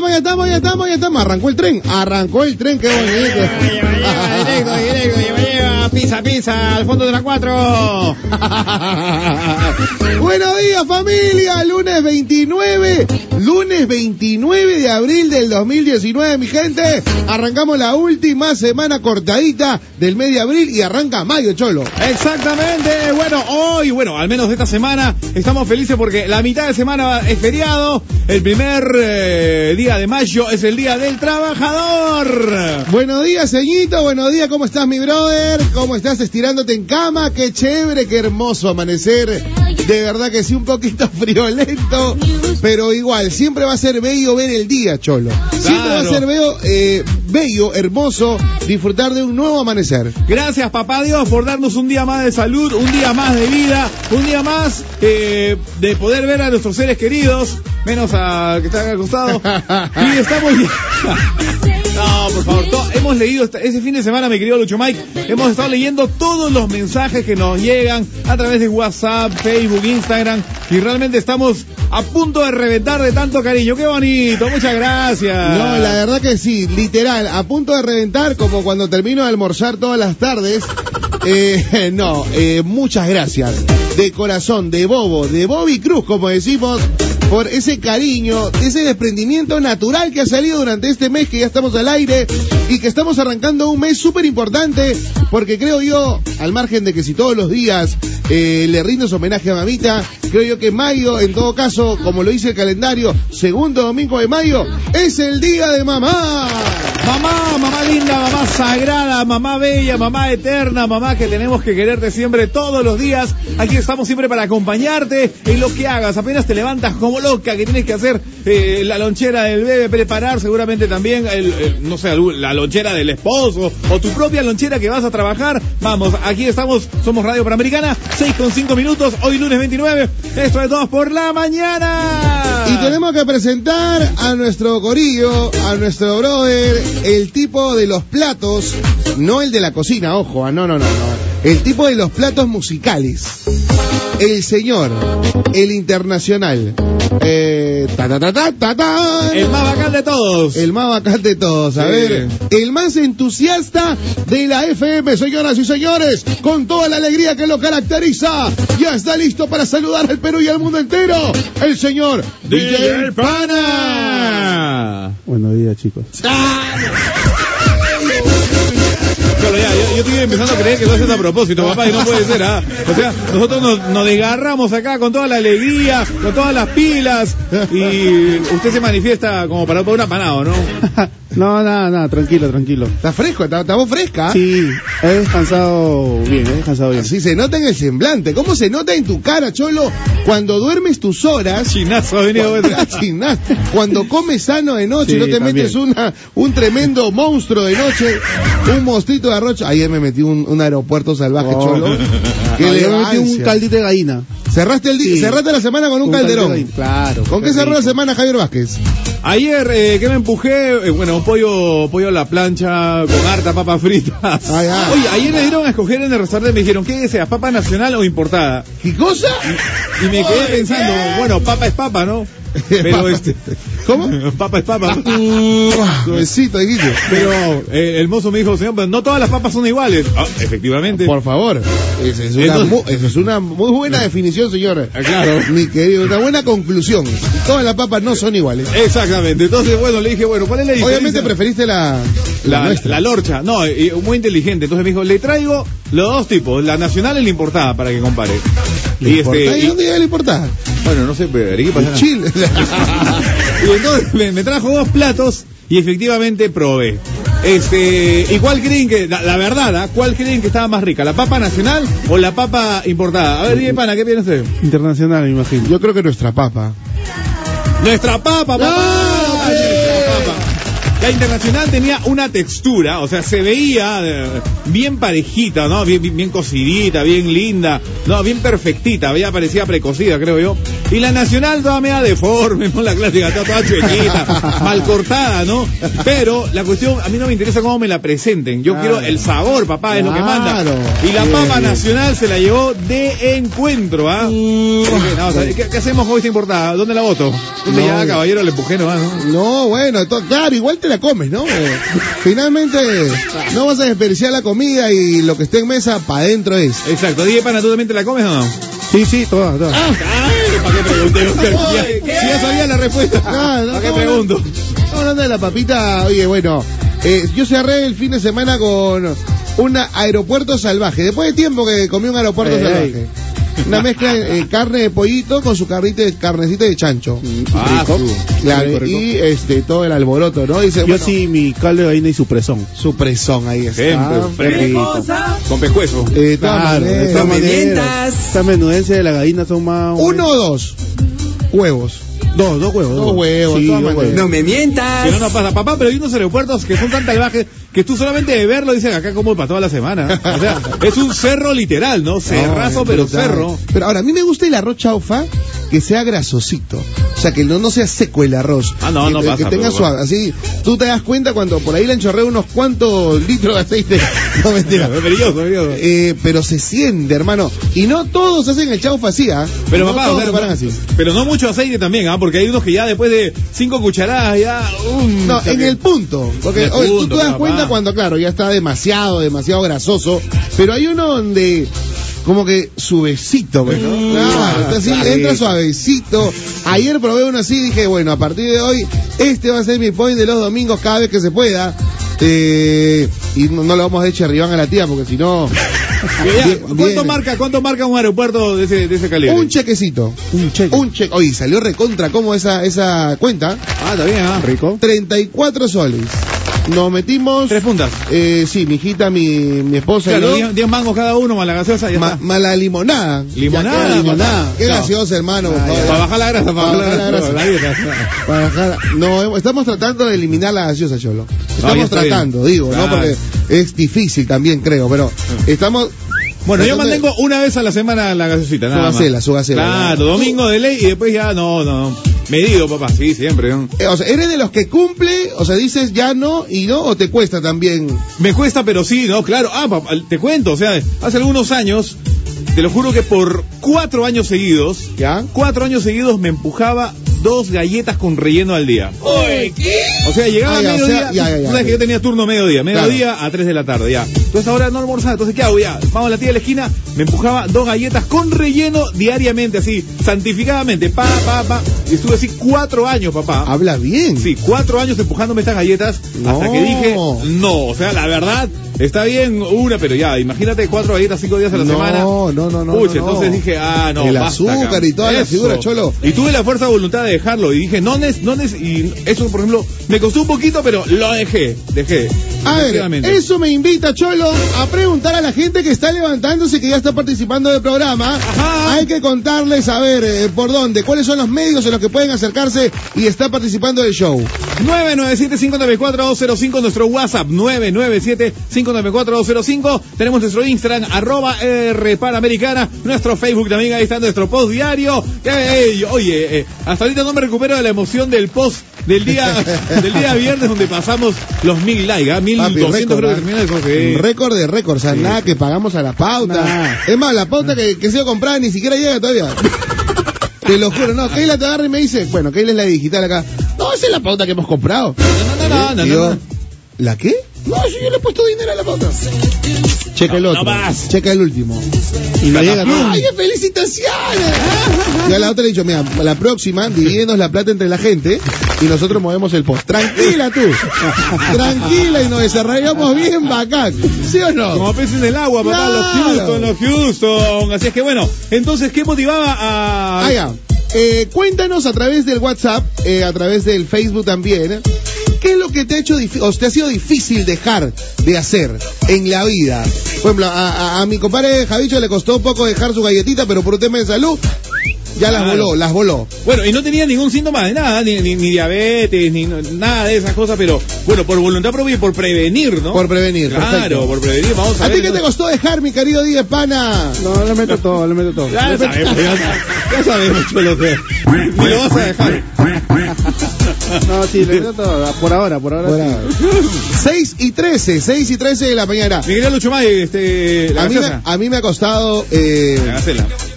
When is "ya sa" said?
578.96-579.76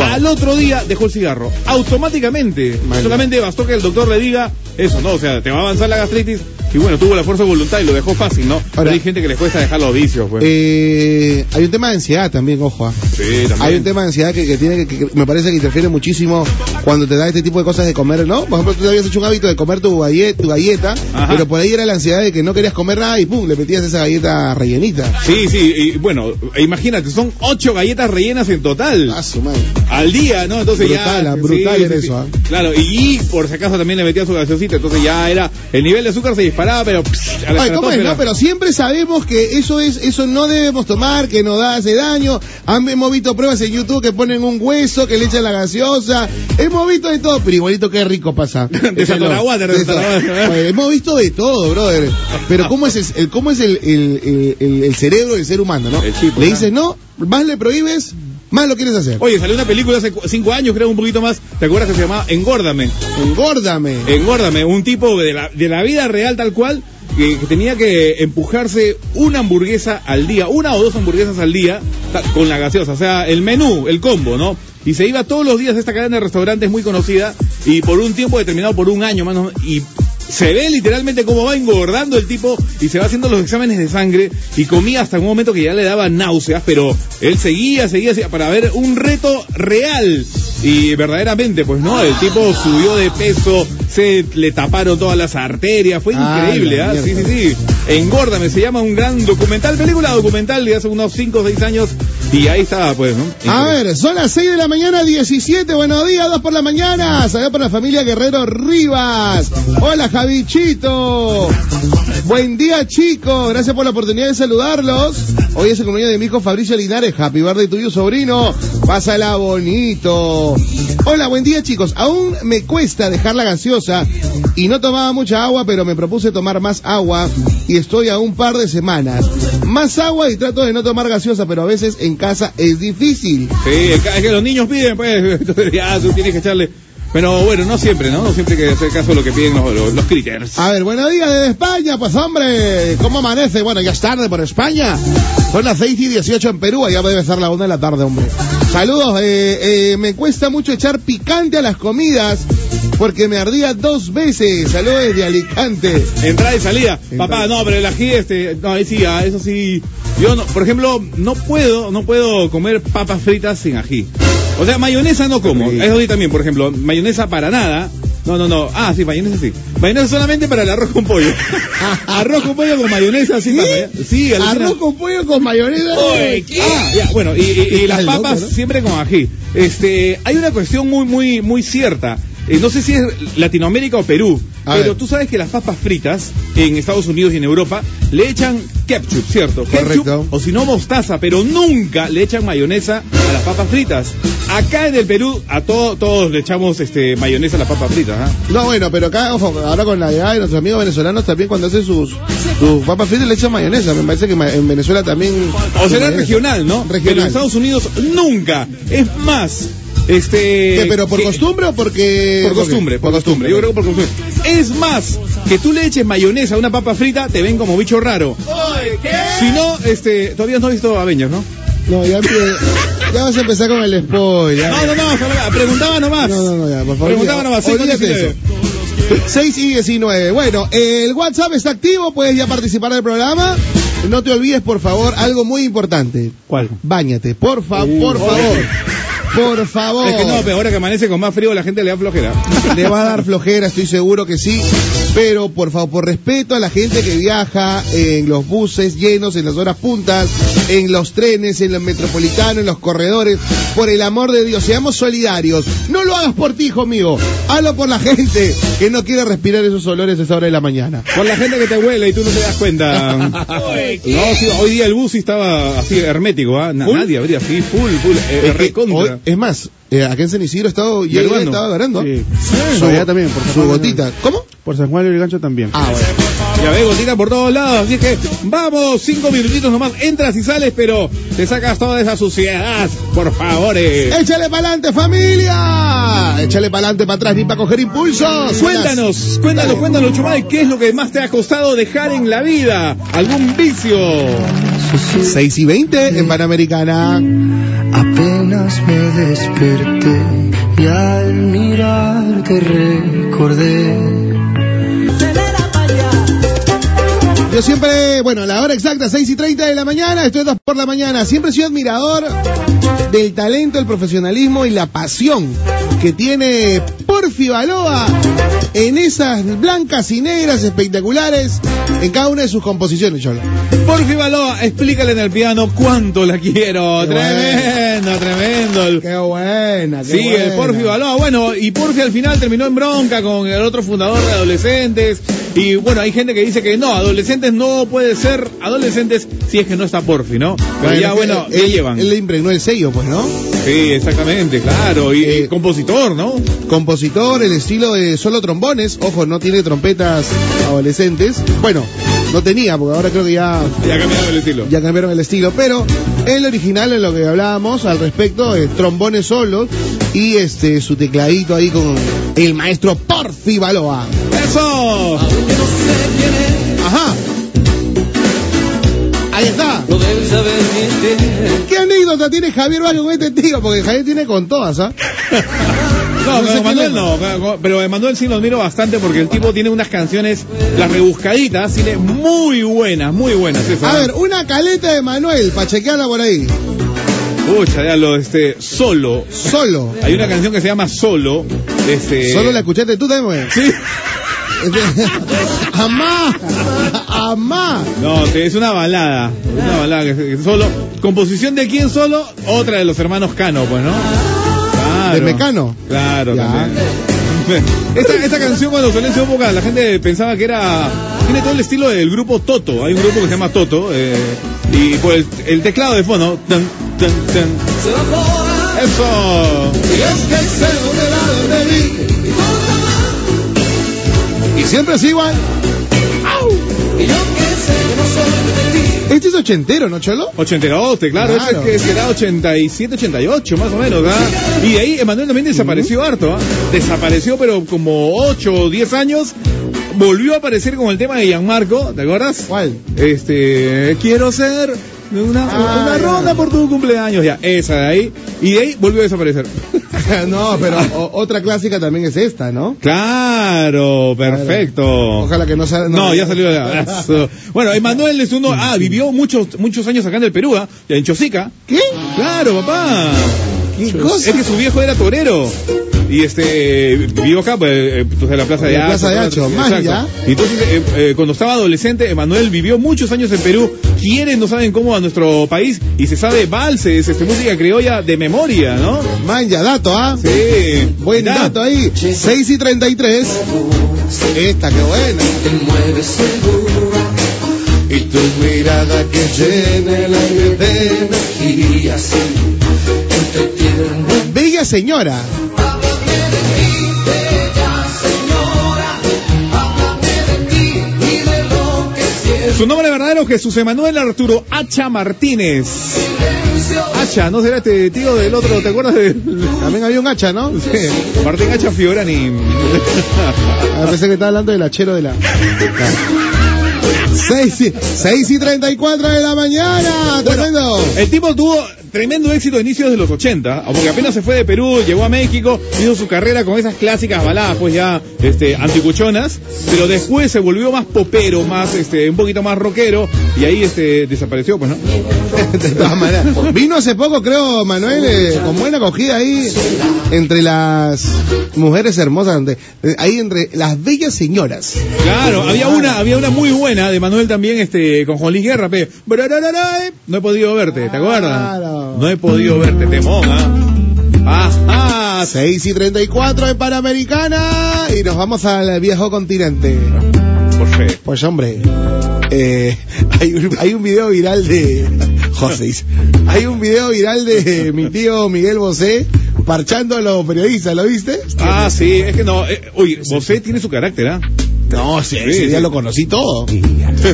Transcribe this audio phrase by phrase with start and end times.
[0.00, 2.78] Al otro día dejó el cigarro, automáticamente.
[2.86, 3.02] Vale.
[3.02, 5.12] Solamente bastó que el doctor le diga eso, ¿no?
[5.12, 6.40] O sea, te va a avanzar la gastritis
[6.74, 8.62] y bueno, tuvo la fuerza de voluntad y lo dejó fácil, ¿no?
[8.74, 10.42] Pero hay gente que les cuesta dejar los vicios, pues.
[10.46, 12.86] Eh, hay un tema de ansiedad también, ojo.
[12.86, 12.92] ah.
[13.16, 13.62] sí, también.
[13.62, 16.44] Hay un tema de ansiedad que, que tiene que, que me parece que interfiere muchísimo
[16.84, 18.44] cuando te da este tipo de cosas de comer, ¿no?
[18.44, 21.28] Por ejemplo, tú te habías hecho un hábito de comer tu galleta, tu galleta Ajá.
[21.32, 23.56] pero por ahí era la ansiedad de que no querías comer nada y pum, le
[23.56, 25.10] metías esa galleta rellenita.
[25.24, 29.10] Sí, sí, y bueno, imagínate, son ocho galletas rellenas en total.
[29.14, 29.60] Ah, su madre.
[29.90, 30.60] Al día, ¿no?
[30.60, 31.32] Entonces Brutal, ya.
[31.32, 32.26] ah, brutal era eso, ah.
[32.48, 35.50] Claro, y por si acaso también le metía su gaseosita, entonces ya era.
[35.72, 37.02] El nivel de azúcar se disparaba, pero.
[37.02, 38.10] pss, a la Oye, ¿cómo es, estratosfera.
[38.10, 38.16] no?
[38.16, 42.40] Pero siempre sabemos que eso es, eso no debemos tomar, que nos da, hace daño.
[42.66, 46.28] Han- hemos visto pruebas en YouTube que ponen un hueso, que le echan la gaseosa.
[46.58, 48.68] Hemos visto de todo, pero igualito qué rico pasa.
[48.68, 50.48] De de.
[50.50, 52.10] Oye, hemos visto de todo, brother.
[52.48, 55.90] Pero cómo es el, cómo es el, el, el- el- el cerebro del ser humano,
[55.90, 56.02] ¿no?
[56.02, 56.50] El chip, le ¿no?
[56.52, 58.14] dices no, más le prohíbes,
[58.52, 59.16] más lo quieres hacer.
[59.18, 61.40] Oye, salió una película hace cinco años, creo, un poquito más.
[61.58, 62.88] ¿Te acuerdas que se llamaba Engórdame?
[63.22, 63.96] Engórdame.
[64.06, 66.82] Engórdame, un tipo de la, de la vida real tal cual
[67.16, 71.80] que, que tenía que empujarse una hamburguesa al día, una o dos hamburguesas al día
[72.34, 74.56] con la gaseosa, o sea, el menú, el combo, ¿no?
[74.84, 78.00] Y se iba todos los días a esta cadena de restaurantes muy conocida y por
[78.00, 79.82] un tiempo determinado, por un año más o menos, y
[80.32, 83.86] se ve literalmente cómo va engordando el tipo y se va haciendo los exámenes de
[83.86, 88.14] sangre y comía hasta un momento que ya le daba náuseas, pero él seguía, seguía,
[88.14, 90.24] seguía para ver un reto real.
[90.62, 96.02] Y verdaderamente, pues no, el tipo subió de peso, se le taparon todas las arterias,
[96.02, 96.94] fue Ah, increíble, ¿ah?
[97.02, 97.56] Sí, sí, sí.
[97.88, 101.90] Engórdame, se llama un gran documental, película documental de hace unos 5 o 6 años
[102.32, 103.24] y ahí estaba, pues, ¿no?
[103.52, 105.74] A ver, son las 6 de la mañana, 17.
[105.74, 107.28] Buenos días, 2 por la mañana.
[107.28, 109.50] Saludos para la familia Guerrero Rivas.
[109.80, 111.48] Hola, Javichito.
[112.24, 113.50] Buen día, chicos.
[113.50, 115.16] Gracias por la oportunidad de saludarlos.
[115.54, 117.12] Hoy es el cumpleaños de mi hijo Fabricio Linares.
[117.18, 118.54] Happy birthday tuyo, sobrino.
[118.86, 120.56] Pásala bonito.
[121.04, 121.92] Hola, buen día, chicos.
[121.96, 123.81] Aún me cuesta dejar la gaseosa.
[124.56, 127.28] Y no tomaba mucha agua, pero me propuse tomar más agua
[127.68, 129.24] y estoy a un par de semanas.
[129.64, 133.48] Más agua y trato de no tomar gaseosa, pero a veces en casa es difícil.
[133.64, 136.70] Sí, es que los niños piden, pues, entonces ya tú tienes que echarle.
[137.12, 138.22] Pero bueno, no siempre, ¿no?
[138.22, 140.58] No siempre hay que hacer caso de lo que piden los, los, los critters.
[140.58, 143.60] A ver, buenos días desde España, pues hombre, ¿cómo amanece?
[143.60, 144.96] Bueno, ya es tarde por España.
[145.52, 148.04] Son las 6 y 18 en Perú, ya debe ser la una de la tarde,
[148.04, 148.24] hombre.
[148.72, 152.46] Saludos, eh, eh, me cuesta mucho echar picante a las comidas
[152.96, 154.70] porque me ardía dos veces.
[154.70, 156.02] Saludos desde Alicante.
[156.22, 156.98] Entrada y salida.
[157.18, 159.82] Papá, no, pero el ají, este, no, ahí sí, ah, eso sí.
[160.18, 164.06] Yo, no, por ejemplo, no puedo, no puedo comer papas fritas sin ají.
[164.62, 165.70] O sea, mayonesa no como.
[165.70, 165.80] Sí.
[165.80, 167.90] Eso sí también, por ejemplo, mayonesa para nada.
[168.24, 168.68] No, no, no.
[168.74, 169.52] Ah, sí, mayonesa sí.
[169.80, 171.26] Mayonesa solamente para el arroz con pollo.
[172.06, 173.56] arroz con pollo con mayonesa, sí.
[173.56, 173.88] ¿Qué?
[174.08, 174.32] Sí.
[174.34, 175.84] Arroz con pollo con mayonesa.
[176.62, 178.46] Ah, ya, bueno, y, y- y Estás las loco, papas ¿no?
[178.48, 179.28] siempre con ají.
[179.54, 182.16] Este, hay una cuestión muy, muy, muy cierta.
[182.48, 183.02] Eh, no sé si es
[183.36, 184.94] Latinoamérica o Perú, A pero ver.
[184.96, 189.24] tú sabes que las papas fritas en Estados Unidos y en Europa le echan ketchup,
[189.30, 189.64] ¿cierto?
[189.64, 190.02] Correcto.
[190.04, 194.08] Ketchup o si no mostaza, pero nunca le echan mayonesa a las papas fritas.
[194.50, 198.16] Acá en el Perú a todo- todos le echamos este mayonesa a las papas fritas,
[198.20, 198.30] ¿ah?
[198.50, 201.68] No, bueno, pero acá, ojo, ahora con la llegada de nuestros amigos venezolanos también cuando
[201.68, 202.10] hacen sus,
[202.58, 203.94] sus papas fritas le echan mayonesa.
[203.94, 205.32] Me parece que en Venezuela también...
[205.76, 206.10] O será mayonesa.
[206.16, 206.84] regional, ¿no?
[206.88, 207.26] Pero en Regional.
[207.28, 208.66] Estados Unidos nunca.
[208.90, 209.68] Es más,
[210.08, 210.76] este...
[210.76, 212.42] ¿Qué, ¿Pero por que- costumbre o porque...?
[212.44, 213.50] Por costumbre, por costumbre.
[213.50, 214.06] Yo creo que por costumbre.
[214.44, 215.18] Es más,
[215.48, 218.36] que tú le eches mayonesa a una papa frita, te ven como bicho raro.
[219.38, 221.44] Si no, este, todavía no has visto Avengers, ¿no?
[221.88, 222.20] No, ya,
[223.12, 224.70] ya vas a empezar con el spoiler.
[224.70, 226.28] No, no, no, preguntaba nomás.
[226.30, 227.08] No, no, no, ya, por favor.
[227.08, 228.34] Preguntaba ya, nomás, olvídate con eso.
[229.26, 230.30] 6 y 19.
[230.30, 233.56] Bueno, el WhatsApp está activo, puedes ya participar del programa.
[234.08, 236.30] No te olvides, por favor, algo muy importante.
[236.46, 236.68] ¿Cuál?
[236.82, 238.58] Báñate, por, fa por favor.
[239.34, 240.08] Por favor.
[240.08, 242.32] Es que no, pero ahora que amanece con más frío la gente le da flojera.
[242.76, 244.60] Le va a dar flojera, estoy seguro que sí.
[245.14, 249.44] Pero por favor, por respeto a la gente que viaja en los buses llenos, en
[249.44, 250.28] las horas puntas,
[250.68, 253.38] en los trenes, en los metropolitanos, en los corredores,
[253.74, 255.64] por el amor de Dios, seamos solidarios.
[255.90, 257.16] No lo hagas por ti, hijo mío.
[257.48, 260.60] Hazlo por la gente que no quiere respirar esos olores a esa hora de la
[260.60, 261.02] mañana.
[261.14, 263.16] Por la gente que te huele y tú no te das cuenta.
[264.06, 266.72] No, sí, hoy día el bus sí estaba así hermético, ¿ah?
[266.72, 268.96] Nadie habría así, full, full, eh, recontra.
[268.96, 271.38] hoy- es más, eh, acá en San Isidro estaba, Gargando.
[271.38, 272.24] estaba agarrando Sí.
[272.78, 274.10] su, también, por su gotita.
[274.22, 274.44] ¿Cómo?
[274.64, 275.70] Por San Juan y el Gancho también.
[275.72, 276.06] Ah, bueno.
[276.62, 280.72] Ya ves, gotita por todos lados, así que vamos, cinco minutitos nomás, entras y sales,
[280.76, 283.76] pero te sacas toda esa suciedad, por favor.
[283.76, 284.10] eh.
[284.20, 286.36] Échale para adelante, familia.
[286.40, 288.58] Échale para adelante, para atrás, ni para coger impulsos.
[288.62, 292.42] Cuéntanos, cuéntanos, cuéntanos, Chumay, ¿qué es lo que más te ha costado dejar en la
[292.42, 292.96] vida?
[293.14, 293.98] ¿Algún vicio?
[295.22, 297.16] 6 y 20 en Panamericana.
[297.92, 300.20] Apenas me desperté
[300.78, 304.21] y al mirarte recordé
[307.52, 310.74] Yo siempre, bueno, la hora exacta, 6 y 30 de la mañana, estoy 2 por
[310.74, 311.26] la mañana.
[311.26, 312.24] Siempre he sido admirador
[313.12, 315.46] del talento, el profesionalismo y la pasión
[316.00, 318.06] que tiene Porfi Baloa
[318.72, 321.60] en esas blancas y negras espectaculares
[322.00, 323.40] en cada una de sus composiciones, Cholo.
[323.86, 327.02] Porfi Baloa, explícale en el piano cuánto la quiero.
[327.02, 329.00] Qué tremendo, tremendo.
[329.02, 330.44] Qué buena, qué Sí, buena.
[330.44, 331.16] el Porfi Baloa.
[331.16, 335.20] Bueno, y Porfi al final terminó en bronca con el otro fundador de adolescentes.
[335.54, 339.66] Y bueno, hay gente que dice que no, adolescentes no puede ser adolescentes si es
[339.66, 340.56] que no está Porfi, ¿no?
[340.82, 341.98] Pero ya, que bueno, él, ya llevan.
[341.98, 343.22] Él le impregnó el sello, pues, ¿no?
[343.64, 345.14] Sí, exactamente, claro.
[345.14, 346.34] Y, y Eh, compositor, ¿no?
[346.68, 348.98] Compositor, el estilo de solo trombones.
[349.00, 350.26] Ojo, no tiene trompetas
[350.68, 351.36] adolescentes.
[351.62, 351.82] Bueno,
[352.32, 354.66] no tenía, porque ahora creo que ya Ya cambiaron el estilo.
[354.68, 355.84] ya cambiaron el estilo, pero
[356.26, 359.68] el original en lo que hablábamos al respecto es trombones solos
[360.12, 361.94] y este su tecladito ahí con
[362.36, 364.06] el maestro Porfi Baloa.
[364.44, 365.16] ¡Eso!
[365.16, 366.51] Ajá.
[369.42, 369.82] Ahí está.
[370.30, 373.60] Saber bien ¿Qué anécdota tiene Javier Valle con este tío?
[373.60, 374.92] Porque Javier tiene con todas, ¿ah?
[376.24, 377.18] No, No pero Manuel no,
[377.60, 380.46] pero- Manuel sí lo admiro bastante porque el tipo tiene unas canciones,
[380.78, 383.64] las rebuscaditas, tiene muy buenas, muy buenas.
[383.82, 386.46] A ver, una caleta de Manuel, para chequearla por ahí.
[387.48, 389.24] Pucha, ya lo, este, solo.
[389.32, 389.92] Solo.
[390.00, 391.44] Hay una canción que se llama Solo.
[391.88, 393.48] Este, Solo la escuchaste tú también.
[393.52, 393.72] Sí.
[395.72, 396.32] Amá.
[398.02, 399.30] No, es una balada.
[399.56, 400.66] Una balada que, que solo.
[401.00, 402.26] Composición de quién solo?
[402.46, 403.92] Otra de los hermanos Cano, pues, ¿no?
[404.72, 405.14] Claro.
[405.14, 405.76] ¿De Mecano?
[405.88, 406.46] Claro, Ya.
[406.46, 406.82] también.
[407.96, 410.88] Esta, esta canción cuando salió en su época la gente pensaba que era
[411.26, 414.14] tiene todo el estilo del grupo Toto hay un grupo que se llama Toto eh,
[414.72, 416.60] y por el, el teclado de fondo tan,
[416.98, 417.48] tan, tan.
[418.84, 419.72] eso
[424.58, 425.34] Y siempre es igual.
[429.10, 430.30] Este es ochentero, ¿no, Cholo?
[430.36, 431.60] 82, claro, Claro.
[431.62, 434.64] ese que será 87, 88 más o menos, ¿ah?
[434.64, 436.38] Y de ahí Emanuel también desapareció harto, ¿ah?
[436.72, 439.32] Desapareció pero como 8 o 10 años,
[439.96, 442.46] volvió a aparecer con el tema de Gianmarco, ¿te acuerdas?
[442.48, 442.72] ¿Cuál?
[442.96, 444.72] Este, quiero ser
[445.20, 449.00] una, Ah, una ronda por tu cumpleaños, ya, esa de ahí, y de ahí volvió
[449.00, 449.46] a desaparecer.
[450.28, 452.76] no, pero o- otra clásica también es esta, ¿no?
[452.80, 454.84] Claro, perfecto.
[455.22, 455.88] Ojalá que no salga.
[455.88, 456.84] No, ya salió ya.
[457.52, 460.68] Bueno, Emanuel es uno, ah, vivió muchos, muchos años acá en el Perú, ¿ah?
[460.88, 461.50] en Chosica.
[461.66, 461.78] ¿Qué?
[462.16, 463.06] Claro, papá.
[463.90, 464.30] ¿Qué cosa?
[464.30, 465.50] Es que su viejo era torero.
[466.10, 468.98] Y este, vivió acá, pues, eh, pues, en la Plaza de En la Hacho.
[468.98, 470.06] Plaza de Hacho, más ya.
[470.26, 473.72] Y entonces, eh, eh, cuando estaba adolescente, Emanuel vivió muchos años en Perú.
[473.98, 475.80] Quieren, no saben cómo, a nuestro país.
[475.96, 479.00] Y se sabe valses, este, música criolla de memoria, ¿no?
[479.26, 480.18] Man, ya dato, ¿ah?
[480.20, 480.28] Sí.
[480.98, 481.38] Buen Ya.
[481.38, 481.90] dato ahí.
[481.94, 483.26] 6 y 33.
[484.36, 485.22] Esta, qué buena.
[485.42, 487.00] Te mueves segura
[487.88, 492.16] Y tu mirada que llena el aire de y así.
[494.64, 495.12] Siento.
[502.56, 505.66] Su nombre verdadero, Jesús Emanuel Arturo Hacha Martínez.
[506.94, 508.60] Hacha, ¿no será este tío del otro?
[508.60, 510.50] ¿Te acuerdas de También había un hacha, ¿no?
[510.50, 512.30] Sí, Martín Hacha Fiorani?
[513.74, 515.14] Ah, pensé que estaba hablando del hachero de la.
[517.14, 520.22] 6 y, 6 y 34 de la mañana.
[520.22, 520.84] Tremendo.
[520.96, 521.56] El tipo tuvo
[521.92, 525.08] tremendo éxito a inicios de los 80, porque apenas se fue de Perú, llegó a
[525.10, 529.38] México, hizo su carrera con esas clásicas baladas, pues ya este, anticuchonas,
[529.70, 534.06] pero después se volvió más popero, más este, un poquito más rockero, y ahí este,
[534.06, 534.76] desapareció, pues, ¿no?
[535.52, 536.26] De todas maneras.
[536.54, 539.48] Vino hace poco, creo, Manuel, eh, con buena acogida ahí
[540.10, 541.06] entre las
[541.56, 544.74] mujeres hermosas, donde- eh, ahí entre las bellas señoras.
[545.02, 548.68] Claro, había una, había una muy buena de Manuel también, este, con Juan Luis Guerra,
[548.70, 548.88] pe.
[550.06, 551.58] No he podido verte, ¿te acuerdas?
[551.58, 551.81] Claro.
[551.98, 553.48] No he podido verte, temón, ¿ah?
[554.24, 559.76] Ajá, 6 y 34 en Panamericana y nos vamos al viejo continente.
[560.58, 560.98] por fe.
[561.04, 561.60] Pues hombre,
[562.30, 562.76] eh,
[563.20, 564.86] hay, un, hay un video viral de
[565.32, 565.72] José.
[566.28, 569.06] Hay un video viral de mi tío Miguel Bosé
[569.44, 571.18] parchando a los periodistas, ¿lo viste?
[571.40, 574.20] Ah, sí, es que no, eh, oye, José tiene su carácter, ¿ah?
[574.72, 575.62] No, sí, Sí, ese día sí.
[575.62, 576.46] lo conocí todo.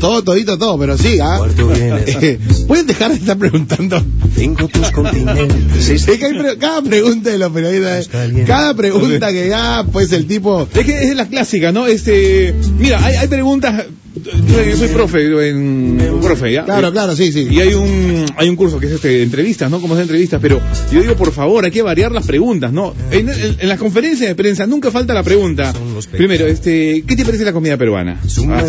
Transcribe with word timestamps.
Todo, 0.01 0.23
todito, 0.23 0.57
todo, 0.59 0.79
pero 0.79 0.97
sí, 0.97 1.18
¿ah? 1.21 1.40
Vienes. 1.57 2.16
Eh, 2.23 2.38
¿Pueden 2.66 2.87
dejar 2.87 3.11
de 3.11 3.16
estar 3.18 3.37
preguntando? 3.38 4.03
Cinco 4.37 4.68
tus 4.68 4.90
continentes. 4.92 5.88
Es 5.88 6.05
que 6.07 6.25
hay 6.27 6.35
pre- 6.38 6.59
cada 6.59 6.83
pregunta 6.83 7.31
de 7.31 7.38
los 7.38 7.51
periodistas, 7.53 8.09
cada 8.47 8.75
pregunta 8.75 9.31
que 9.33 9.49
ya, 9.49 9.85
pues 9.92 10.12
el 10.12 10.27
tipo... 10.27 10.68
Es 10.75 10.85
que 10.87 11.03
es 11.11 11.14
la 11.16 11.27
clásica, 11.27 11.73
¿no? 11.73 11.87
Este, 11.87 12.55
mira, 12.79 13.05
hay, 13.05 13.16
hay 13.16 13.29
preguntas, 13.29 13.85
yo, 14.71 14.77
soy 14.77 14.88
profe, 14.88 15.49
en, 15.49 15.99
profe, 16.23 16.53
¿ya? 16.53 16.64
Claro, 16.64 16.93
claro, 16.93 17.14
sí, 17.17 17.33
sí. 17.33 17.49
Y 17.51 17.61
hay 17.61 17.75
un, 17.75 18.27
hay 18.37 18.49
un 18.49 18.57
curso 18.57 18.79
que 18.79 18.87
es 18.87 18.93
este, 18.93 19.23
entrevistas, 19.23 19.71
¿no? 19.71 19.81
Como 19.81 19.95
es 19.95 20.01
entrevistas, 20.03 20.41
pero 20.43 20.61
yo 20.93 21.01
digo, 21.01 21.14
por 21.14 21.33
favor, 21.33 21.64
hay 21.64 21.71
que 21.71 21.83
variar 21.83 22.12
las 22.12 22.27
preguntas, 22.27 22.73
¿no? 22.73 22.95
En, 23.11 23.29
en- 23.29 23.57
en 23.59 23.69
las 23.69 23.79
conferencias 23.79 24.29
de 24.29 24.35
prensa 24.35 24.67
nunca 24.67 24.91
falta 24.91 25.14
la 25.14 25.23
pregunta. 25.23 25.73
Primero, 26.17 26.47
este, 26.47 27.05
¿qué 27.07 27.17
te 27.17 27.25
parece 27.25 27.45
la 27.45 27.53
comida 27.53 27.77
peruana? 27.77 28.21
Ah, 28.49 28.62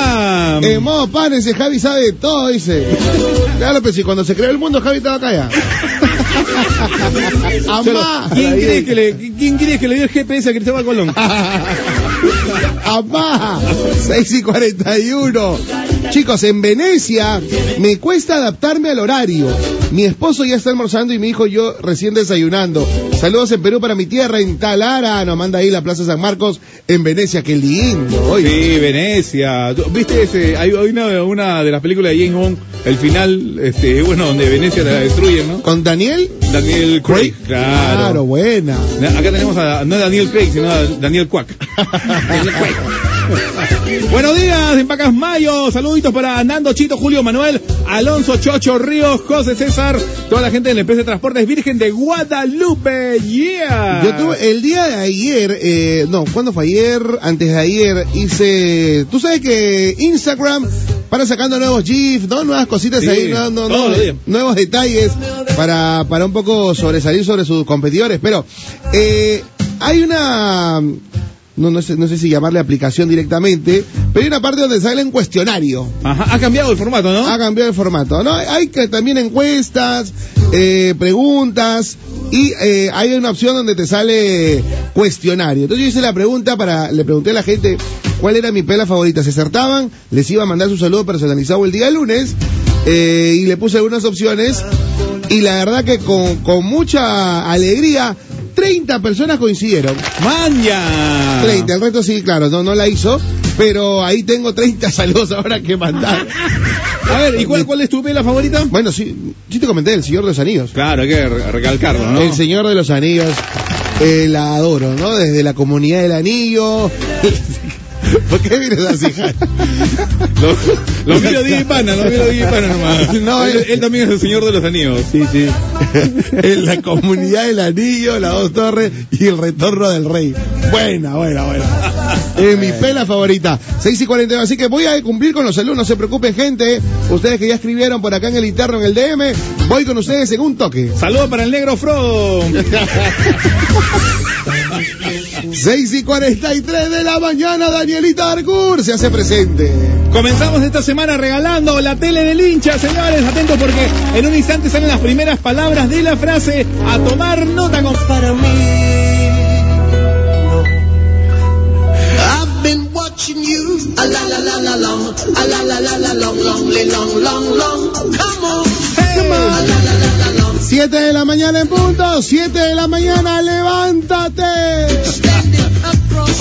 En 0.62 0.84
modo 0.84 1.08
pana, 1.08 1.38
ese 1.38 1.54
Javi 1.54 1.80
sabe 1.80 2.06
de 2.06 2.14
todo, 2.14 2.50
dice. 2.50 2.86
Claro, 3.58 3.82
pero 3.82 3.94
si 3.94 4.04
cuando 4.04 4.24
se 4.24 4.36
creó 4.36 4.50
el 4.50 4.58
mundo, 4.58 4.82
Javi 4.82 4.98
estaba 4.98 5.16
acá 5.16 5.32
ya. 5.32 5.50
Amá. 7.70 8.30
¿quién, 8.34 8.54
crees 8.54 8.86
que 8.86 8.96
le, 8.96 9.16
¿Quién 9.16 9.58
crees 9.58 9.80
que 9.80 9.88
le 9.88 9.96
dio 9.96 10.04
el 10.04 10.10
GPS 10.10 10.50
a 10.50 10.54
Cristóbal 10.54 10.86
Colón? 10.86 11.14
Amá, 12.86 13.60
6 14.08 14.32
y 14.32 14.42
41. 14.44 15.58
Chicos, 16.12 16.44
en 16.44 16.62
Venecia 16.62 17.42
me 17.80 17.98
cuesta 17.98 18.36
adaptarme 18.36 18.90
al 18.90 19.00
horario. 19.00 19.48
Mi 19.92 20.04
esposo 20.06 20.46
ya 20.46 20.56
está 20.56 20.70
almorzando 20.70 21.14
y 21.14 21.20
mi 21.20 21.30
hijo 21.30 21.48
y 21.48 21.52
yo 21.52 21.76
recién 21.82 22.14
desayunando. 22.14 22.88
Saludos 23.20 23.52
en 23.54 23.62
Perú 23.64 23.80
para 23.82 23.96
mi 23.96 24.06
tierra, 24.06 24.40
en 24.40 24.58
Talara. 24.60 25.26
Nos 25.26 25.36
manda 25.36 25.60
ahí 25.60 25.72
la 25.72 25.82
Plaza 25.82 26.06
San 26.06 26.20
Marcos 26.22 26.60
en 26.88 27.04
Venecia. 27.04 27.42
Qué 27.42 27.56
lindo. 27.56 28.24
Oye. 28.30 28.50
Sí, 28.50 28.80
Venecia. 28.80 29.74
¿Tú- 29.76 29.86
¿Viste 29.92 30.22
ese? 30.22 30.56
Hay, 30.58 30.72
una, 30.74 31.24
una 31.24 31.64
de 31.64 31.72
las 31.72 31.82
películas 31.82 32.12
de 32.12 32.18
James 32.20 32.34
Bond, 32.40 32.58
el 32.86 32.98
final, 32.98 33.60
este, 33.64 34.04
bueno, 34.04 34.28
donde 34.28 34.48
Venecia 34.48 34.84
la 34.84 35.00
destruyen, 35.00 35.48
¿no? 35.48 35.62
¿Con 35.64 35.84
Daniel? 35.84 36.30
Daniel 36.56 37.02
Craig. 37.02 37.34
Claro. 37.46 37.98
Claro, 37.98 38.26
buena. 38.26 38.78
Acá 39.18 39.32
tenemos 39.32 39.58
a, 39.58 39.84
no 39.84 39.96
a 39.96 40.00
Daniel 40.00 40.30
Craig, 40.30 40.50
sino 40.54 40.70
a 40.70 40.84
Daniel 40.86 41.28
Quack. 41.28 41.48
Daniel 42.30 42.54
Quack. 42.54 42.76
Buenos 44.12 44.40
días, 44.40 44.78
en 44.78 44.88
Pacas 44.88 45.14
Mayo. 45.14 45.72
Saluditos 45.72 46.14
para 46.14 46.44
Nando, 46.44 46.74
Chito, 46.74 46.98
Julio, 46.98 47.24
Manuel, 47.24 47.62
Alonso, 47.88 48.38
Chocho, 48.38 48.78
Ríos, 48.78 49.22
José 49.28 49.56
César, 49.56 49.98
toda 50.30 50.42
la 50.42 50.52
gente 50.52 50.70
de 50.70 50.76
la 50.76 50.82
empresa 50.82 51.00
de 51.00 51.06
transportes 51.06 51.48
Virgen 51.48 51.78
de 51.78 51.92
Guadalupe. 51.92 53.20
Yeah. 53.20 54.02
Yo 54.04 54.16
tuve 54.16 54.52
el 54.52 54.62
día 54.62 54.88
de 54.88 54.96
ayer, 54.96 55.60
eh, 55.62 56.06
no, 56.10 56.26
¿cuándo 56.26 56.54
fue 56.54 56.66
ayer? 56.66 57.02
Antes 57.22 57.50
de 57.50 57.58
ayer 57.58 58.06
hice, 58.14 59.06
tú 59.10 59.20
sabes 59.20 59.42
que 59.42 59.96
Instagram 59.98 60.68
para 61.10 61.26
sacando 61.26 61.58
nuevos 61.58 61.84
GIFs, 61.84 62.28
¿no? 62.28 62.44
Nuevas 62.44 62.68
cositas 62.68 63.02
Sí, 63.02 63.10
ahí, 63.10 63.30
no, 63.30 63.50
nuevos 64.26 64.56
detalles 64.56 65.12
para, 65.56 66.06
para 66.08 66.26
un 66.26 66.34
poco 66.34 66.76
sobresalir 66.76 67.24
sobre 67.24 67.46
sus 67.46 67.66
competidores. 67.66 68.20
Pero 68.22 68.46
eh, 68.94 69.44
hay 69.80 70.04
una, 70.04 70.82
no, 71.58 71.72
no, 71.72 71.82
sé, 71.82 71.96
no 71.96 72.08
sé 72.08 72.18
si 72.18 72.30
llamarle 72.30 72.60
aplicación 72.60 73.08
directamente, 73.08 73.84
pero 74.14 74.24
hay 74.24 74.28
una 74.28 74.42
parte 74.42 74.62
donde 74.62 74.82
sale 74.82 75.04
un 75.04 75.12
cuestionario. 75.12 75.88
Ajá, 76.04 76.36
ha 76.36 76.40
cambiado 76.40 76.72
el 76.72 76.78
formato, 76.78 77.12
¿no? 77.12 77.28
Ha 77.28 77.38
cambiado 77.38 77.70
el 77.70 77.76
formato, 77.76 78.24
¿no? 78.24 78.34
Hay 78.34 78.68
que 78.68 78.88
también 78.88 79.18
encuestas, 79.18 80.12
eh, 80.52 80.96
preguntas 81.00 81.98
y 82.32 82.52
eh, 82.62 82.90
hay 82.94 83.14
una 83.14 83.30
opción 83.30 83.56
donde 83.56 83.76
te 83.76 83.88
sale 83.88 84.64
cuestionario. 84.94 85.64
Entonces 85.64 85.86
yo 85.86 85.90
hice 85.90 86.02
la 86.02 86.14
pregunta 86.14 86.58
para, 86.58 86.92
le 86.92 87.06
pregunté 87.06 87.30
a 87.30 87.34
la 87.34 87.44
gente 87.44 87.78
cuál 88.20 88.36
era 88.36 88.52
mi 88.52 88.64
pela 88.64 88.86
favorita. 88.86 89.24
Se 89.24 89.30
acertaban, 89.30 89.90
les 90.12 90.30
iba 90.32 90.44
a 90.44 90.46
mandar 90.46 90.70
su 90.70 90.78
saludo 90.78 91.06
personalizado 91.06 91.64
el 91.64 91.72
día 91.72 91.90
lunes 91.90 92.36
eh, 92.86 93.38
y 93.38 93.46
le 93.46 93.56
puse 93.56 93.78
algunas 93.78 94.04
opciones 94.04 94.62
y 95.30 95.42
la 95.42 95.56
verdad 95.56 95.84
que 95.84 96.00
con, 96.00 96.38
con 96.38 96.66
mucha 96.66 97.50
alegría 97.50 98.16
30 98.56 99.00
personas 99.02 99.38
coincidieron. 99.38 99.96
¡Manja! 100.24 101.42
30, 101.44 101.74
el 101.76 101.82
resto 101.82 102.02
sí, 102.04 102.22
claro, 102.24 102.50
no, 102.50 102.64
no 102.64 102.74
la 102.74 102.88
hizo. 102.88 103.20
pero 103.58 104.04
ahí 104.04 104.24
tengo 104.24 104.54
30 104.54 104.92
saludos 104.92 105.32
ahora 105.32 105.62
que 105.62 105.78
mandar. 105.78 106.26
A 107.14 107.18
ver, 107.20 107.40
¿y 107.40 107.46
cuál, 107.46 107.66
cuál 107.66 107.82
es 107.82 107.90
tu 107.90 108.02
pela 108.02 108.24
favorita? 108.24 108.64
Bueno, 108.70 108.92
sí, 108.92 109.34
sí 109.50 109.60
te 109.60 109.68
comenté, 109.68 109.94
El 109.94 110.04
Señor 110.04 110.24
de 110.24 110.30
los 110.30 110.40
Anillos. 110.40 110.72
Claro, 110.74 111.04
hay 111.04 111.08
que 111.10 111.28
re- 111.30 111.52
recalcarlo, 111.52 112.12
¿no? 112.12 112.22
El 112.22 112.34
Señor 112.34 112.68
de 112.68 112.74
los 112.76 112.90
Anillos, 112.90 113.30
eh, 114.02 114.28
la 114.30 114.56
adoro, 114.56 114.94
¿no? 114.96 115.16
Desde 115.16 115.44
la 115.44 115.54
comunidad 115.54 116.02
del 116.02 116.14
anillo. 116.14 116.90
¿Por 118.30 118.40
qué 118.42 118.58
vienes 118.60 118.80
así, 118.86 119.12
Jaime? 119.12 119.34
Lo, 121.06 121.14
lo 121.14 121.20
miro 121.20 121.44
Di 121.44 121.64
Pana, 121.64 121.96
lo 121.96 122.06
miro 122.06 122.28
Di 122.28 122.42
Pana 122.42 122.68
nomás. 122.68 123.14
No, 123.22 123.46
él, 123.46 123.66
él- 123.70 123.80
también 123.80 124.06
es 124.06 124.12
el 124.12 124.20
señor 124.20 124.46
de 124.46 124.52
los 124.52 124.64
anillos. 124.64 125.02
Sí, 125.12 125.24
sí. 125.32 125.48
en 126.32 126.66
la 126.66 126.82
comunidad 126.82 127.48
del 127.48 127.60
anillo, 127.60 128.20
las 128.20 128.34
dos 128.34 128.54
torres 128.54 128.92
y 129.12 129.26
el 129.28 129.38
retorno 129.38 129.90
del 129.90 130.06
rey. 130.10 130.36
Buena, 130.72 131.16
buena, 131.16 131.44
buena. 131.46 131.64
Es 132.38 132.58
mi 132.58 132.72
pela 132.74 133.06
favorita. 133.06 133.60
6 133.82 134.02
y 134.02 134.06
42. 134.06 134.44
Así 134.44 134.58
que 134.58 134.68
voy 134.68 134.86
a 134.86 135.02
cumplir 135.02 135.34
con 135.34 135.46
los 135.46 135.56
saludos. 135.56 135.78
No 135.78 135.86
se 135.86 135.96
preocupen, 135.96 136.36
gente. 136.36 136.82
Ustedes 137.10 137.40
que 137.40 137.48
ya 137.48 137.56
escribieron 137.56 138.02
por 138.02 138.14
acá 138.14 138.28
en 138.28 138.36
el 138.36 138.46
interno, 138.46 138.80
en 138.80 138.86
el 138.86 138.94
DM, 138.94 139.34
voy 139.68 139.86
con 139.86 139.98
ustedes 139.98 140.32
en 140.32 140.42
un 140.42 140.58
toque. 140.58 140.92
Saludos 141.00 141.30
para 141.30 141.44
el 141.44 141.52
negro 141.52 141.78
Frodo. 141.78 142.44
6 145.52 145.94
y 145.94 146.04
43 146.04 146.90
de 146.92 147.04
la 147.04 147.20
mañana, 147.20 147.70
Danielita 147.96 148.30
Argur 148.30 148.84
se 148.84 148.92
hace 148.92 149.10
presente. 149.10 149.72
Comenzamos 150.12 150.62
esta 150.62 150.82
semana 150.82 151.16
regalando 151.16 151.80
la 151.80 151.96
tele 151.96 152.26
del 152.26 152.42
hincha, 152.42 152.78
señores. 152.78 153.24
Atentos 153.24 153.58
porque 153.58 153.88
en 154.16 154.26
un 154.26 154.36
instante 154.36 154.70
salen 154.70 154.90
las 154.90 155.00
primeras 155.00 155.40
palabras 155.40 155.90
de 155.90 156.04
la 156.04 156.18
frase 156.18 156.66
a 156.90 157.00
tomar 157.00 157.48
nota 157.48 157.82
con... 157.84 157.94
Para 158.06 158.34
mí, 158.34 158.42
no. 160.50 160.64
I've 162.20 162.64
been 162.64 162.90
watching 162.94 163.42
you. 163.42 163.80
A 163.96 164.06
la 164.06 164.28
la 164.28 164.40
la 164.40 164.60
la 164.60 164.76
long. 164.76 165.16
A 165.34 165.48
la 165.48 165.64
la 165.64 165.80
la 165.80 165.98
la 165.98 166.14
long, 166.16 166.38
long, 166.38 166.68
long, 166.68 167.24
long, 167.24 167.56
long. 167.56 167.94
Come 167.94 168.44
on. 168.44 168.66
Come 169.16 169.32
on. 169.32 169.54
A 169.54 169.62
la 169.62 169.80
la 169.86 169.94
la 169.94 170.18
la 170.18 170.32
long. 170.42 170.60
7 170.60 171.00
de 171.00 171.14
la 171.14 171.24
mañana 171.24 171.62
en 171.62 171.70
punto, 171.70 172.22
7 172.22 172.60
de 172.60 172.76
la 172.76 172.88
mañana, 172.88 173.42
levántate. 173.42 174.44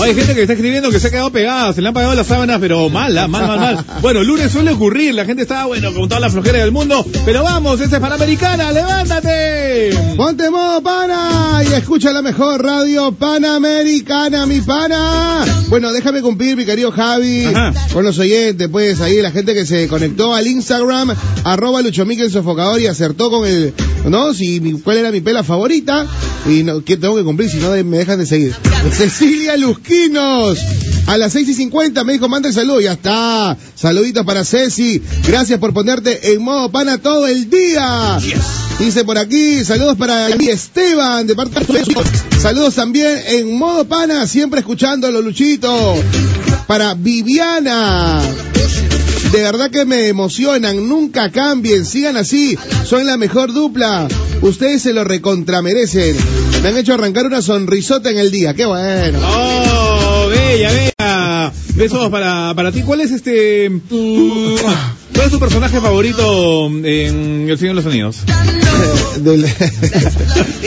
Hay 0.03 0.15
gente 0.15 0.35
que 0.35 0.43
está 0.43 0.53
escribiendo 0.55 0.91
que 0.91 0.99
se 1.01 1.07
ha 1.07 1.11
quedado 1.11 1.31
pegada, 1.31 1.73
se 1.73 1.81
le 1.81 1.89
han 1.89 1.95
pagado 1.95 2.15
las 2.15 2.27
sábanas, 2.27 2.59
pero 2.61 2.89
mal, 2.91 3.17
¿ah? 3.17 3.29
mal, 3.29 3.47
mal, 3.47 3.59
mal. 3.61 3.85
Bueno, 4.03 4.23
lunes 4.23 4.51
suele 4.53 4.73
ocurrir, 4.73 5.15
la 5.15 5.25
gente 5.25 5.43
está, 5.43 5.67
bueno, 5.67 5.93
con 5.95 6.09
toda 6.09 6.21
la 6.21 6.29
flojera 6.31 6.59
del 6.59 6.73
mundo, 6.73 7.05
pero 7.25 7.43
vamos, 7.43 7.81
esta 7.81 7.97
es 7.97 8.03
Panamericana, 8.03 8.73
levántate. 8.73 9.97
Ponte 10.17 10.51
modo 10.51 10.83
pana 10.83 11.63
y 11.69 11.73
escucha 11.73 12.13
la 12.13 12.23
mejor 12.23 12.63
radio 12.63 13.13
panamericana, 13.13 14.47
mi 14.47 14.61
pana. 14.61 15.45
Bueno, 15.69 15.93
déjame 15.93 16.23
cumplir, 16.23 16.57
mi 16.57 16.65
querido 16.65 16.91
Javi, 16.93 17.45
Ajá. 17.47 17.73
con 17.93 18.05
los 18.05 18.19
oyentes, 18.19 18.69
pues 18.71 19.01
ahí 19.01 19.21
la 19.23 19.31
gente 19.31 19.55
que 19.55 19.65
se 19.65 19.89
conectó 19.89 20.35
al 20.35 20.47
Instagram, 20.47 21.15
arroba 21.45 21.83
Lucho 21.83 22.05
Miquel 22.05 22.31
Sofocador 22.31 22.81
y 22.81 22.87
acertó 22.89 23.31
con 23.31 23.47
el, 23.47 23.73
¿no? 24.09 24.35
Si 24.35 24.61
mi- 24.61 24.81
cuál 24.81 24.99
era 24.99 25.11
mi 25.11 25.21
pela 25.21 25.43
favorita 25.45 26.07
y 26.47 26.63
no, 26.63 26.83
que 26.85 26.97
tengo 26.97 27.17
que 27.17 27.25
cumplir, 27.25 27.49
si 27.51 27.57
no 27.59 27.71
me 27.85 27.99
dejan 27.99 28.19
de 28.19 28.27
seguir. 28.27 28.55
A 31.07 31.19
las 31.19 31.33
6 31.33 31.49
y 31.49 31.55
50 31.55 32.05
me 32.05 32.15
dijo, 32.15 32.29
manda 32.29 32.49
el 32.49 32.55
saludo, 32.55 32.81
ya 32.81 32.93
está. 32.93 33.57
Saluditos 33.75 34.25
para 34.25 34.45
Ceci. 34.45 35.03
Gracias 35.27 35.59
por 35.59 35.75
ponerte 35.75 36.33
en 36.33 36.43
modo 36.43 36.71
pana 36.71 36.99
todo 36.99 37.27
el 37.27 37.51
día. 37.51 38.19
Dice 38.79 39.05
por 39.05 39.19
aquí, 39.19 39.65
saludos 39.65 39.97
para 39.97 40.29
Esteban, 40.29 41.27
de 41.27 41.35
parte 41.35 41.61
de 41.61 41.85
Saludos 42.41 42.75
también 42.75 43.21
en 43.29 43.57
modo 43.57 43.85
pana, 43.85 44.27
siempre 44.27 44.61
escuchándolo, 44.61 45.21
Luchito. 45.21 45.95
Para 46.67 46.95
Viviana. 46.95 48.21
De 49.35 49.43
verdad 49.43 49.69
que 49.69 49.85
me 49.85 50.07
emocionan, 50.07 50.89
nunca 50.89 51.33
cambien, 51.33 51.85
sigan 51.85 52.17
así, 52.17 52.57
son 52.85 53.05
la 53.05 53.17
mejor 53.17 53.53
dupla. 53.53 54.07
Ustedes 54.43 54.83
se 54.83 54.93
lo 54.93 55.03
recontramerecen. 55.03 56.17
Me 56.63 56.69
han 56.69 56.77
hecho 56.77 56.95
arrancar 56.95 57.27
una 57.27 57.43
sonrisota 57.43 58.11
en 58.11 58.19
el 58.19 58.31
día, 58.31 58.55
qué 58.55 58.65
bueno. 58.65 59.19
Oh, 59.25 60.29
bella, 60.29 60.71
bella. 60.71 61.53
Besos 61.75 62.11
para, 62.11 62.53
para 62.55 62.71
ti. 62.71 62.83
¿Cuál 62.83 63.01
es 63.01 63.11
este, 63.11 63.73
cuál 65.15 65.27
es 65.27 65.33
tu 65.33 65.39
personaje 65.39 65.81
favorito 65.81 66.67
en 66.67 67.49
El 67.49 67.59
Señor 67.59 67.77
de 67.77 67.83
los 67.83 67.87
Anillos? 67.87 68.17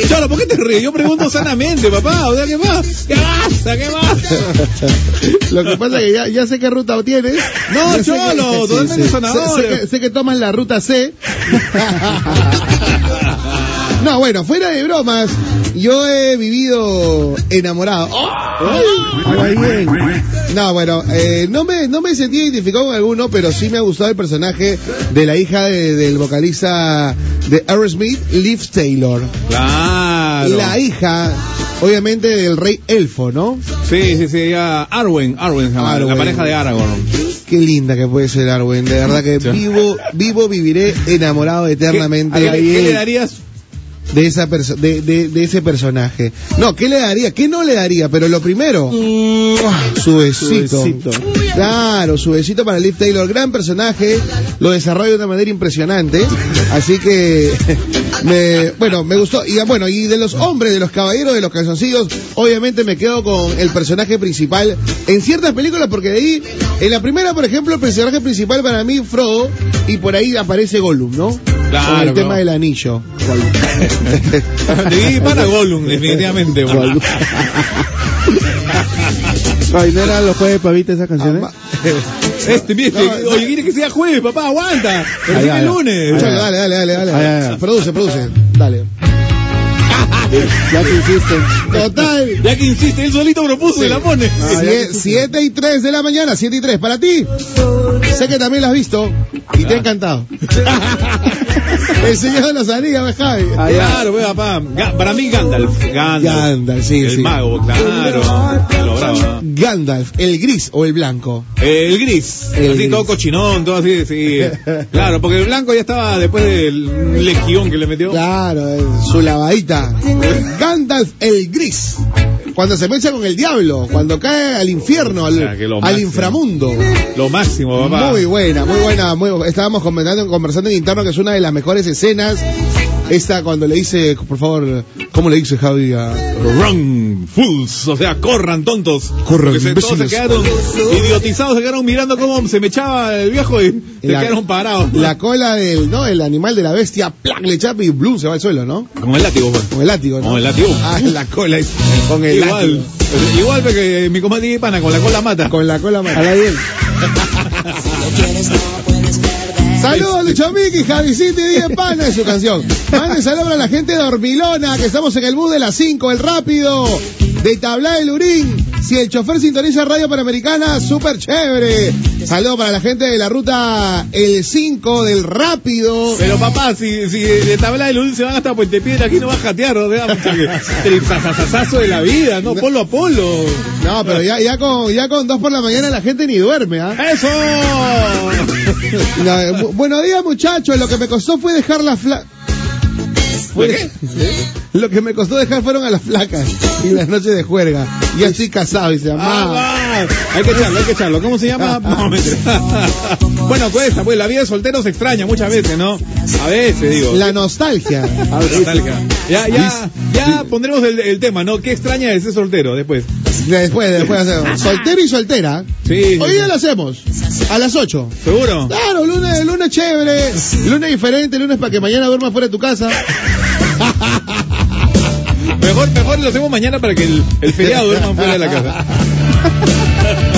Cholo, 0.07 0.29
¿por 0.29 0.39
qué 0.39 0.45
te 0.45 0.55
ríes? 0.55 0.81
Yo 0.83 0.93
pregunto 0.93 1.29
sanamente, 1.29 1.89
papá. 1.89 2.29
O 2.29 2.35
sea, 2.35 2.45
¿qué 2.45 2.57
más? 2.57 3.05
¿Qué 3.07 3.15
más? 3.15 3.53
¿Qué 3.63 3.89
más? 3.89 5.51
Lo 5.51 5.63
que 5.63 5.77
pasa 5.77 5.99
es 5.99 6.05
que 6.05 6.13
ya, 6.13 6.27
ya 6.29 6.47
sé 6.47 6.59
qué 6.59 6.69
ruta 6.69 7.01
tienes. 7.03 7.33
No, 7.73 7.97
Ya 7.97 8.03
Cholo, 8.03 8.67
totalmente 8.67 9.03
Sé, 9.03 9.09
sonador. 9.09 9.61
sé 9.61 9.67
que, 9.67 9.87
sé 9.87 9.99
que 9.99 10.09
tomas 10.09 10.37
la 10.37 10.51
ruta 10.53 10.79
C. 10.81 11.13
No, 14.03 14.19
bueno, 14.19 14.43
fuera 14.43 14.69
de 14.69 14.83
bromas, 14.83 15.29
yo 15.75 16.07
he 16.07 16.37
vivido 16.37 17.35
enamorado. 17.49 18.07
Ahí 19.41 19.55
bien. 19.55 19.87
No, 20.55 20.73
bueno, 20.73 21.03
eh, 21.11 21.47
no 21.49 21.65
me 21.65 21.87
no 21.87 22.01
me 22.01 22.15
sentí 22.15 22.37
identificado 22.37 22.85
con 22.85 22.95
alguno, 22.95 23.29
pero 23.29 23.51
sí 23.51 23.69
me 23.69 23.77
ha 23.77 23.81
gustado 23.81 24.09
el 24.09 24.15
personaje 24.15 24.77
de 25.13 25.25
la 25.25 25.35
hija 25.35 25.65
de- 25.65 25.95
del 25.95 26.17
vocalista 26.17 27.15
de 27.49 27.63
Aerosmith, 27.67 28.19
Liv 28.31 28.61
Taylor. 28.71 29.21
Claro. 29.49 30.55
La 30.55 30.79
hija, 30.79 31.33
obviamente, 31.81 32.27
del 32.29 32.55
rey 32.57 32.79
elfo, 32.87 33.31
¿no? 33.31 33.59
Sí, 33.89 34.15
sí, 34.17 34.27
sí, 34.29 34.37
ella, 34.39 34.83
Arwen, 34.83 35.35
Arwen 35.37 35.69
se 35.69 35.73
llama, 35.75 35.93
Arwen. 35.93 36.09
la 36.09 36.15
pareja 36.15 36.43
de 36.43 36.53
Aragorn. 36.53 37.05
Qué 37.47 37.57
linda 37.57 37.95
que 37.95 38.07
puede 38.07 38.27
ser 38.29 38.49
Arwen, 38.49 38.85
de 38.85 38.95
verdad 38.95 39.23
que 39.23 39.37
vivo, 39.39 39.95
vivo, 40.13 40.47
viviré 40.47 40.93
enamorado 41.07 41.67
eternamente 41.67 42.39
¿Qué, 42.39 42.51
qué 42.51 42.81
le 42.83 42.93
darías? 42.93 43.33
De 44.13 44.25
esa 44.25 44.45
de, 44.45 45.01
de, 45.01 45.29
de 45.29 45.43
ese 45.43 45.61
personaje. 45.61 46.31
No, 46.57 46.75
¿qué 46.75 46.89
le 46.89 46.99
daría? 46.99 47.31
¿Qué 47.31 47.47
no 47.47 47.63
le 47.63 47.73
daría? 47.73 48.09
Pero 48.09 48.27
lo 48.27 48.41
primero, 48.41 48.91
su 48.91 50.17
besito. 50.17 50.83
besito. 50.83 51.11
Claro, 51.53 52.17
su 52.17 52.31
besito 52.31 52.65
para 52.65 52.79
Liv 52.79 52.95
Taylor, 52.97 53.27
gran 53.27 53.51
personaje, 53.51 54.19
lo 54.59 54.71
desarrolla 54.71 55.09
de 55.09 55.15
una 55.15 55.27
manera 55.27 55.49
impresionante, 55.49 56.25
así 56.71 56.99
que 56.99 57.51
me, 58.23 58.71
bueno, 58.71 59.03
me 59.03 59.17
gustó. 59.17 59.45
Y 59.45 59.57
bueno, 59.65 59.87
y 59.87 60.07
de 60.07 60.17
los 60.17 60.33
hombres, 60.35 60.73
de 60.73 60.79
los 60.79 60.91
caballeros, 60.91 61.33
de 61.33 61.41
los 61.41 61.51
calzoncillos, 61.51 62.07
obviamente 62.35 62.83
me 62.83 62.97
quedo 62.97 63.23
con 63.23 63.59
el 63.59 63.69
personaje 63.69 64.17
principal 64.19 64.77
en 65.07 65.21
ciertas 65.21 65.53
películas, 65.53 65.87
porque 65.89 66.09
de 66.09 66.17
ahí, 66.17 66.43
en 66.79 66.91
la 66.91 67.01
primera, 67.01 67.33
por 67.33 67.45
ejemplo, 67.45 67.73
el 67.73 67.79
personaje 67.79 68.21
principal 68.21 68.61
para 68.63 68.83
mí, 68.83 68.99
Frodo, 68.99 69.49
y 69.87 69.97
por 69.97 70.15
ahí 70.15 70.35
aparece 70.35 70.79
Gollum, 70.79 71.15
¿no? 71.15 71.39
Claro, 71.69 71.97
Con 71.99 72.07
el 72.07 72.13
tema 72.13 72.37
del 72.37 72.49
anillo. 72.49 73.01
Sí, 74.89 75.19
para 75.23 75.45
Gollum, 75.45 75.85
definitivamente. 75.85 76.65
Ay, 79.73 79.91
¿no 79.91 80.01
eran 80.03 80.25
los 80.25 80.37
jueves 80.37 80.59
pavita 80.59 80.93
esas 80.93 81.07
canciones? 81.07 81.43
Ama- 81.43 81.51
Este, 82.47 82.73
No, 82.91 83.01
oye, 83.31 83.45
quiere 83.47 83.63
que 83.63 83.71
sea 83.73 83.89
jueves, 83.89 84.21
papá, 84.21 84.47
aguanta. 84.47 85.03
Pero 85.25 85.39
el 85.55 85.65
lunes. 85.65 86.13
Ay, 86.23 86.31
dale, 86.33 86.57
dale, 86.57 86.75
dale, 86.75 86.93
dale. 86.93 87.11
Ay, 87.13 87.25
ay, 87.25 87.49
ay. 87.51 87.57
Produce, 87.57 87.91
produce. 87.91 88.29
Dale. 88.57 88.85
Ya 90.73 90.83
que 90.83 90.93
hiciste. 90.93 91.35
Total. 91.71 92.41
Ya 92.43 92.55
que 92.57 92.65
insiste, 92.65 93.05
él 93.05 93.13
solito 93.13 93.45
propuso 93.45 93.85
y 93.85 93.87
la 93.89 93.99
pone. 93.99 94.25
Ah, 94.41 94.61
Siete 94.91 95.41
y 95.41 95.51
tres 95.51 95.83
de 95.83 95.91
la 95.93 96.03
mañana, 96.03 96.35
siete 96.35 96.57
y 96.57 96.61
tres. 96.61 96.79
Para 96.79 96.97
ti. 96.99 97.25
Sé 98.17 98.27
que 98.27 98.39
también 98.39 98.61
la 98.61 98.69
has 98.69 98.73
visto 98.73 99.11
y 99.57 99.65
te 99.65 99.75
ha 99.75 99.77
encantado. 99.77 100.25
El 102.05 102.17
señor 102.17 102.47
de 102.47 102.53
los 102.53 102.69
anillos, 102.69 103.15
Javi. 103.15 103.45
Ah. 103.57 103.69
Claro, 103.69 104.11
pues, 104.11 104.25
papá. 104.25 104.61
Para 104.97 105.13
mí 105.13 105.29
Gandalf. 105.29 105.79
Gandalf. 105.79 106.23
Gandalf, 106.23 106.85
sí, 106.85 106.99
el 107.03 107.11
sí. 107.11 107.21
mago, 107.21 107.61
claro. 107.61 108.21
Lo 108.85 108.95
bravo. 108.95 109.39
Gandalf, 109.41 110.13
el 110.17 110.39
gris 110.39 110.69
o 110.73 110.85
el 110.85 110.93
blanco. 110.93 111.45
El 111.61 111.99
gris. 111.99 112.47
El 112.55 112.71
así 112.71 112.77
gris. 112.77 112.89
todo 112.89 113.05
cochinón, 113.05 113.65
todo 113.65 113.77
así, 113.77 114.05
sí. 114.05 114.39
Claro, 114.91 115.21
porque 115.21 115.39
el 115.39 115.45
blanco 115.45 115.73
ya 115.73 115.81
estaba 115.81 116.17
después 116.17 116.43
del 116.43 117.23
legión 117.23 117.69
que 117.69 117.77
le 117.77 117.87
metió. 117.87 118.11
Claro, 118.11 118.63
su 119.11 119.21
lavadita. 119.21 119.93
Gandalf, 120.59 121.11
el 121.19 121.49
gris. 121.51 121.97
Cuando 122.57 122.75
se 122.75 122.89
mecha 122.89 123.11
con 123.11 123.23
el 123.23 123.35
diablo, 123.35 123.87
cuando 123.91 124.19
cae 124.19 124.55
al 124.55 124.67
infierno, 124.67 125.27
al, 125.27 125.35
máximo. 125.39 125.99
inframundo. 125.99 126.73
Lo 127.15 127.29
máximo, 127.29 127.87
papá. 127.87 128.09
Muy 128.09 128.25
buena, 128.25 128.65
muy 128.65 128.79
buena. 128.79 129.13
Muy, 129.13 129.29
estábamos 129.47 129.83
comentando, 129.83 130.27
conversando 130.27 130.71
en 130.71 130.77
interno 130.77 131.03
que 131.03 131.11
es 131.11 131.19
una 131.19 131.33
de 131.33 131.39
las 131.39 131.53
mejores 131.53 131.85
escenas 131.85 132.43
Esta 133.09 133.41
cuando 133.41 133.67
le 133.67 133.75
dice, 133.75 134.17
por 134.27 134.37
favor, 134.37 134.83
¿cómo 135.13 135.29
le 135.29 135.37
dice 135.37 135.57
Javi 135.57 135.93
a... 135.93 136.13
Run, 136.43 137.27
fools, 137.33 137.87
o 137.87 137.95
sea, 137.95 138.15
corran, 138.19 138.63
tontos. 138.65 139.13
Corran, 139.25 139.53
Porque 139.53 139.59
se, 139.61 139.73
todos 139.75 139.97
se 139.97 140.07
quedaron 140.07 140.43
idiotizados, 141.03 141.55
se 141.55 141.61
quedaron 141.61 141.85
mirando 141.85 142.17
cómo 142.17 142.45
se 142.47 142.59
me 142.59 142.67
echaba 142.67 143.15
el 143.15 143.31
viejo 143.31 143.61
y 143.61 143.81
se 144.01 144.07
La- 144.09 144.19
quedaron 144.21 144.45
parados. 144.45 144.93
La 144.93 145.17
cola 145.17 145.55
del, 145.55 145.89
¿no? 145.89 146.05
El 146.05 146.19
animal 146.21 146.55
de 146.55 146.63
la 146.63 146.73
bestia, 146.73 147.09
¡plac! 147.11 147.39
le 147.41 147.57
chapa 147.57 147.83
y 147.83 147.89
blum, 147.91 148.19
se 148.19 148.27
va 148.27 148.33
al 148.33 148.41
suelo, 148.41 148.65
¿no? 148.65 148.87
Con 148.99 149.15
el 149.15 149.23
látigo, 149.23 149.51
pues. 149.51 149.63
Con 149.69 149.81
el 149.81 149.87
látigo, 149.87 150.19
¿no? 150.19 150.27
Con 150.27 150.37
el 150.37 150.43
látigo. 150.43 150.67
Ah, 150.83 150.99
la 151.03 151.25
cola, 151.25 151.57
es- 151.59 151.69
con 152.09 152.25
el 152.25 152.37
Igual, 152.37 152.75
látigo. 152.77 153.39
igual 153.39 153.63
que 153.63 154.09
mi 154.11 154.19
comadre 154.19 154.59
pana, 154.59 154.81
con 154.81 154.91
la 154.91 154.99
cola 154.99 155.21
mata. 155.21 155.49
Con 155.49 155.65
la 155.65 155.79
cola 155.79 155.99
A 155.99 156.03
mala. 156.03 156.21
la 156.23 156.33
bien. 156.33 156.53
Saludos 159.81 160.25
Lucho 160.25 160.51
Miki, 160.51 160.83
Javi 160.83 161.13
City, 161.13 161.41
Diez 161.49 161.69
Pana 161.75 162.07
es 162.07 162.15
su 162.15 162.23
canción. 162.23 162.63
Mande 162.91 163.21
saludos 163.21 163.53
a 163.53 163.57
la 163.57 163.67
gente 163.67 163.93
de 163.93 163.99
Hormilona, 163.99 164.77
que 164.77 164.85
estamos 164.85 165.15
en 165.15 165.23
el 165.23 165.35
bus 165.35 165.51
de 165.51 165.59
las 165.59 165.75
5, 165.75 166.11
el 166.11 166.19
rápido, 166.19 166.87
de 167.43 167.57
Tablá 167.57 167.93
del 167.95 168.09
Urín. 168.09 168.66
Si 168.87 168.97
el 168.97 169.09
chofer 169.09 169.39
sintoniza 169.41 169.83
Radio 169.83 170.07
Panamericana, 170.07 170.79
súper 170.79 171.17
chévere. 171.17 171.93
Saludos 172.25 172.57
para 172.57 172.71
la 172.71 172.79
gente 172.79 173.03
de 173.03 173.17
la 173.17 173.27
ruta 173.27 174.05
el 174.13 174.45
5 174.45 175.03
del 175.03 175.23
rápido. 175.23 176.15
Pero 176.17 176.37
papá, 176.37 176.73
si, 176.73 177.09
si 177.09 177.19
de 177.19 177.57
tabla 177.57 177.87
de 177.87 177.93
luz 177.93 178.15
se 178.15 178.23
van 178.23 178.35
hasta 178.37 178.53
Puente 178.53 178.79
Piedra, 178.79 179.07
aquí 179.07 179.19
no 179.19 179.27
va 179.27 179.33
a 179.33 179.37
jatear, 179.39 179.75
¿no? 179.75 179.89
Sasasasazo 181.05 181.79
de 181.79 181.87
la 181.89 182.01
vida, 182.01 182.39
¿no? 182.41 182.55
Polo 182.55 182.81
a 182.81 182.85
polo. 182.87 183.45
No, 183.83 184.05
pero 184.05 184.21
ya, 184.21 184.39
ya 184.39 184.57
con 184.57 184.91
ya 184.93 185.09
con 185.09 185.27
dos 185.27 185.39
por 185.41 185.51
la 185.51 185.61
mañana 185.61 185.89
la 185.89 186.01
gente 186.01 186.25
ni 186.25 186.37
duerme, 186.37 186.79
¿ah? 186.79 186.95
¡Eso! 187.11 187.27
No, 189.23 189.39
eh, 189.41 189.51
bu- 189.53 189.73
buenos 189.73 190.03
días, 190.03 190.23
muchachos. 190.23 190.77
Lo 190.77 190.87
que 190.87 190.97
me 190.97 191.07
costó 191.07 191.37
fue 191.37 191.53
dejar 191.53 191.83
la 191.83 191.97
fla... 191.97 192.23
¿Fue 193.57 193.67
qué? 193.69 193.89
Lo 194.73 194.89
que 194.89 195.01
me 195.01 195.13
costó 195.13 195.35
dejar 195.35 195.63
fueron 195.63 195.83
a 195.83 195.89
las 195.89 196.01
flacas 196.03 196.45
y 196.83 196.89
las 196.91 197.07
noches 197.07 197.35
de 197.35 197.43
juerga. 197.43 197.85
Ya 198.19 198.27
estoy 198.27 198.49
casado 198.49 198.93
y 198.93 198.99
se 198.99 199.09
Ah, 199.11 199.15
llama. 199.15 199.45
va. 199.45 199.86
Hay 200.35 200.43
que 200.43 200.51
echarlo, 200.51 200.79
hay 200.79 200.85
que 200.85 200.91
echarlo. 200.91 201.21
¿Cómo 201.21 201.37
se 201.37 201.47
llama? 201.47 201.79
No, 201.87 202.09
bueno, 203.47 203.69
cuesta, 203.71 204.03
pues 204.03 204.17
la 204.17 204.27
vida 204.27 204.41
de 204.41 204.45
soltero 204.45 204.81
se 204.83 204.89
extraña 204.89 205.25
muchas 205.25 205.49
veces, 205.49 205.77
¿no? 205.77 205.97
A 206.43 206.47
veces, 206.47 206.91
digo. 206.91 207.13
La 207.15 207.31
nostalgia. 207.31 208.07
Ah, 208.31 208.39
nostalgia. 208.41 208.93
Ya, 209.29 209.47
ya, 209.47 209.89
ya 210.13 210.43
pondremos 210.49 210.83
el, 210.83 210.99
el 210.99 211.19
tema, 211.19 211.43
¿no? 211.43 211.61
¿Qué 211.61 211.71
extraña 211.71 212.09
de 212.09 212.19
ser 212.19 212.33
soltero 212.33 212.75
después? 212.75 213.05
Después, 213.47 213.91
después 213.91 214.19
hacemos. 214.19 214.59
Soltero 214.59 215.01
y 215.01 215.07
soltera. 215.07 215.63
Sí. 215.87 216.17
Hoy 216.19 216.31
día 216.31 216.47
lo 216.47 216.55
hacemos. 216.55 217.01
A 217.49 217.57
las 217.57 217.75
8. 217.75 218.09
¿Seguro? 218.23 218.67
Claro, 218.67 219.05
lunes, 219.05 219.45
lunes 219.45 219.69
chévere. 219.69 220.33
Lunes 220.65 220.91
diferente, 220.91 221.39
lunes 221.39 221.57
para 221.57 221.71
que 221.71 221.79
mañana 221.79 222.07
duermas 222.07 222.31
fuera 222.31 222.47
de 222.47 222.51
tu 222.51 222.59
casa. 222.59 222.89
Mejor, 225.61 225.89
mejor 225.91 226.19
lo 226.19 226.29
hacemos 226.29 226.49
mañana 226.49 226.79
para 226.79 226.93
que 226.93 227.03
el, 227.03 227.23
el 227.41 227.53
feriado 227.53 227.87
duerma 227.87 228.13
fuera 228.13 228.33
de 228.33 228.39
la 228.39 228.51
casa. 228.51 228.85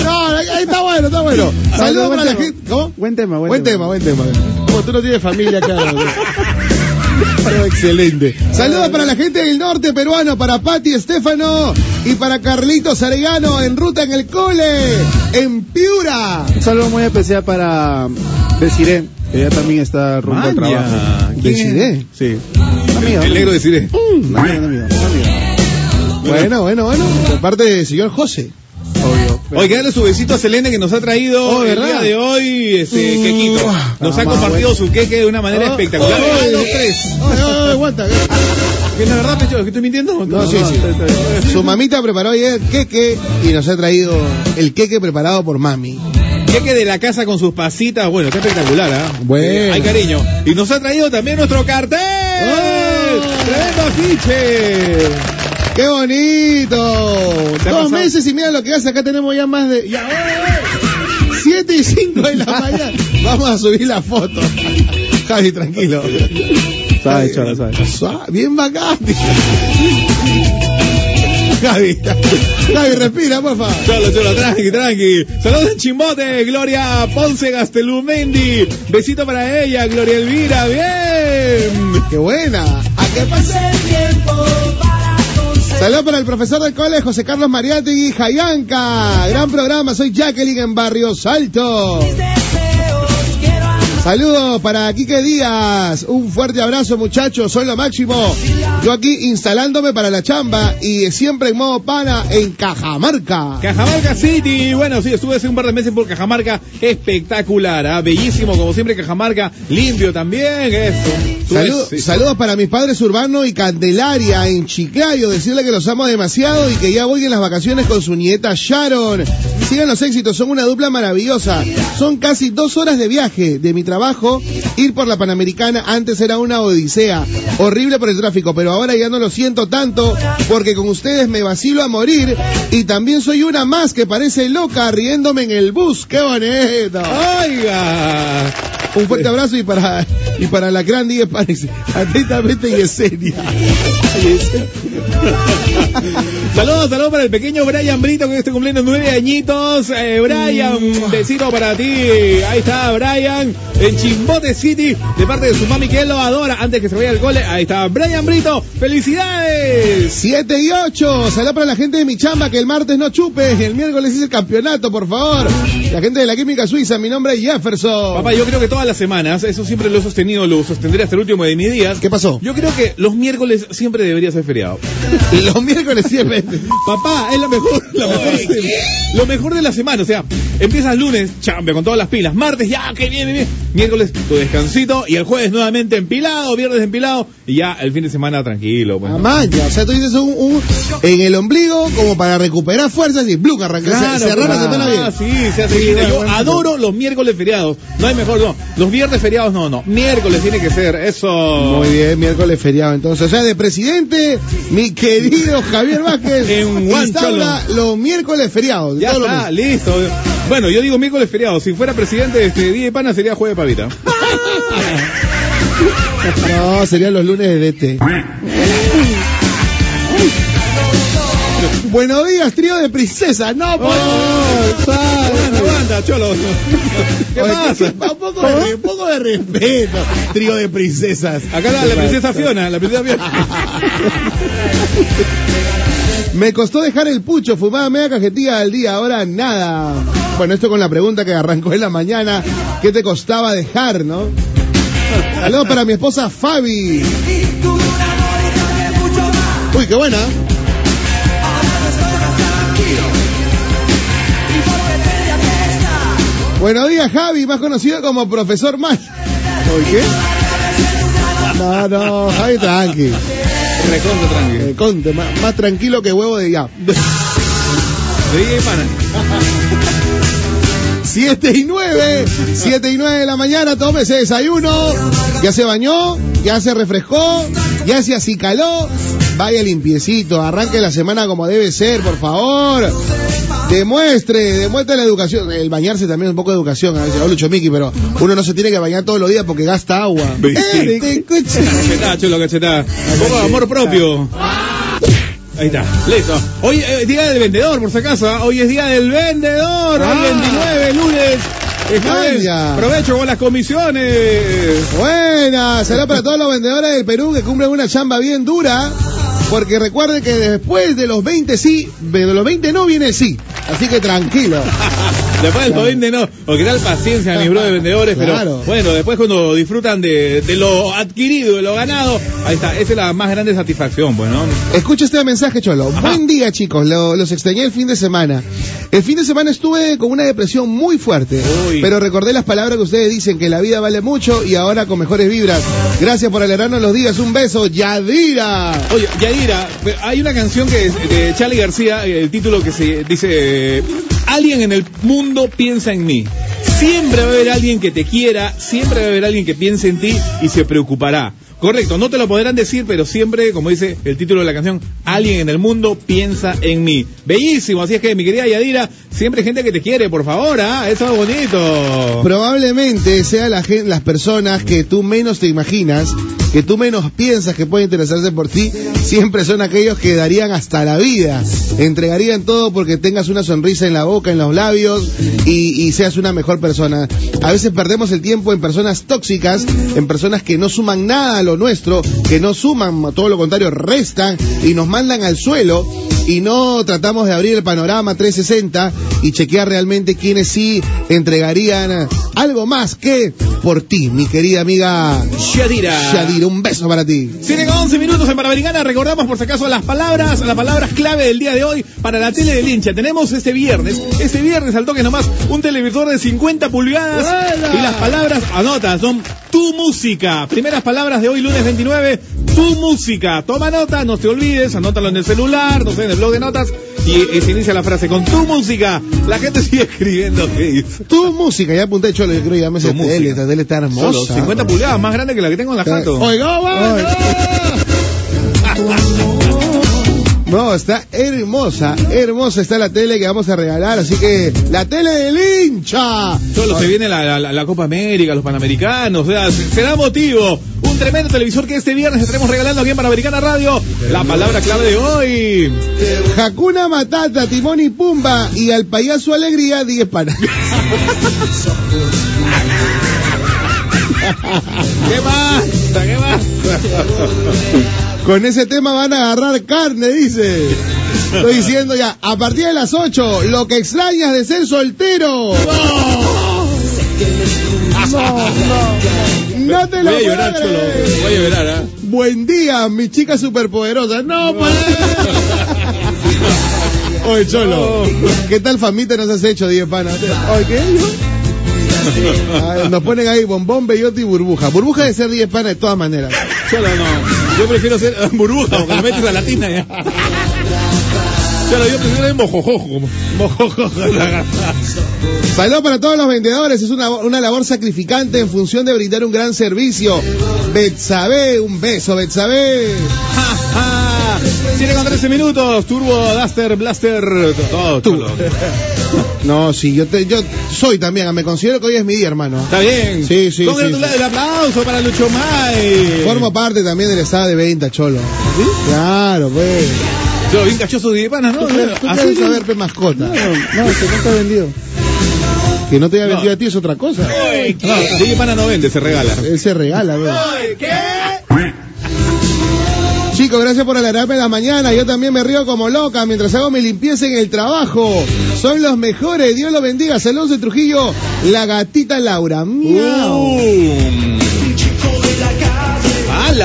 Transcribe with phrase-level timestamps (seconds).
[0.03, 1.51] No, ahí está bueno, está bueno.
[1.75, 2.69] Saludos para la gente.
[2.69, 2.91] ¿Cómo?
[2.97, 4.23] Buen tema, buen, Buen tema, buen tema.
[4.65, 5.77] Como tú no tienes familia acá.
[7.43, 8.35] Pero excelente.
[8.51, 11.73] Saludos para la gente del norte peruano, para Pati Estefano
[12.05, 14.93] y para Carlitos Arellano en ruta en el cole,
[15.33, 16.45] en Piura.
[16.55, 18.07] Un saludo muy especial para
[18.59, 20.95] Desiré, que ella también está rumbo al trabajo.
[21.37, 22.05] Decidé.
[22.13, 22.37] Sí.
[22.55, 23.23] Un amigo.
[23.23, 23.89] El negro decide.
[23.93, 25.29] Un amigo, un amigo, un amigo.
[26.25, 27.05] Bueno, bueno, bueno.
[27.29, 28.51] De parte del señor José.
[29.51, 32.75] Oye, dale su besito a Selene que nos ha traído Oh, el día de hoy,
[32.77, 33.23] este, Mm.
[33.23, 33.73] quequito.
[33.99, 36.19] Nos ha Ah, compartido su queque de una manera Oh, espectacular.
[36.21, 36.95] oh, Ah, los oh, tres.
[37.19, 37.25] oh,
[37.65, 38.05] oh, aguanta.
[38.97, 39.57] ¿Que es la verdad, Pecho?
[39.63, 40.25] ¿Que estoy mintiendo?
[40.25, 40.75] No, sí, sí.
[40.75, 41.51] está.
[41.51, 44.13] Su mamita preparó ayer queque y nos ha traído
[44.57, 45.99] el queque preparado por mami.
[46.51, 48.07] Queque de la casa con sus pasitas.
[48.09, 49.11] Bueno, está espectacular, ¿ah?
[49.23, 49.45] Bueno.
[49.45, 50.23] Eh, hay cariño.
[50.45, 51.99] Y nos ha traído también nuestro cartel.
[51.99, 53.45] Oh.
[53.45, 55.38] ¡Tremendo afiche!
[55.75, 57.57] ¡Qué bonito!
[57.63, 58.89] ¿Te ha Dos meses y mira lo que hace.
[58.89, 59.87] Acá tenemos ya más de.
[59.87, 60.59] Ya, ¡eh!
[61.43, 62.91] Siete y cinco de la mañana.
[63.23, 64.41] Vamos a subir la foto.
[65.27, 66.03] Javi, tranquilo.
[67.03, 67.71] Sabe, sabe.
[68.31, 68.97] Bien bacán.
[71.61, 71.97] Javi,
[72.73, 73.73] Javi, respira, por favor.
[73.85, 75.25] Cholo, cholo, tranqui, tranqui.
[75.43, 78.67] Saludos en Chimbote, Gloria Ponce Gastelumendi.
[78.89, 80.65] Besito para ella, Gloria Elvira.
[80.67, 82.03] Bien.
[82.09, 82.63] ¡Qué buena!
[82.97, 83.71] ¿A qué pasa?
[85.79, 89.27] Saludos para el profesor del cole, José Carlos Mariátegui, Jayanca.
[89.29, 91.99] Gran programa, soy Jacqueline en Barrio Salto.
[94.03, 96.05] Saludos para Quique Díaz.
[96.07, 97.51] Un fuerte abrazo, muchachos.
[97.51, 98.15] Soy lo máximo.
[98.83, 103.59] Yo aquí instalándome para la chamba y siempre en modo pana en Cajamarca.
[103.61, 104.73] Cajamarca City.
[104.73, 106.61] Bueno, sí, estuve hace un par de meses por Cajamarca.
[106.81, 108.01] Espectacular, ¿ah?
[108.01, 109.51] bellísimo, como siempre, Cajamarca.
[109.69, 111.53] Limpio también, eso.
[111.53, 111.99] Saludos, Sí.
[111.99, 115.29] saludos para mis padres Urbano y Candelaria en Chiclayo.
[115.29, 118.53] Decirle que los amo demasiado y que ya voy en las vacaciones con su nieta
[118.55, 119.23] Sharon.
[119.67, 121.63] Sigan los éxitos, son una dupla maravillosa.
[121.97, 124.39] Son casi dos horas de viaje de mi trabajo.
[124.77, 127.25] Ir por la Panamericana antes era una odisea.
[127.57, 130.15] Horrible por el tráfico, pero ahora ya no lo siento tanto
[130.47, 132.37] porque con ustedes me vacilo a morir.
[132.71, 136.05] Y también soy una más que parece loca riéndome en el bus.
[136.05, 137.01] ¡Qué bonito!
[137.41, 138.53] Oiga.
[138.95, 140.05] Un fuerte abrazo y para,
[140.39, 141.67] y para la gran Diez Panes.
[141.93, 143.35] Atentamente Yesenia.
[146.55, 149.91] Saludos, saludos para el pequeño Brian Brito que está cumpliendo nueve añitos.
[149.91, 151.83] Eh, Brian, un besito para ti.
[151.83, 156.57] Ahí está Brian en Chimbote City de parte de su mami que él lo adora
[156.59, 157.43] antes que se vaya al cole.
[157.43, 158.63] Ahí está Brian Brito.
[158.79, 160.13] ¡Felicidades!
[160.13, 161.31] 7 y 8.
[161.31, 163.51] Saludos para la gente de mi chamba que el martes no chupe.
[163.65, 165.47] El miércoles es el campeonato, por favor.
[165.91, 166.97] La gente de la Química Suiza.
[166.97, 168.15] Mi nombre es Jefferson.
[168.15, 171.15] Papá, yo creo que todas las semanas, eso siempre lo he sostenido, lo sostendré hasta
[171.15, 171.99] el último de mis días.
[171.99, 172.39] ¿Qué pasó?
[172.41, 174.79] Yo creo que los miércoles siempre debería ser feriado.
[175.43, 176.43] Los miércoles siempre.
[176.85, 180.03] Papá, es la mejor, la mejor se- lo mejor de la semana.
[180.03, 180.23] O sea,
[180.59, 182.33] empiezas lunes, chambia con todas las pilas.
[182.35, 183.47] Martes, ya, que bien, bien.
[183.73, 188.09] Miércoles tu descansito y el jueves nuevamente empilado, viernes empilado y ya el fin de
[188.09, 188.99] semana tranquilo.
[188.99, 189.17] pues, ¿no?
[189.17, 190.61] Amaya, o sea, tú dices un, un-
[191.03, 194.99] en el ombligo como para recuperar fuerzas y blum, arrancar, Claro, cerrar la semana bien.
[195.03, 195.93] Ah, sí, se hace Sí, bien.
[195.95, 196.31] bueno, Yo bueno.
[196.33, 197.77] adoro los miércoles feriados.
[197.99, 198.55] No hay mejor, no.
[198.77, 199.83] Los viernes feriados no, no.
[199.85, 201.27] Miércoles tiene que ser, eso.
[201.77, 202.93] Muy bien, miércoles feriado.
[202.93, 204.39] Entonces, o sea, de presidente,
[204.71, 208.99] mi querido Javier Vázquez En instaura los miércoles feriados.
[208.99, 209.93] Ya está, listo.
[210.49, 211.59] Bueno, yo digo miércoles feriado.
[211.59, 213.87] Si fuera presidente de este día de pana sería jueves de pavita.
[216.49, 217.99] No, serían los lunes de DT.
[221.91, 223.55] Buenos días, trío de princesas.
[223.55, 223.91] No, pues.
[224.87, 226.29] Aguanta, aguanta, cholo.
[227.33, 227.85] ¿Qué Oye, pasa?
[227.85, 229.97] Un poco, de, un poco de respeto,
[230.33, 231.43] trío de princesas.
[231.53, 233.31] Acá la, la princesa Fiona, la princesa Fiona.
[236.33, 239.93] Me costó dejar el pucho, fumaba media cajetilla al día, ahora nada.
[240.39, 242.41] Bueno, esto con la pregunta que arrancó en la mañana,
[242.81, 244.29] ¿qué te costaba dejar, no?
[245.41, 247.03] Saludos para mi esposa Fabi.
[249.77, 250.17] Uy, qué buena.
[256.61, 258.97] Buenos días, Javi, más conocido como profesor Mal.
[258.97, 260.01] ¿Por qué?
[261.57, 263.11] No, no, Javi, tranqui.
[263.91, 264.55] Recontra tranqui.
[264.55, 266.69] Eh, conte, más, más tranquilo que huevo de ya.
[266.77, 266.93] De
[268.61, 270.08] pana.
[271.09, 274.93] 7 y 9, 7 y 9 de la mañana, tome ese desayuno,
[275.41, 277.47] ya se bañó, ya se refrescó,
[277.87, 278.87] ya se acicaló,
[279.35, 282.93] vaya limpiecito, arranque la semana como debe ser, por favor.
[283.71, 285.51] Demuestre, demuestre la educación.
[285.51, 288.43] El bañarse también es un poco de educación, a veces, Lucho Miki, pero uno no
[288.43, 290.37] se tiene que bañar todos los días porque gasta agua.
[290.43, 291.23] Eh,
[292.19, 292.85] chulo, cachetada.
[293.13, 294.29] Un poco de amor propio.
[295.59, 296.39] Ahí está, listo.
[296.61, 298.29] Hoy es día del vendedor, por si acaso.
[298.29, 298.43] ¿ah?
[298.43, 300.01] Hoy es día del vendedor.
[300.01, 300.21] Hoy Ah.
[300.23, 301.39] 29, lunes.
[301.93, 302.47] Es jueves.
[302.77, 304.91] Provecho con las comisiones.
[304.97, 308.89] Buenas, saludos para todos los vendedores del Perú que cumplen una chamba bien dura.
[309.49, 313.37] Porque recuerden que después de los 20 sí, de los 20 no viene el sí.
[313.73, 314.61] Así que tranquilo.
[315.41, 316.29] Después del 20 no.
[316.45, 318.15] Porque tal paciencia, mis bro de vendedores.
[318.17, 318.61] Claro.
[318.65, 322.19] Pero bueno, después cuando disfrutan de, de lo adquirido, de lo ganado.
[322.45, 324.43] Ahí está, esa es la más grande satisfacción, pues, ¿no?
[324.75, 325.91] Escucha este mensaje, Cholo.
[325.91, 326.85] Buen día, chicos.
[326.87, 328.43] Lo- los extrañé el fin de semana.
[328.91, 331.41] El fin de semana estuve con una depresión muy fuerte.
[331.69, 331.79] Uy.
[331.81, 334.99] Pero recordé las palabras que ustedes dicen, que la vida vale mucho y ahora con
[334.99, 335.61] mejores vibras.
[336.01, 337.17] Gracias por alegrarnos los días.
[337.19, 338.71] Un beso, Yadira.
[338.93, 339.67] Oye, Yadira,
[340.01, 343.83] hay una canción que es de Charlie García, el título que se dice
[344.29, 346.23] Alguien en el mundo piensa en mí.
[346.79, 349.89] Siempre va a haber alguien que te quiera, siempre va a haber alguien que piense
[349.89, 351.33] en ti y se preocupará.
[351.59, 354.79] Correcto, no te lo podrán decir, pero siempre, como dice el título de la canción,
[355.03, 357.05] alguien en el mundo piensa en mí.
[357.25, 360.61] Bellísimo, así es que mi querida Yadira, siempre hay gente que te quiere, por favor,
[360.61, 360.89] ¿ah?
[360.89, 362.21] Eso es bonito.
[362.23, 366.15] Probablemente sea la las personas que tú menos te imaginas,
[366.51, 368.71] que tú menos piensas que pueden interesarse por ti,
[369.03, 371.43] siempre son aquellos que darían hasta la vida,
[371.77, 375.09] entregarían todo porque tengas una sonrisa en la boca, en los labios
[375.45, 377.07] y, y seas una mejor persona.
[377.41, 381.43] A veces perdemos el tiempo en personas tóxicas, en personas que no suman nada a
[381.43, 385.85] lo nuestro, que no suman, todo lo contrario, restan y nos mandan al suelo
[386.29, 388.91] y no tratamos de abrir el panorama 360
[389.23, 395.25] y chequear realmente quienes sí entregarían algo más que por ti, mi querida amiga
[395.55, 396.13] Yadira.
[396.13, 396.45] Shadira.
[396.45, 397.31] Un beso para ti.
[397.45, 398.83] Tiene 11 minutos en Panamericana.
[398.83, 402.31] Recordamos por si acaso las palabras, las palabras clave del día de hoy para la
[402.31, 402.93] tele del hincha.
[402.93, 407.25] Tenemos este viernes, este viernes al toque nomás, un televisor de 50 pulgadas.
[407.73, 410.47] Y las palabras, anota, son tu música.
[410.47, 412.19] Primeras palabras de hoy, lunes 29,
[412.55, 413.43] tu música.
[413.45, 416.39] Toma nota, no te olvides, anótalo en el celular, no sé, en el blog de
[416.39, 416.67] notas.
[417.05, 419.01] Y, y se inicia la frase con tu música.
[419.27, 421.03] La gente sigue escribiendo, ¿qué dice?
[421.05, 422.93] Tu música, ya apunté, Cholo, yo creo que ya me música.
[423.03, 424.11] tele, esta tele está hermosa.
[424.13, 426.19] Solo 50 pulgadas, más grande que la que tengo en la jato.
[426.19, 427.01] Oiga, vamos.
[430.45, 435.11] No, está hermosa, hermosa está la tele que vamos a regalar, así que la tele
[435.11, 436.39] del hincha.
[436.55, 440.59] Solo se viene la- la Copa América, los Panamericanos, o sea, será motivo.
[440.99, 443.81] Un tremendo televisor que este viernes estaremos regalando aquí en Panamericana Radio.
[444.11, 445.71] La palabra clave de hoy.
[446.37, 450.37] Hakuna Matata, Timón y Pumba y al payaso Alegría, 10 panas.
[450.37, 450.47] ¿Qué
[455.21, 455.63] más?
[455.93, 456.41] ¿Qué más?
[458.25, 460.65] Con ese tema van a agarrar carne, dice.
[461.33, 465.53] Estoy diciendo ya, a partir de las 8, lo que extrañas de ser soltero.
[468.11, 469.48] No
[469.89, 470.65] te lo Voy a llorar, cholo.
[470.67, 471.21] creer.
[471.21, 471.83] Voy a llorar, ¿ah?
[472.03, 474.21] Buen día, mi chica superpoderosa.
[474.23, 474.73] No, pues.
[477.27, 478.03] Oye, Cholo,
[478.47, 480.15] ¿qué tal famita nos has hecho, 10 panas?
[480.55, 480.79] Oye, ¿qué?
[482.55, 484.69] Ah, Nos ponen ahí bombón, bellota y burbuja.
[484.69, 486.31] Burbuja de ser 10 panas de todas maneras.
[486.71, 487.05] Cholo, no.
[487.59, 489.85] Yo prefiero ser burbuja, porque le metes a la tina ya.
[491.69, 492.87] Cholo, yo ser mojojojo.
[492.87, 493.91] como- Mojojojo.
[495.55, 496.81] Saludos para todos los vendedores.
[496.81, 500.19] Es una, una labor sacrificante en función de brindar un gran servicio.
[500.73, 502.87] Betsabe, un beso, Betsabe.
[504.77, 507.21] Siete con 13 minutos, Turbo, Duster, Blaster,
[507.69, 508.27] todo, cholo.
[509.43, 510.41] No, sí, yo, te, yo
[510.73, 511.33] soy también.
[511.35, 512.59] Me considero que hoy es mi día, hermano.
[512.61, 513.25] Está bien.
[513.27, 514.17] Sí, sí, Congratula- sí, sí.
[514.19, 516.21] El aplauso para Lucho May.
[516.23, 518.19] Formo parte también del estado de venta, cholo.
[518.87, 519.85] Claro, pues.
[520.53, 521.67] Yo, bien cachoso de pana, ¿no?
[521.67, 523.25] ¿Tú Así saber, pe, mascota?
[523.25, 524.67] No, no, que no está vendido.
[525.89, 526.33] Que no te haya No.
[526.35, 527.21] vendido a ti es otra cosa.
[527.23, 529.33] No, DJ Pana no vende, se regala.
[529.43, 530.31] Él se regala, güey.
[530.77, 530.89] ¿Qué?
[533.35, 534.91] Chicos, gracias por alegrarme la mañana.
[534.93, 538.11] Yo también me río como loca mientras hago mi limpieza en el trabajo.
[538.61, 539.55] Son los mejores.
[539.55, 540.19] Dios los bendiga.
[540.19, 541.13] Saludos de Trujillo.
[541.45, 542.65] La gatita Laura.
[542.65, 543.37] Miau.
[543.59, 544.38] Um.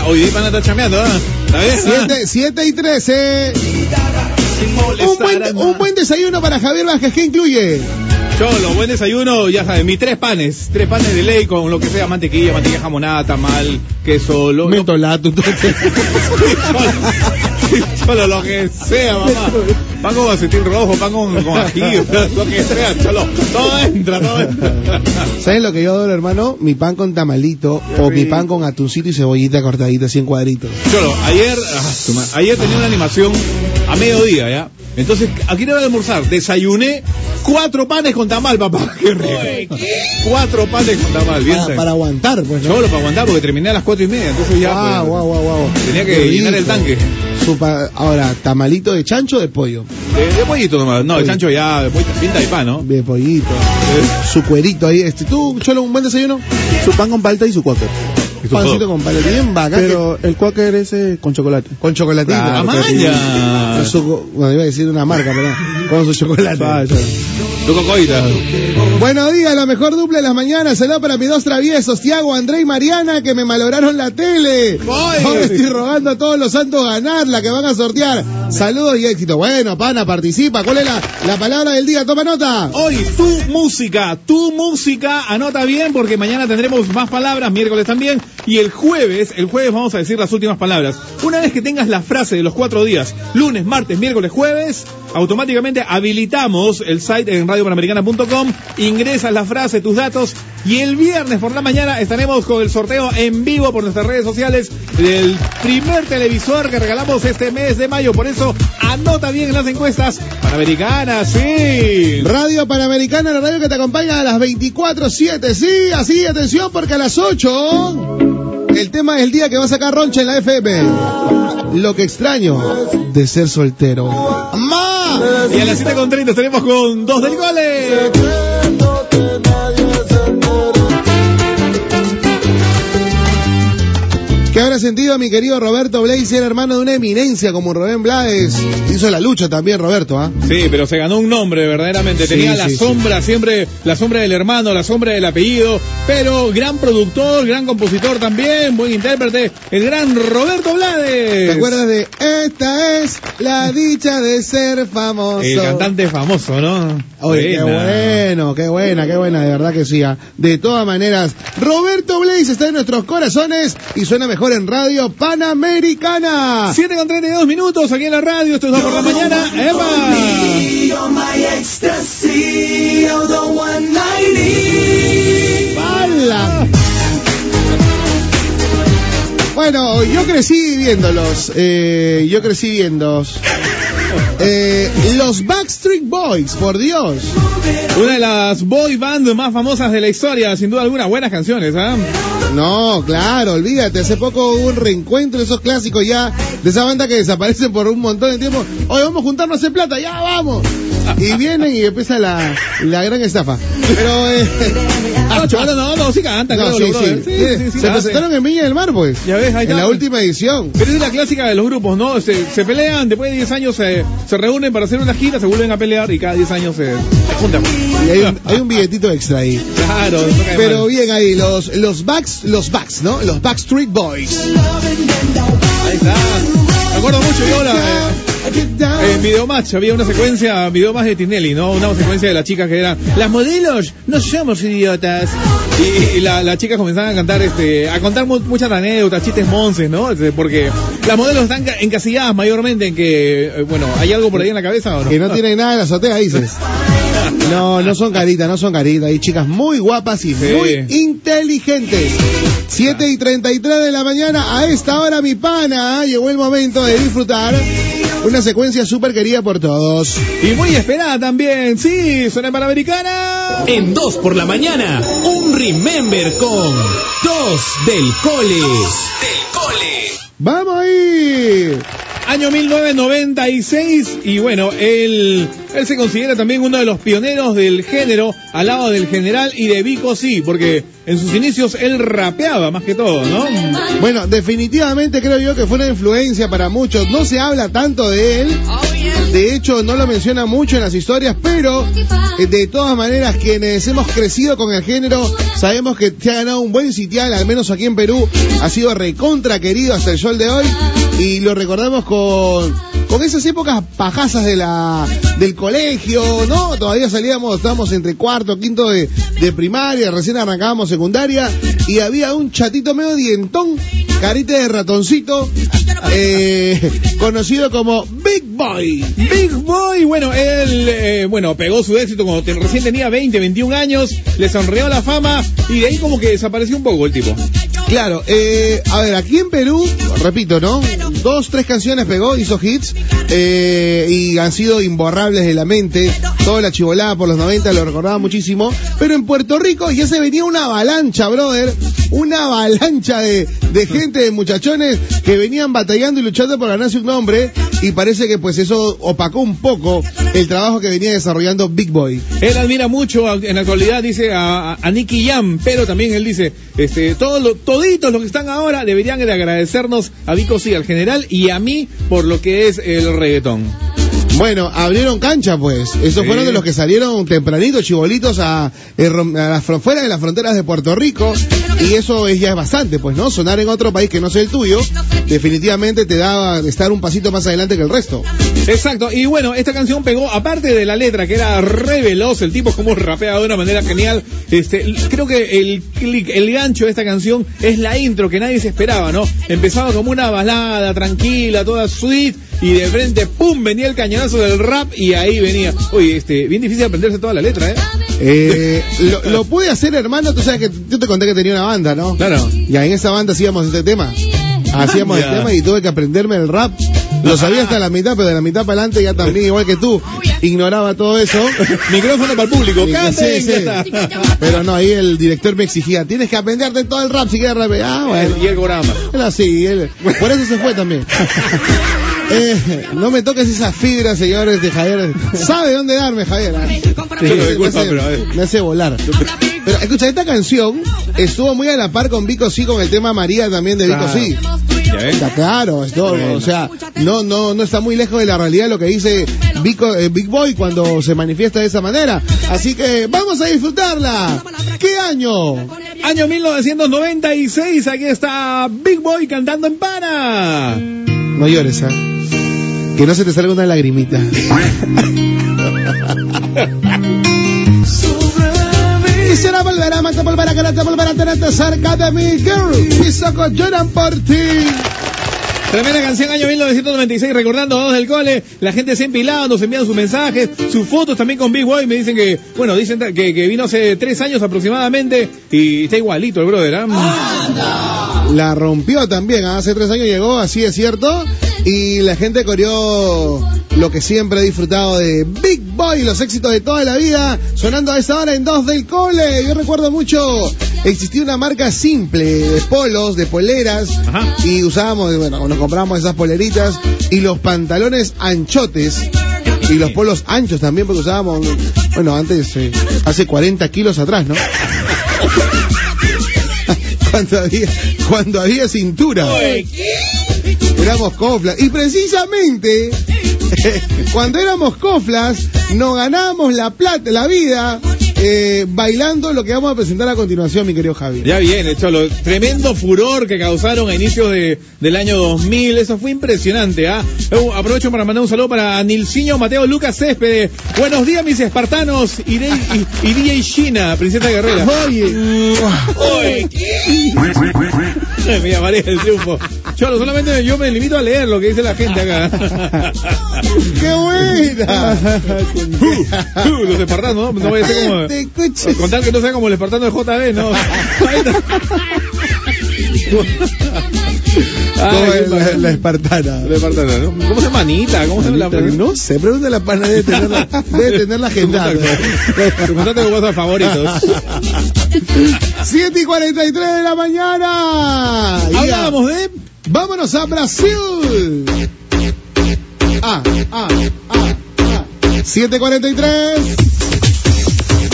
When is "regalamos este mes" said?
106.79-107.77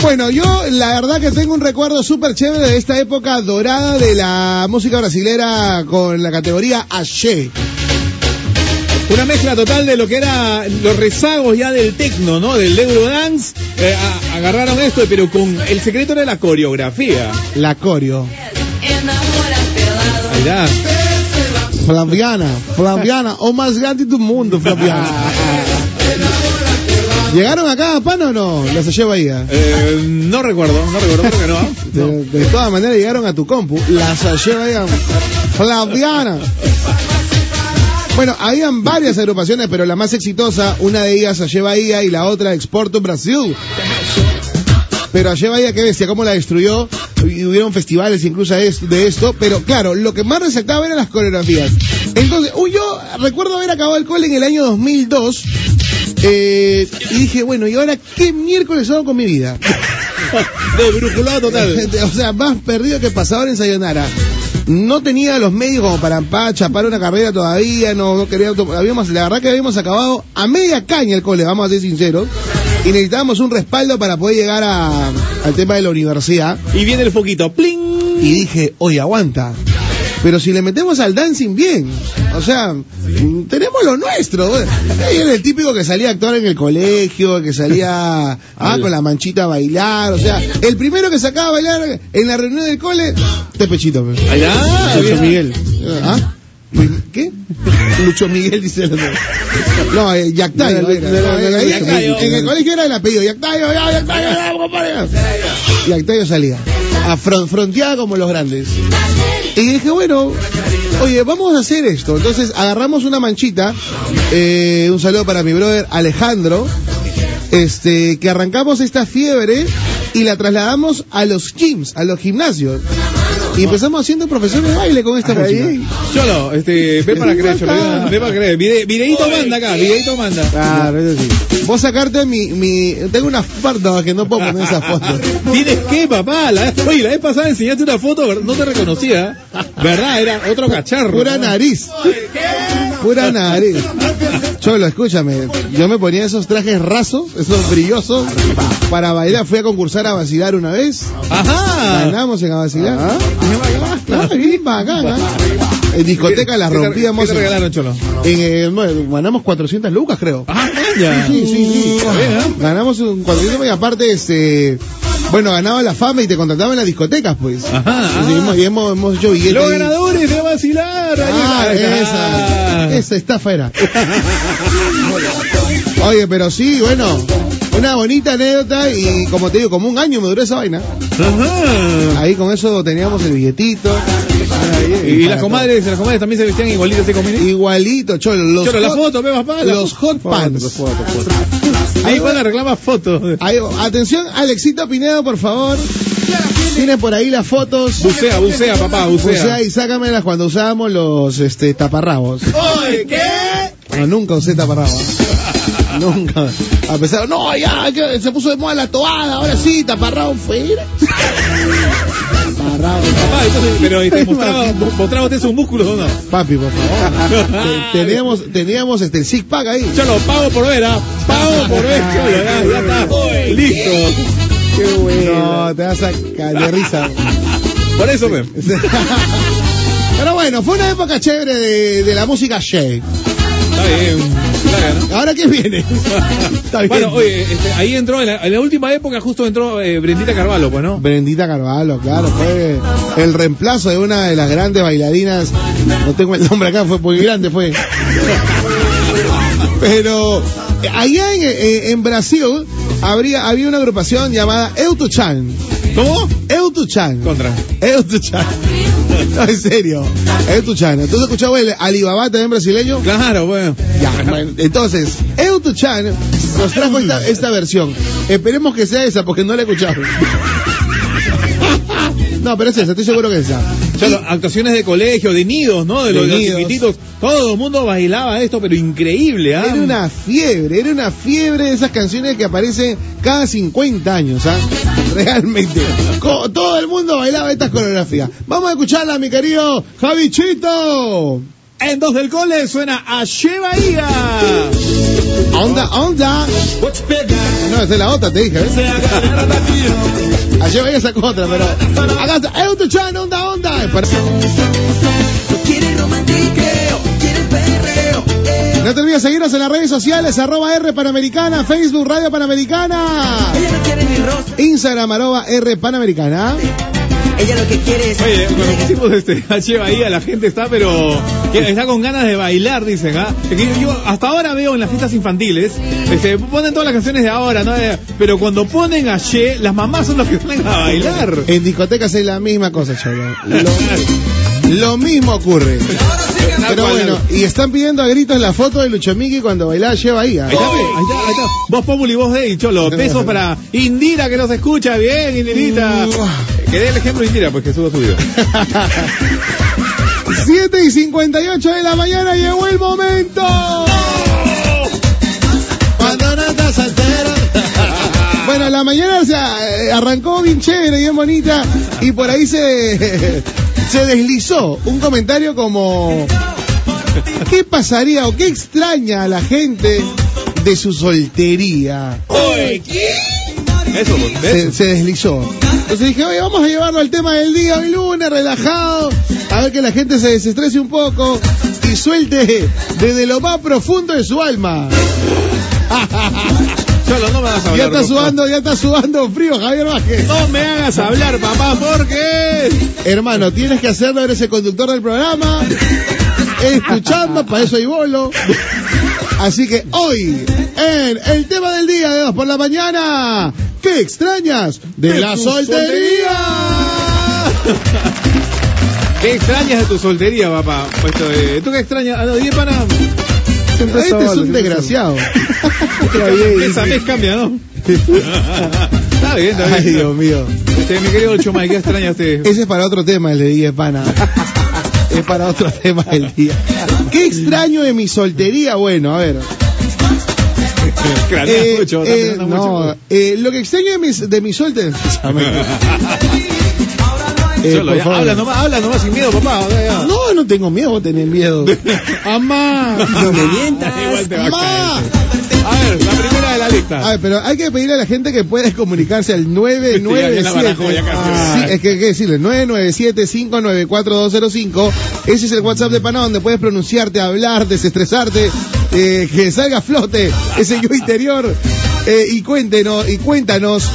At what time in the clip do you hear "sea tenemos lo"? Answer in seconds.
82.41-83.97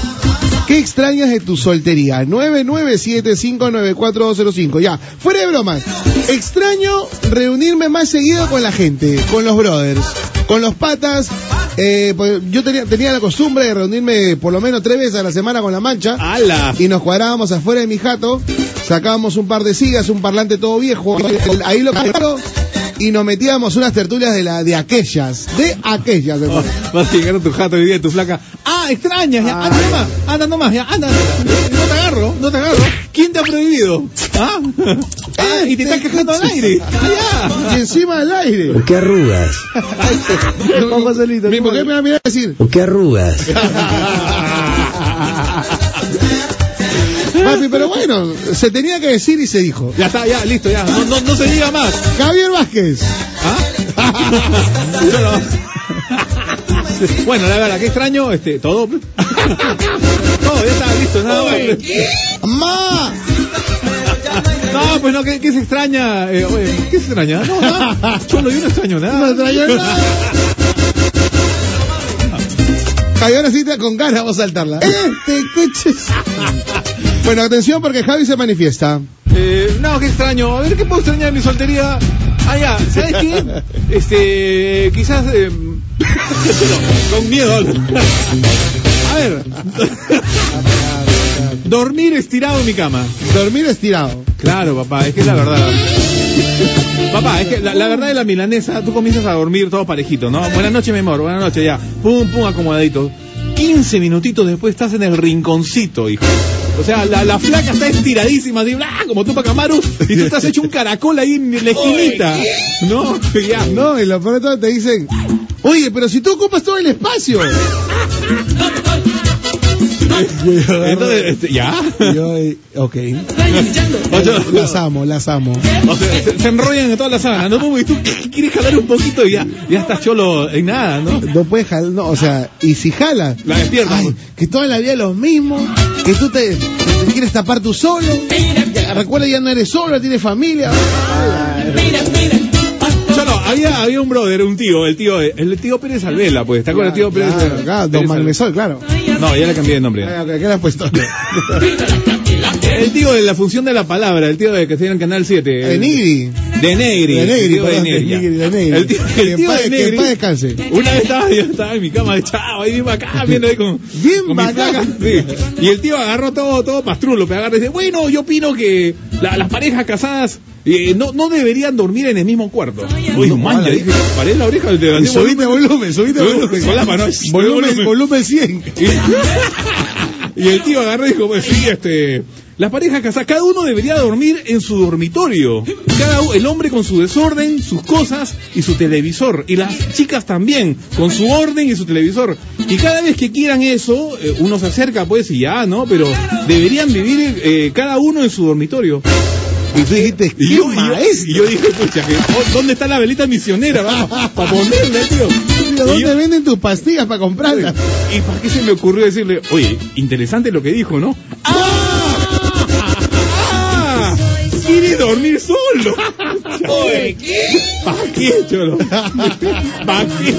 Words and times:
¿Qué 0.66 0.78
extrañas 0.78 1.30
de 1.30 1.40
tu 1.40 1.56
soltería? 1.56 2.24
997-594-205. 2.24 4.80
Ya, 4.80 4.98
fuera 4.98 5.40
de 5.40 5.46
bromas. 5.46 5.82
Extraño 6.28 7.06
reunirme 7.30 7.88
más 7.88 8.08
seguido 8.08 8.48
con 8.48 8.62
la 8.62 8.72
gente, 8.72 9.20
con 9.30 9.44
los 9.44 9.56
brothers, 9.56 10.04
con 10.48 10.60
los 10.60 10.74
patas. 10.74 11.28
Eh, 11.76 12.14
pues 12.16 12.42
yo 12.50 12.64
tenía, 12.64 12.84
tenía 12.84 13.12
la 13.12 13.20
costumbre 13.20 13.66
de 13.66 13.74
reunirme 13.74 14.34
por 14.36 14.52
lo 14.52 14.60
menos 14.60 14.82
tres 14.82 14.98
veces 14.98 15.14
a 15.16 15.22
la 15.22 15.30
semana 15.30 15.60
con 15.60 15.70
la 15.72 15.78
mancha. 15.78 16.16
¡Hala! 16.18 16.74
Y 16.78 16.88
nos 16.88 17.02
cuadrábamos 17.02 17.52
afuera 17.52 17.82
de 17.82 17.86
mi 17.86 17.98
jato, 17.98 18.42
sacábamos 18.86 19.36
un 19.36 19.46
par 19.46 19.62
de 19.62 19.72
sigas, 19.74 20.08
un 20.08 20.20
parlante 20.20 20.58
todo 20.58 20.80
viejo, 20.80 21.16
ahí 21.64 21.82
lo 21.82 21.92
y 22.98 23.10
nos 23.10 23.24
metíamos 23.24 23.76
unas 23.76 23.92
tertulias 23.92 24.34
de 24.34 24.42
la 24.42 24.64
de 24.64 24.74
aquellas, 24.74 25.46
de 25.56 25.76
aquellas, 25.82 26.40
hermano. 26.40 26.64
Vas 26.92 27.10
a 27.10 27.16
llegar 27.16 27.36
a 27.36 27.40
tu 27.40 27.52
jato 27.52 27.76
hoy 27.76 27.86
día, 27.86 28.00
tu 28.00 28.10
flaca. 28.10 28.40
¡Ah, 28.64 28.86
extrañas! 28.90 29.44
Ya, 29.44 29.62
anda 29.62 29.80
nomás, 29.80 30.08
anda 30.26 30.46
nomás, 30.46 30.72
ya, 30.72 30.84
anda. 30.84 31.08
No 31.08 31.86
te 31.86 31.92
agarro, 31.92 32.34
no 32.40 32.50
te 32.50 32.56
agarro. 32.56 32.84
¿Quién 33.12 33.32
te 33.32 33.38
ha 33.38 33.42
prohibido? 33.42 34.04
¿Ah? 34.34 34.60
Ah, 35.38 35.66
y 35.66 35.76
te 35.76 35.82
estás 35.82 36.00
quejando 36.00 36.32
al 36.32 36.42
aire. 36.44 36.80
¡Ah, 36.82 37.74
Y 37.76 37.80
encima 37.80 38.20
del 38.20 38.32
aire. 38.32 38.72
¿Por 38.72 38.84
qué 38.86 38.96
arrugas? 38.96 39.54
Solito. 41.16 41.48
Mi 41.48 41.60
mujer 41.60 41.84
me 41.84 41.92
va 41.92 41.98
a 41.98 42.02
mirar 42.02 42.20
y 42.24 42.28
decir, 42.28 42.54
¿Por 42.56 42.70
qué 42.70 42.82
arrugas? 42.82 43.36
papi, 47.54 47.68
pero 47.68 47.88
bueno, 47.88 48.32
se 48.54 48.70
tenía 48.70 49.00
que 49.00 49.08
decir 49.08 49.40
y 49.40 49.46
se 49.46 49.58
dijo. 49.58 49.92
ya? 49.96 50.06
Está, 50.06 50.26
ya, 50.26 50.44
listo, 50.44 50.70
ya. 50.70 50.84
No, 50.84 51.04
no, 51.04 51.20
no 51.20 51.36
se 51.36 51.46
diga 51.46 51.70
más. 51.70 51.92
Javier 52.18 52.50
Vázquez. 52.50 53.00
¿Ah? 53.42 53.56
Bueno, 57.26 57.46
la 57.48 57.58
verdad, 57.58 57.78
qué 57.78 57.86
extraño, 57.86 58.32
este, 58.32 58.58
todo. 58.58 58.86
todo, 58.88 58.98
ya 60.64 60.72
está 60.72 60.94
listo, 60.94 61.22
nada 61.22 61.42
más. 61.44 61.60
¡Ma! 62.42 63.12
No, 64.72 65.00
pues 65.00 65.12
no, 65.12 65.22
¿qué, 65.24 65.40
qué 65.40 65.52
se 65.52 65.58
extraña? 65.60 66.30
Eh, 66.32 66.44
oye, 66.44 66.74
¿Qué 66.90 66.98
se 66.98 67.06
extraña? 67.06 67.42
No, 67.44 67.60
nada. 67.60 68.20
Cholo, 68.26 68.50
yo 68.50 68.60
no 68.60 68.66
extraño 68.66 69.00
nada. 69.00 69.18
No 69.18 69.26
extraño 69.28 69.68
nada. 69.76 69.96
Javi, 73.26 73.36
ahora 73.36 73.50
sí 73.50 73.64
te- 73.64 73.78
con 73.78 73.96
ganas 73.96 74.20
vamos 74.20 74.38
a 74.38 74.42
saltarla. 74.42 74.78
Este 75.26 75.42
coche. 75.54 75.90
Bueno, 77.24 77.42
atención 77.42 77.82
porque 77.82 78.04
Javi 78.04 78.24
se 78.24 78.36
manifiesta. 78.36 79.00
Eh, 79.34 79.78
no, 79.80 79.98
qué 79.98 80.06
extraño. 80.06 80.58
A 80.58 80.60
ver, 80.60 80.76
¿qué 80.76 80.84
puedo 80.84 81.00
extrañar 81.00 81.32
de 81.32 81.38
mi 81.40 81.42
soltería? 81.42 81.98
Ah, 82.46 82.56
ya, 82.56 82.78
¿sabes 82.78 83.16
qué? 83.20 83.62
Este, 83.90 84.92
quizás... 84.94 85.24
eh, 85.34 85.50
no, 85.50 87.16
con 87.16 87.28
miedo. 87.28 87.52
A 89.10 89.14
ver. 89.16 89.44
Dormir 91.64 92.12
estirado 92.12 92.60
en 92.60 92.66
mi 92.66 92.74
cama. 92.74 93.04
Dormir 93.34 93.66
estirado. 93.66 94.22
Claro, 94.38 94.76
papá, 94.76 95.08
es 95.08 95.14
que 95.14 95.20
es 95.22 95.26
la 95.26 95.34
verdad. 95.34 95.68
Papá, 97.16 97.40
es 97.40 97.48
que 97.48 97.60
la, 97.60 97.74
la 97.74 97.88
verdad 97.88 98.08
de 98.08 98.14
la 98.14 98.24
milanesa, 98.24 98.84
tú 98.84 98.92
comienzas 98.92 99.24
a 99.24 99.32
dormir 99.32 99.70
todo 99.70 99.86
parejito, 99.86 100.30
¿no? 100.30 100.38
Buenas 100.50 100.70
noches, 100.70 100.92
mi 100.92 101.00
amor, 101.00 101.22
buenas 101.22 101.40
noches, 101.40 101.64
ya. 101.64 101.80
Pum, 102.02 102.28
pum, 102.28 102.44
acomodadito. 102.44 103.10
15 103.56 104.00
minutitos 104.00 104.46
después 104.46 104.72
estás 104.72 104.92
en 104.92 105.02
el 105.02 105.16
rinconcito, 105.16 106.10
hijo. 106.10 106.26
O 106.78 106.84
sea, 106.84 107.06
la, 107.06 107.24
la 107.24 107.38
flaca 107.38 107.72
está 107.72 107.86
estiradísima, 107.86 108.60
así, 108.60 108.74
¡bla! 108.74 108.90
como 109.08 109.24
tú 109.24 109.32
Pacamaru, 109.32 109.80
y 110.06 110.14
tú 110.14 110.24
estás 110.24 110.44
hecho 110.44 110.60
un 110.60 110.68
caracol 110.68 111.18
ahí 111.18 111.36
en 111.36 111.64
la 111.64 111.70
esquinita. 111.70 112.36
¿No? 112.82 113.18
Ya. 113.48 113.64
No, 113.64 113.98
y 113.98 114.04
de 114.04 114.18
todo 114.18 114.58
te 114.58 114.66
dicen, 114.66 115.08
oye, 115.62 115.90
pero 115.90 116.10
si 116.10 116.20
tú 116.20 116.32
ocupas 116.32 116.62
todo 116.62 116.76
el 116.76 116.84
espacio. 116.84 117.40
Entonces, 120.86 121.24
este, 121.26 121.52
¿ya? 121.52 121.74
Yo, 122.14 122.36
eh, 122.36 122.56
ok. 122.76 122.96
Las 124.52 124.74
amo, 124.74 125.04
las 125.04 125.28
amo. 125.28 125.52
O 125.88 125.96
sea, 125.96 126.22
se, 126.24 126.38
se 126.38 126.48
enrollan 126.48 126.90
en 126.90 126.96
toda 126.96 127.10
la 127.10 127.18
sábana, 127.18 127.48
¿no? 127.48 127.78
Y 127.78 127.84
tú 127.84 127.96
¿qué- 128.02 128.30
quieres 128.30 128.52
jalar 128.52 128.76
un 128.78 128.86
poquito 128.86 129.26
y 129.26 129.32
ya, 129.32 129.46
ya 129.68 129.80
estás 129.80 130.00
cholo 130.00 130.48
en 130.50 130.66
nada, 130.66 131.00
¿no? 131.00 131.20
No 131.20 131.44
puedes 131.44 131.66
jalar, 131.66 131.90
no, 131.90 132.06
o 132.08 132.16
sea, 132.16 132.50
y 132.62 132.74
si 132.74 132.90
jalas, 132.90 133.36
La 133.44 133.58
despiertas. 133.58 134.00
ay, 134.00 134.14
que 134.36 134.46
toda 134.46 134.66
la 134.66 134.78
vida 134.78 134.92
es 134.92 134.98
lo 134.98 135.14
mismo, 135.14 135.58
que 136.04 136.14
tú 136.14 136.28
te, 136.30 136.56
te 136.56 137.12
quieres 137.12 137.32
tapar 137.32 137.60
tú 137.60 137.72
solo. 137.74 138.06
Ya, 138.74 138.94
recuerda, 138.94 139.26
ya 139.26 139.40
no 139.40 139.48
eres 139.50 139.68
solo, 139.68 140.00
tienes 140.00 140.20
familia. 140.22 140.70
Cholo, 143.14 143.30
había, 143.46 143.82
había 143.82 144.00
un 144.02 144.08
brother, 144.08 144.42
un 144.42 144.56
tío, 144.56 144.86
el 144.86 144.96
tío, 144.96 145.20
el 145.20 145.58
tío 145.58 145.78
Pérez 145.80 146.04
Alvela, 146.04 146.44
pues, 146.44 146.64
¿te 146.64 146.70
acuerdas 146.72 146.94
del 146.94 147.02
tío 147.04 147.10
Pérez? 147.10 147.34
Claro, 147.34 147.56
claro, 147.64 147.88
Don 147.88 148.52
claro. 148.52 148.80
No, 149.20 149.36
ya 149.36 149.46
le 149.46 149.54
cambié 149.54 149.74
de 149.74 149.80
nombre. 149.80 150.04
Ah, 150.04 150.24
¿Qué 150.26 150.38
le 150.38 150.52
has 150.52 150.60
puesto? 150.60 150.90
El 152.78 152.92
tío 152.92 153.12
de 153.12 153.22
la 153.22 153.34
función 153.34 153.64
de 153.64 153.72
la 153.72 153.84
palabra, 153.84 154.28
el 154.28 154.36
tío 154.36 154.52
de 154.52 154.68
que 154.68 154.74
está 154.74 154.86
en 154.86 154.98
Canal 154.98 155.24
7. 155.24 155.50
De 155.50 155.78
Nigri. 155.78 156.30
De 156.60 156.76
Negri. 156.76 157.14
De 157.14 157.22
el 157.22 157.28
Negri, 157.28 157.48
tío 157.48 157.64
perdón, 157.64 157.84
de 157.84 157.90
Negri, 157.90 158.08
ya. 158.08 158.20
De 158.20 158.50
Negri. 158.50 158.70
El 158.78 158.86
tío, 158.86 158.98
el 159.18 159.36
tío 159.36 159.50
de 159.52 159.70
Negri. 159.70 159.96
descanse. 159.98 160.56
Una 160.70 160.90
vez 160.92 161.02
estaba, 161.02 161.30
yo 161.30 161.42
estaba 161.42 161.74
en 161.74 161.82
mi 161.82 161.90
cama, 161.90 162.22
chao, 162.22 162.62
ahí 162.62 162.72
bien 162.72 162.84
bacán, 162.84 163.26
viendo 163.28 163.46
ahí 163.48 163.56
con. 163.56 163.78
Bien 164.02 164.18
con 164.20 164.28
mi 164.28 164.34
bacán. 164.34 164.72
flaca, 164.72 164.86
sí. 165.00 165.24
Y 165.62 165.68
el 165.68 165.80
tío 165.80 165.96
agarró 165.98 166.32
todo, 166.32 166.62
todo 166.64 166.82
pastrulo, 166.82 167.26
pero 167.26 167.40
agarra 167.40 167.56
y 167.56 167.60
dice, 167.60 167.70
bueno, 167.70 168.08
yo 168.08 168.20
opino 168.20 168.54
que 168.54 168.94
la- 169.20 169.36
las 169.36 169.48
parejas 169.48 169.84
casadas 169.84 170.38
eh, 170.64 170.94
no, 170.96 171.12
no 171.12 171.28
deberían 171.28 171.76
dormir 171.76 172.06
en 172.06 172.16
el 172.18 172.24
mismo 172.24 172.50
cuarto. 172.50 172.84
Uy, 173.16 173.28
No, 173.28 173.36
man, 173.36 173.58
ala. 173.58 173.70
dije, 173.70 173.90
paré 174.16 174.34
la 174.34 174.46
oreja 174.46 174.68
del 174.72 174.80
de 174.80 175.00
Y 175.00 175.06
subiste 175.06 175.46
volumen, 175.46 175.92
subiste 175.94 176.20
volumen. 176.22 176.60
Solapa, 176.62 176.96
¿no? 176.96 177.06
Volumen, 177.30 177.84
volumen 177.84 178.24
100. 178.24 178.64
Y, 180.36 180.40
y 180.44 180.48
el 180.48 180.62
tío 180.62 180.80
agarró 180.80 181.06
y 181.06 181.10
dijo, 181.10 181.28
pues 181.28 181.44
sí, 181.44 181.68
este, 181.68 182.22
las 182.58 182.70
parejas 182.70 183.02
casadas, 183.02 183.26
cada 183.26 183.42
uno 183.44 183.62
debería 183.64 183.98
dormir 183.98 184.42
en 184.46 184.60
su 184.62 184.78
dormitorio. 184.78 185.62
Cada 185.98 186.20
el 186.34 186.46
hombre 186.46 186.70
con 186.70 186.84
su 186.84 187.00
desorden, 187.00 187.62
sus 187.62 187.82
cosas 187.82 188.34
y 188.54 188.62
su 188.62 188.74
televisor. 188.74 189.44
Y 189.46 189.56
las 189.56 189.92
chicas 189.94 190.24
también, 190.24 190.76
con 190.96 191.10
su 191.10 191.28
orden 191.30 191.68
y 191.68 191.76
su 191.76 191.84
televisor. 191.84 192.36
Y 192.68 192.76
cada 192.76 193.02
vez 193.02 193.16
que 193.16 193.30
quieran 193.30 193.62
eso, 193.62 194.16
eh, 194.22 194.36
uno 194.38 194.58
se 194.58 194.66
acerca 194.66 195.04
pues 195.04 195.30
y 195.30 195.40
ya, 195.40 195.66
¿no? 195.66 195.84
Pero 195.86 196.08
deberían 196.48 196.90
vivir 196.92 197.40
eh, 197.44 197.70
cada 197.74 197.98
uno 197.98 198.22
en 198.22 198.30
su 198.30 198.46
dormitorio. 198.46 199.02
Y 199.78 199.82
tú 199.82 199.94
dijiste, 199.94 200.30
¿qué 200.30 200.36
y 200.44 200.56
yo- 200.56 200.68
maestro? 200.68 201.30
y 201.30 201.34
yo 201.34 201.44
dije, 201.46 201.68
pucha, 201.78 202.02
oh, 202.38 202.42
¿dónde 202.54 202.72
está 202.72 202.88
la 202.88 202.98
velita 202.98 203.26
misionera? 203.26 203.82
Para 204.08 204.50
ponerle, 204.50 205.00
tío. 205.10 205.28
¿De 205.28 205.72
Y 205.72 205.74
¿Dónde 205.76 206.00
yo- 206.00 206.16
venden 206.16 206.44
tus 206.44 206.58
pastillas 206.58 207.04
para 207.04 207.20
comprarlas? 207.20 207.74
¿Y 208.16 208.20
para 208.22 208.40
qué 208.40 208.48
se 208.48 208.62
me 208.62 208.72
ocurrió 208.72 209.04
decirle, 209.04 209.42
oye, 209.50 209.76
interesante 209.96 210.50
lo 210.50 210.62
que 210.62 210.72
dijo, 210.72 210.98
¿no? 210.98 211.14
Dormir 215.08 215.40
solo! 215.40 215.96
Oye, 216.68 217.16
¿qué? 217.20 217.60
¿Para 217.84 218.02
qué, 218.12 218.46
cholo? 218.48 218.78
¿Para 219.86 220.06
qué? 220.06 220.34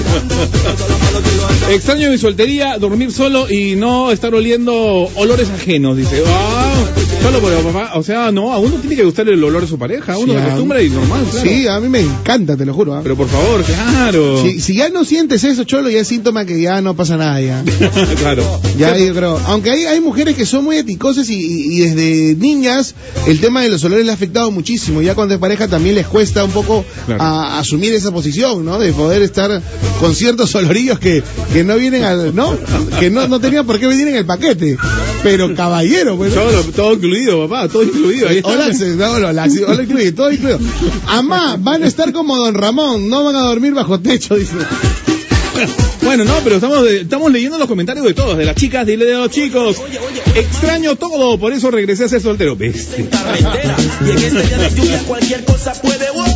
Extraño 1.70 2.10
mi 2.10 2.18
soltería, 2.18 2.78
dormir 2.78 3.10
solo 3.12 3.50
y 3.50 3.74
no 3.76 4.10
estar 4.10 4.34
oliendo 4.34 4.74
olores 5.14 5.48
ajenos, 5.50 5.96
dice. 5.96 6.22
Ah, 6.26 6.84
solo 7.22 7.38
por 7.40 7.72
papá. 7.72 7.92
O 7.94 8.02
sea, 8.02 8.32
no, 8.32 8.52
a 8.52 8.58
uno 8.58 8.76
tiene 8.76 8.96
que 8.96 9.04
gustar 9.04 9.28
el 9.28 9.42
olor 9.42 9.62
de 9.62 9.68
su 9.68 9.78
pareja. 9.78 10.18
Uno 10.18 10.32
Sí, 10.32 10.38
se 10.38 10.44
acostumbra 10.44 10.82
y 10.82 10.90
normal, 10.90 11.24
claro. 11.30 11.48
Sí, 11.48 11.66
a 11.68 11.80
mí 11.80 11.88
me 11.88 12.00
encanta, 12.00 12.56
te 12.56 12.66
lo 12.66 12.74
juro. 12.74 12.94
¿ah? 12.94 13.00
Pero 13.02 13.16
por 13.16 13.28
favor, 13.28 13.62
claro. 13.62 14.42
Si, 14.42 14.60
si 14.60 14.74
ya 14.74 14.88
no 14.90 15.04
sientes 15.04 15.42
eso, 15.44 15.64
Cholo, 15.64 15.88
ya 15.90 16.00
es 16.00 16.08
síntoma 16.08 16.44
que 16.44 16.60
ya 16.60 16.73
no 16.80 16.94
pasa 16.94 17.16
nada 17.16 17.40
ya. 17.40 17.62
claro. 18.18 18.44
Ya 18.78 18.96
yo 18.96 19.14
creo, 19.14 19.40
aunque 19.46 19.70
hay, 19.70 19.84
hay 19.84 20.00
mujeres 20.00 20.36
que 20.36 20.46
son 20.46 20.64
muy 20.64 20.76
eticosas 20.76 21.28
y, 21.30 21.34
y- 21.34 21.76
y 21.76 21.80
desde 21.80 22.34
niñas 22.36 22.94
el 23.26 23.40
tema 23.40 23.62
de 23.62 23.68
los 23.68 23.82
olores 23.84 24.04
le 24.04 24.10
ha 24.10 24.14
afectado 24.14 24.50
muchísimo. 24.50 25.00
Ya 25.02 25.14
cuando 25.14 25.34
es 25.34 25.40
pareja 25.40 25.68
también 25.68 25.94
les 25.94 26.06
cuesta 26.06 26.44
un 26.44 26.50
poco 26.50 26.84
Claro. 27.06 27.22
a- 27.22 27.58
asumir 27.58 27.92
esa 27.94 28.10
posición, 28.12 28.64
¿no? 28.64 28.78
De 28.78 28.92
poder 28.92 29.22
estar 29.22 29.62
con 30.00 30.14
ciertos 30.14 30.54
olorillos 30.54 30.98
que, 30.98 31.22
que 31.52 31.64
no 31.64 31.76
vienen 31.76 32.04
al, 32.04 32.34
¿no? 32.34 32.56
Que 33.00 33.10
no, 33.10 33.28
no 33.28 33.40
tenían 33.40 33.66
por 33.66 33.78
qué 33.78 33.86
venir 33.86 34.08
en 34.08 34.16
el 34.16 34.26
paquete. 34.26 34.76
Pero 35.22 35.54
caballero, 35.54 36.16
pues. 36.16 36.34
¿no? 36.34 36.42
Todo, 36.42 36.62
todo 36.76 36.92
incluido, 36.94 37.48
papá, 37.48 37.68
todo 37.68 37.82
incluido. 37.82 38.28
Ahí. 38.28 38.40
Hola, 38.44 38.68
no, 38.96 39.18
no, 39.20 39.32
la- 39.32 39.48
hola, 39.68 39.82
incluye, 39.82 40.12
todo 40.12 40.30
incluido. 40.30 40.58
Amá, 41.08 41.56
van 41.58 41.82
a 41.82 41.86
estar 41.86 42.12
como 42.12 42.36
Don 42.36 42.54
Ramón, 42.54 43.08
no 43.08 43.24
van 43.24 43.36
a 43.36 43.40
dormir 43.40 43.72
bajo 43.74 43.98
techo, 44.00 44.34
dice. 44.36 44.52
Bueno, 46.02 46.24
no, 46.24 46.34
pero 46.42 46.56
estamos, 46.56 46.84
de- 46.84 47.00
estamos 47.02 47.32
leyendo 47.32 47.58
los 47.58 47.66
comentarios 47.68 48.04
de 48.04 48.14
todos, 48.14 48.36
de 48.36 48.44
las 48.44 48.54
chicas, 48.56 48.86
dile 48.86 49.04
de 49.06 49.14
los 49.14 49.30
chicos. 49.30 49.76
Extraño 50.34 50.96
todo, 50.96 51.38
por 51.38 51.52
eso 51.52 51.70
regresé 51.70 52.04
a 52.04 52.08
ser 52.08 52.20
soltero. 52.20 52.56
¿Viste? 52.56 53.08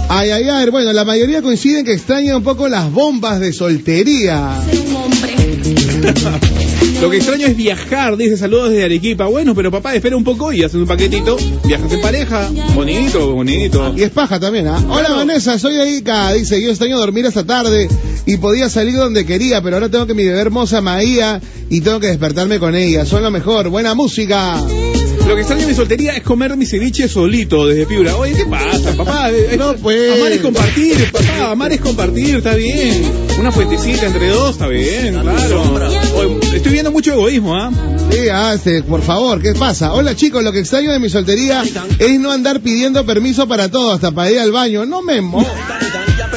Ay, 0.09 0.31
ay, 0.31 0.49
ay, 0.49 0.71
bueno, 0.71 0.93
la 0.93 1.05
mayoría 1.05 1.43
coinciden 1.43 1.85
que 1.85 1.93
extrañan 1.93 2.37
un 2.37 2.43
poco 2.45 2.69
las 2.69 2.91
bombas 2.91 3.41
de 3.41 3.53
soltería. 3.53 4.53
Lo 7.01 7.11
que 7.11 7.19
extraño 7.19 7.47
es 7.47 7.57
viajar, 7.57 8.17
dice 8.17 8.37
saludos 8.37 8.71
desde 8.71 8.85
Arequipa. 8.85 9.27
Bueno, 9.27 9.55
pero 9.55 9.71
papá, 9.71 9.95
espera 9.95 10.17
un 10.17 10.25
poco 10.25 10.53
y 10.53 10.63
haces 10.63 10.77
un 10.77 10.87
paquetito. 10.87 11.37
Viajas 11.65 11.93
en 11.93 12.01
pareja. 12.01 12.51
Bonito, 12.75 13.33
bonito. 13.35 13.95
Y 13.97 14.03
es 14.03 14.11
paja 14.11 14.41
también, 14.41 14.67
¿ah? 14.67 14.79
Hola 14.89 15.01
Claro. 15.01 15.17
Vanessa, 15.17 15.59
soy 15.59 15.77
Erika. 15.77 16.33
Dice, 16.33 16.61
yo 16.61 16.71
extraño 16.71 16.99
dormir 16.99 17.27
hasta 17.27 17.45
tarde 17.45 17.89
y 18.27 18.37
podía 18.39 18.69
salir 18.69 18.97
donde 18.97 19.25
quería, 19.25 19.63
pero 19.63 19.77
ahora 19.77 19.89
tengo 19.89 20.07
que 20.07 20.15
mi 20.15 20.25
bebé 20.25 20.41
hermosa 20.41 20.81
Maía 20.81 21.41
y 21.71 21.81
tengo 21.81 22.01
que 22.01 22.09
despertarme 22.09 22.59
con 22.59 22.75
ella. 22.75 23.05
Son 23.07 23.23
lo 23.23 23.31
mejor. 23.31 23.69
Buena 23.69 23.95
música. 23.95 24.61
Lo 25.27 25.35
que 25.35 25.41
extraño 25.43 25.63
en 25.65 25.69
mi 25.69 25.75
soltería 25.75 26.17
es 26.17 26.23
comer 26.23 26.57
mi 26.57 26.65
ceviche 26.65 27.07
solito 27.07 27.67
desde 27.67 27.85
Piura. 27.85 28.17
Oye, 28.17 28.33
¿qué 28.33 28.47
pasa, 28.47 28.97
papá? 28.97 29.31
No, 29.59 29.75
pues. 29.77 30.19
Amar 30.19 30.33
es 30.33 30.41
compartir, 30.41 31.13
papá. 31.13 31.51
Amar 31.51 31.73
es 31.73 31.81
compartir, 31.81 32.37
está 32.37 32.55
bien. 32.55 33.03
Una 33.39 33.53
fuentecita 33.53 34.07
entre 34.07 34.31
dos, 34.31 34.53
está 34.53 34.69
bien, 34.69 35.21
claro. 35.21 35.63
Oye, 36.17 36.39
estoy 36.59 36.73
viendo 36.73 36.91
mucho 36.91 37.13
egoísmo, 37.13 37.57
¿ah? 37.57 37.71
Sí, 38.11 38.27
este, 38.55 38.83
por 38.83 39.03
favor, 39.03 39.41
¿qué 39.41 39.55
pasa? 39.55 39.93
Hola 39.93 40.15
chicos, 40.17 40.43
lo 40.43 40.53
que 40.53 40.61
extraño 40.61 40.93
de 40.93 40.99
mi 40.99 41.09
soltería 41.09 41.63
es 41.99 42.21
no 42.21 42.33
andar 42.33 42.61
pidiendo 42.61 43.07
permiso 43.07 43.47
para 43.47 43.71
todo, 43.71 43.93
hasta 43.93 44.11
para 44.11 44.31
ir 44.31 44.41
al 44.41 44.53
baño. 44.53 44.85
No 44.85 45.03
me 45.03 45.21
mo... 45.23 45.47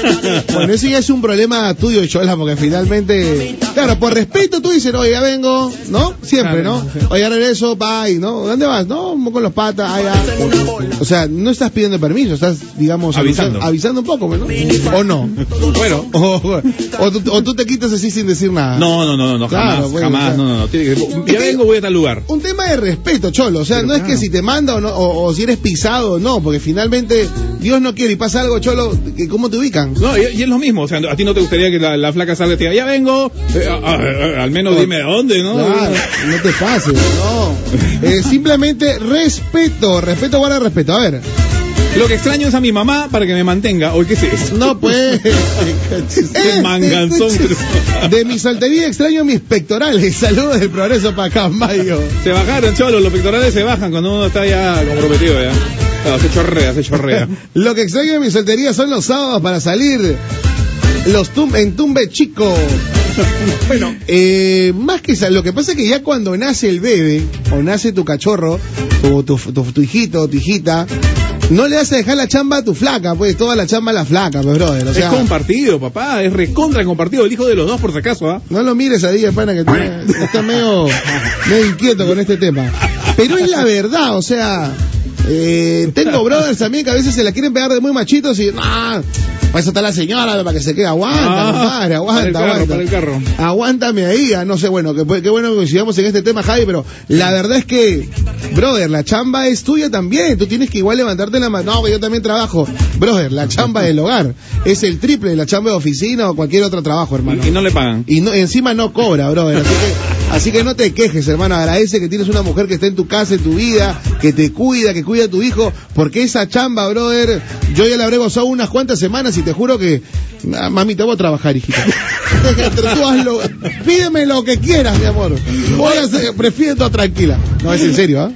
Bueno, 0.54 0.74
eso 0.74 0.88
ya 0.88 1.00
es 1.00 1.10
un 1.10 1.22
problema 1.22 1.74
tuyo, 1.74 2.06
Chola, 2.06 2.36
porque 2.36 2.56
finalmente, 2.56 3.56
claro, 3.74 3.98
por 4.00 4.14
respeto 4.14 4.62
tú 4.62 4.70
dices, 4.72 4.94
oye, 4.94 5.12
ya 5.12 5.22
vengo, 5.22 5.72
¿no? 5.90 6.14
Siempre, 6.22 6.64
¿no? 6.64 6.84
Oye, 7.10 7.28
regreso, 7.30 7.76
bye, 7.76 8.16
¿no? 8.20 8.42
¿Dónde 8.48 8.66
vas? 8.66 8.86
No, 8.88 9.18
con 9.32 9.44
los 9.44 9.54
patas, 9.54 9.90
allá. 9.90 10.14
O 11.00 11.06
sea, 11.06 11.28
no 11.28 11.50
estás 11.50 11.72
pidiendo 11.72 12.00
permiso, 12.00 12.34
estás, 12.34 12.58
digamos, 12.78 13.16
Avisando. 13.18 13.62
avisando, 13.62 14.02
un 14.02 14.08
poco, 14.08 14.36
¿no? 14.36 14.46
¿O 14.96 15.04
no? 15.04 15.30
Bueno. 15.76 16.06
O, 16.14 16.62
o 17.00 17.12
tú, 17.12 17.32
o 17.32 17.42
tú 17.44 17.56
te 17.56 17.66
quitas 17.66 17.92
así 17.94 18.12
sin 18.12 18.28
decir 18.28 18.52
nada. 18.52 18.78
No, 18.78 19.06
no, 19.06 19.18
no, 19.18 19.38
no, 19.38 19.48
jamás, 19.48 19.76
Claro, 19.76 19.90
bueno, 19.90 20.08
jamás, 20.08 20.24
o 20.24 20.28
sea, 20.28 20.38
no, 20.38 20.44
no, 20.50 20.60
no. 20.60 20.68
Tiene 20.68 20.94
que, 20.96 21.34
ya 21.34 21.40
vengo, 21.40 21.66
voy 21.66 21.78
a 21.78 21.82
tal 21.82 21.94
lugar. 21.94 22.24
un 22.28 22.42
tema 22.42 22.66
de 22.70 22.78
respeto, 22.78 23.32
Cholo. 23.32 23.60
O 23.60 23.66
sea, 23.66 23.78
Pero 23.78 23.88
no 23.88 23.96
es 23.96 24.04
que 24.04 24.18
si 24.18 24.30
te 24.30 24.42
manda 24.42 24.76
o, 24.76 24.82
no, 24.82 24.90
o, 24.90 25.26
o 25.26 25.34
si 25.34 25.44
eres 25.44 25.58
pisado 25.58 26.14
o 26.14 26.20
no, 26.20 26.42
porque 26.42 26.60
finalmente 26.60 27.28
Dios 27.60 27.82
no 27.82 27.96
quiere 27.96 28.14
y 28.14 28.16
pasa 28.16 28.42
algo, 28.42 28.60
Cholo, 28.60 28.92
que 29.16 29.28
¿cómo 29.28 29.50
te 29.50 29.58
ubican? 29.58 29.91
No, 30.00 30.18
y, 30.18 30.22
y 30.36 30.44
es 30.44 30.50
lo 30.50 30.58
mismo, 30.60 30.82
o 30.84 30.88
sea, 30.88 31.00
a 31.10 31.16
ti 31.16 31.24
no 31.24 31.34
te 31.34 31.42
gustaría 31.42 31.70
que 31.72 31.80
la, 31.80 31.98
la 31.98 32.14
flaca 32.14 32.36
salga 32.36 32.54
y 32.54 32.58
te 32.58 32.64
diga, 32.66 32.76
ya 32.76 32.86
vengo, 32.86 33.32
eh, 33.56 33.68
a- 33.70 33.74
a- 33.74 34.40
a- 34.40 34.44
al 34.44 34.52
menos 34.52 34.80
dime 34.80 35.00
dónde, 35.02 35.42
¿no? 35.44 35.54
Claro, 35.56 35.94
no 36.28 36.36
te 36.42 36.50
pases, 36.54 36.94
no. 36.94 37.56
Eh, 38.10 38.22
simplemente 38.24 38.98
respeto, 39.00 40.02
respeto, 40.02 40.40
guarda 40.40 40.60
respeto. 40.60 40.94
A 40.94 41.02
ver, 41.10 41.22
Lo 41.98 42.08
que 42.08 42.14
extraño 42.14 42.48
es 42.48 42.54
a 42.54 42.62
mi 42.62 42.72
mamá 42.72 43.10
para 43.12 43.26
que 43.28 43.34
me 43.34 43.44
mantenga. 43.44 43.94
Oye, 43.94 44.08
¿qué 44.08 44.14
es 44.14 44.24
eso? 44.24 44.56
no 44.58 44.80
pues. 44.80 45.20
Este 46.08 46.62
manganzón. 46.62 47.30
De 48.10 48.24
mi 48.24 48.40
soltería 48.40 48.88
extraño 48.88 49.26
mis 49.26 49.42
pectorales. 49.42 50.16
Saludos 50.20 50.60
del 50.62 50.70
progreso 50.70 51.14
para 51.14 51.28
acá, 51.28 51.50
Mayo. 51.50 52.00
Se 52.24 52.30
bajaron, 52.32 52.74
cholo, 52.76 53.02
los 53.02 53.12
pectorales 53.12 53.54
se 53.54 53.64
bajan 53.64 53.92
cuando 53.92 54.16
uno 54.16 54.26
está 54.28 54.46
ya 54.46 54.82
comprometido, 54.88 55.34
ya. 55.44 55.52
No, 56.06 56.20
se 56.20 56.32
chorrea, 56.32 56.74
se 56.74 56.84
chorrea. 56.84 57.28
Lo 57.54 57.76
que 57.76 57.84
extraño 57.84 58.14
de 58.14 58.20
mi 58.20 58.32
soltería 58.32 58.74
son 58.74 58.90
los 58.90 59.06
sábados 59.06 59.42
para 59.42 59.60
salir. 59.60 60.16
Los 61.08 61.30
tum 61.30 61.56
en 61.56 61.76
tumbe 61.76 62.10
chico. 62.10 62.54
Bueno, 63.68 63.94
eh, 64.08 64.72
más 64.74 65.02
que 65.02 65.16
lo 65.32 65.44
que 65.44 65.52
pasa 65.52 65.72
es 65.72 65.78
que 65.78 65.88
ya 65.88 66.02
cuando 66.02 66.36
nace 66.38 66.70
el 66.70 66.80
bebé, 66.80 67.22
o 67.52 67.62
nace 67.62 67.92
tu 67.92 68.06
cachorro, 68.06 68.58
o 69.04 69.24
tu, 69.24 69.38
tu, 69.38 69.64
tu 69.64 69.82
hijito 69.82 70.22
o 70.22 70.28
tu 70.30 70.38
hijita, 70.38 70.88
no 71.52 71.68
le 71.68 71.78
a 71.78 71.84
dejar 71.84 72.16
la 72.16 72.28
chamba 72.28 72.58
a 72.58 72.64
tu 72.64 72.74
flaca, 72.74 73.14
pues 73.16 73.36
toda 73.36 73.56
la 73.56 73.68
chamba 73.68 73.92
a 73.92 73.94
la 73.94 74.06
flaca, 74.06 74.42
pues 74.42 74.58
brother. 74.58 74.88
O 74.88 74.94
sea, 74.94 75.10
es 75.10 75.14
compartido, 75.14 75.80
papá, 75.80 76.24
es 76.24 76.32
recontra 76.32 76.86
compartido, 76.86 77.26
el 77.26 77.32
hijo 77.34 77.46
de 77.46 77.56
los 77.56 77.68
dos 77.68 77.80
por 77.80 77.92
si 77.92 77.98
acaso, 77.98 78.30
¿ah? 78.30 78.42
no 78.50 78.64
lo 78.64 78.74
mires 78.74 79.04
a 79.04 79.12
día, 79.12 79.32
pana, 79.32 79.54
que 79.54 79.60
está 80.24 80.42
medio, 80.42 80.88
medio 81.50 81.66
inquieto 81.68 82.08
con 82.08 82.20
este 82.20 82.38
tema. 82.38 82.72
Pero 83.18 83.38
es 83.38 83.50
la 83.50 83.66
verdad, 83.66 84.16
o 84.16 84.22
sea, 84.22 84.72
Eh, 85.28 85.92
tengo 85.94 86.24
brothers 86.26 86.58
también 86.58 86.84
que 86.84 86.92
a 86.92 86.96
veces 86.96 87.14
se 87.14 87.24
la 87.24 87.32
quieren 87.32 87.54
pegar 87.54 87.72
de 87.72 87.80
muy 87.80 87.92
machitos 87.94 88.40
y, 88.40 88.48
no, 88.48 88.62
para 88.62 89.60
eso 89.60 89.70
está 89.72 89.82
la 89.82 89.92
señora, 89.92 90.42
para 90.44 90.54
que 90.58 90.64
se 90.64 90.74
quede, 90.74 90.86
aguanta, 90.88 91.20
Ah, 91.50 91.52
compadre, 91.52 91.96
aguanta, 91.96 92.22
para 92.22 92.28
el 92.28 92.34
carro, 92.34 92.46
aguanta. 92.54 92.68
para 92.74 92.82
el 92.84 92.90
carro. 92.90 93.22
Aguántame 93.38 94.06
ahí, 94.06 94.34
ah, 94.34 94.46
no 94.46 94.58
sé, 94.58 94.70
bueno, 94.70 94.94
que, 94.94 95.06
qué 95.22 95.30
bueno 95.30 95.50
que 95.50 95.56
coincidamos 95.56 95.98
en 95.98 96.06
este 96.06 96.22
tema, 96.22 96.42
Javi, 96.42 96.64
pero 96.66 96.86
la 97.10 97.32
verdad 97.32 97.58
es 97.58 97.66
que, 97.66 98.08
brother, 98.56 98.90
la 98.90 99.04
chamba 99.04 99.48
es 99.48 99.64
tuya 99.64 99.90
también, 99.90 100.38
tú 100.38 100.48
tienes 100.48 100.70
que 100.70 100.78
igual 100.78 100.98
levantarte 100.98 101.38
la 101.40 101.50
mano, 101.50 101.74
no, 101.74 101.84
que 101.84 101.92
yo 101.92 102.00
también 102.00 102.24
trabajo, 102.24 102.66
brother, 102.98 103.32
la 103.34 103.48
chamba 103.50 103.82
del 103.82 104.00
hogar 104.00 104.34
es 104.64 104.84
el 104.84 105.00
triple 105.00 105.32
de 105.32 105.36
la 105.36 105.46
chamba 105.46 105.72
de 105.72 105.78
oficina 105.78 106.30
o 106.30 106.36
cualquier 106.36 106.64
otro 106.64 106.82
trabajo, 106.82 107.16
hermano. 107.16 107.44
Y, 107.44 107.50
y 107.50 107.52
no 107.52 107.62
le 107.62 107.72
pagan. 107.72 108.06
Y 108.08 108.22
no, 108.22 108.34
encima 108.34 108.74
no 108.74 108.94
cobra, 108.94 109.30
brother. 109.32 109.58
Así 109.58 109.68
que, 109.70 110.21
así 110.32 110.52
que 110.52 110.64
no 110.64 110.76
te 110.76 110.94
quejes, 110.94 111.28
hermano. 111.28 111.56
Agradece 111.56 112.00
que 112.00 112.10
tienes 112.10 112.28
una 112.28 112.42
mujer 112.42 112.68
que 112.68 112.76
está 112.76 112.88
en 112.88 112.96
tu 112.96 113.08
casa, 113.08 113.36
en 113.36 113.42
tu 113.42 113.56
vida, 113.56 114.00
que 114.22 114.34
te 114.34 114.52
cuida, 114.52 114.94
que 114.94 115.04
cuida 115.04 115.26
a 115.26 115.28
tu 115.28 115.42
hijo. 115.42 115.72
Porque 115.94 116.24
esa 116.24 116.48
chamba, 116.48 116.88
brother, 116.90 117.42
yo 117.76 117.88
ya 117.88 117.98
la 117.98 118.06
habré 118.06 118.18
gozado 118.18 118.46
unas 118.48 118.70
cuantas 118.70 119.00
semanas 119.00 119.38
y 119.38 119.42
te 119.42 119.54
juro 119.54 119.78
que, 119.78 120.02
mami, 120.44 120.96
te 120.96 121.04
voy 121.04 121.14
a 121.14 121.18
trabajar, 121.18 121.56
hijita. 121.56 121.84
Tú 122.96 123.06
hazlo, 123.06 123.40
pídeme 123.86 124.26
lo 124.26 124.44
que 124.44 124.58
quieras, 124.58 124.98
mi 125.00 125.06
amor. 125.06 125.36
Voy 125.78 125.98
a 125.98 126.04
hacer, 126.04 126.34
prefiero 126.34 126.74
estar 126.74 126.90
tranquila. 126.90 127.38
No, 127.64 127.74
es 127.74 127.82
en 127.82 127.94
serio, 127.94 128.22
¿ah? 128.22 128.32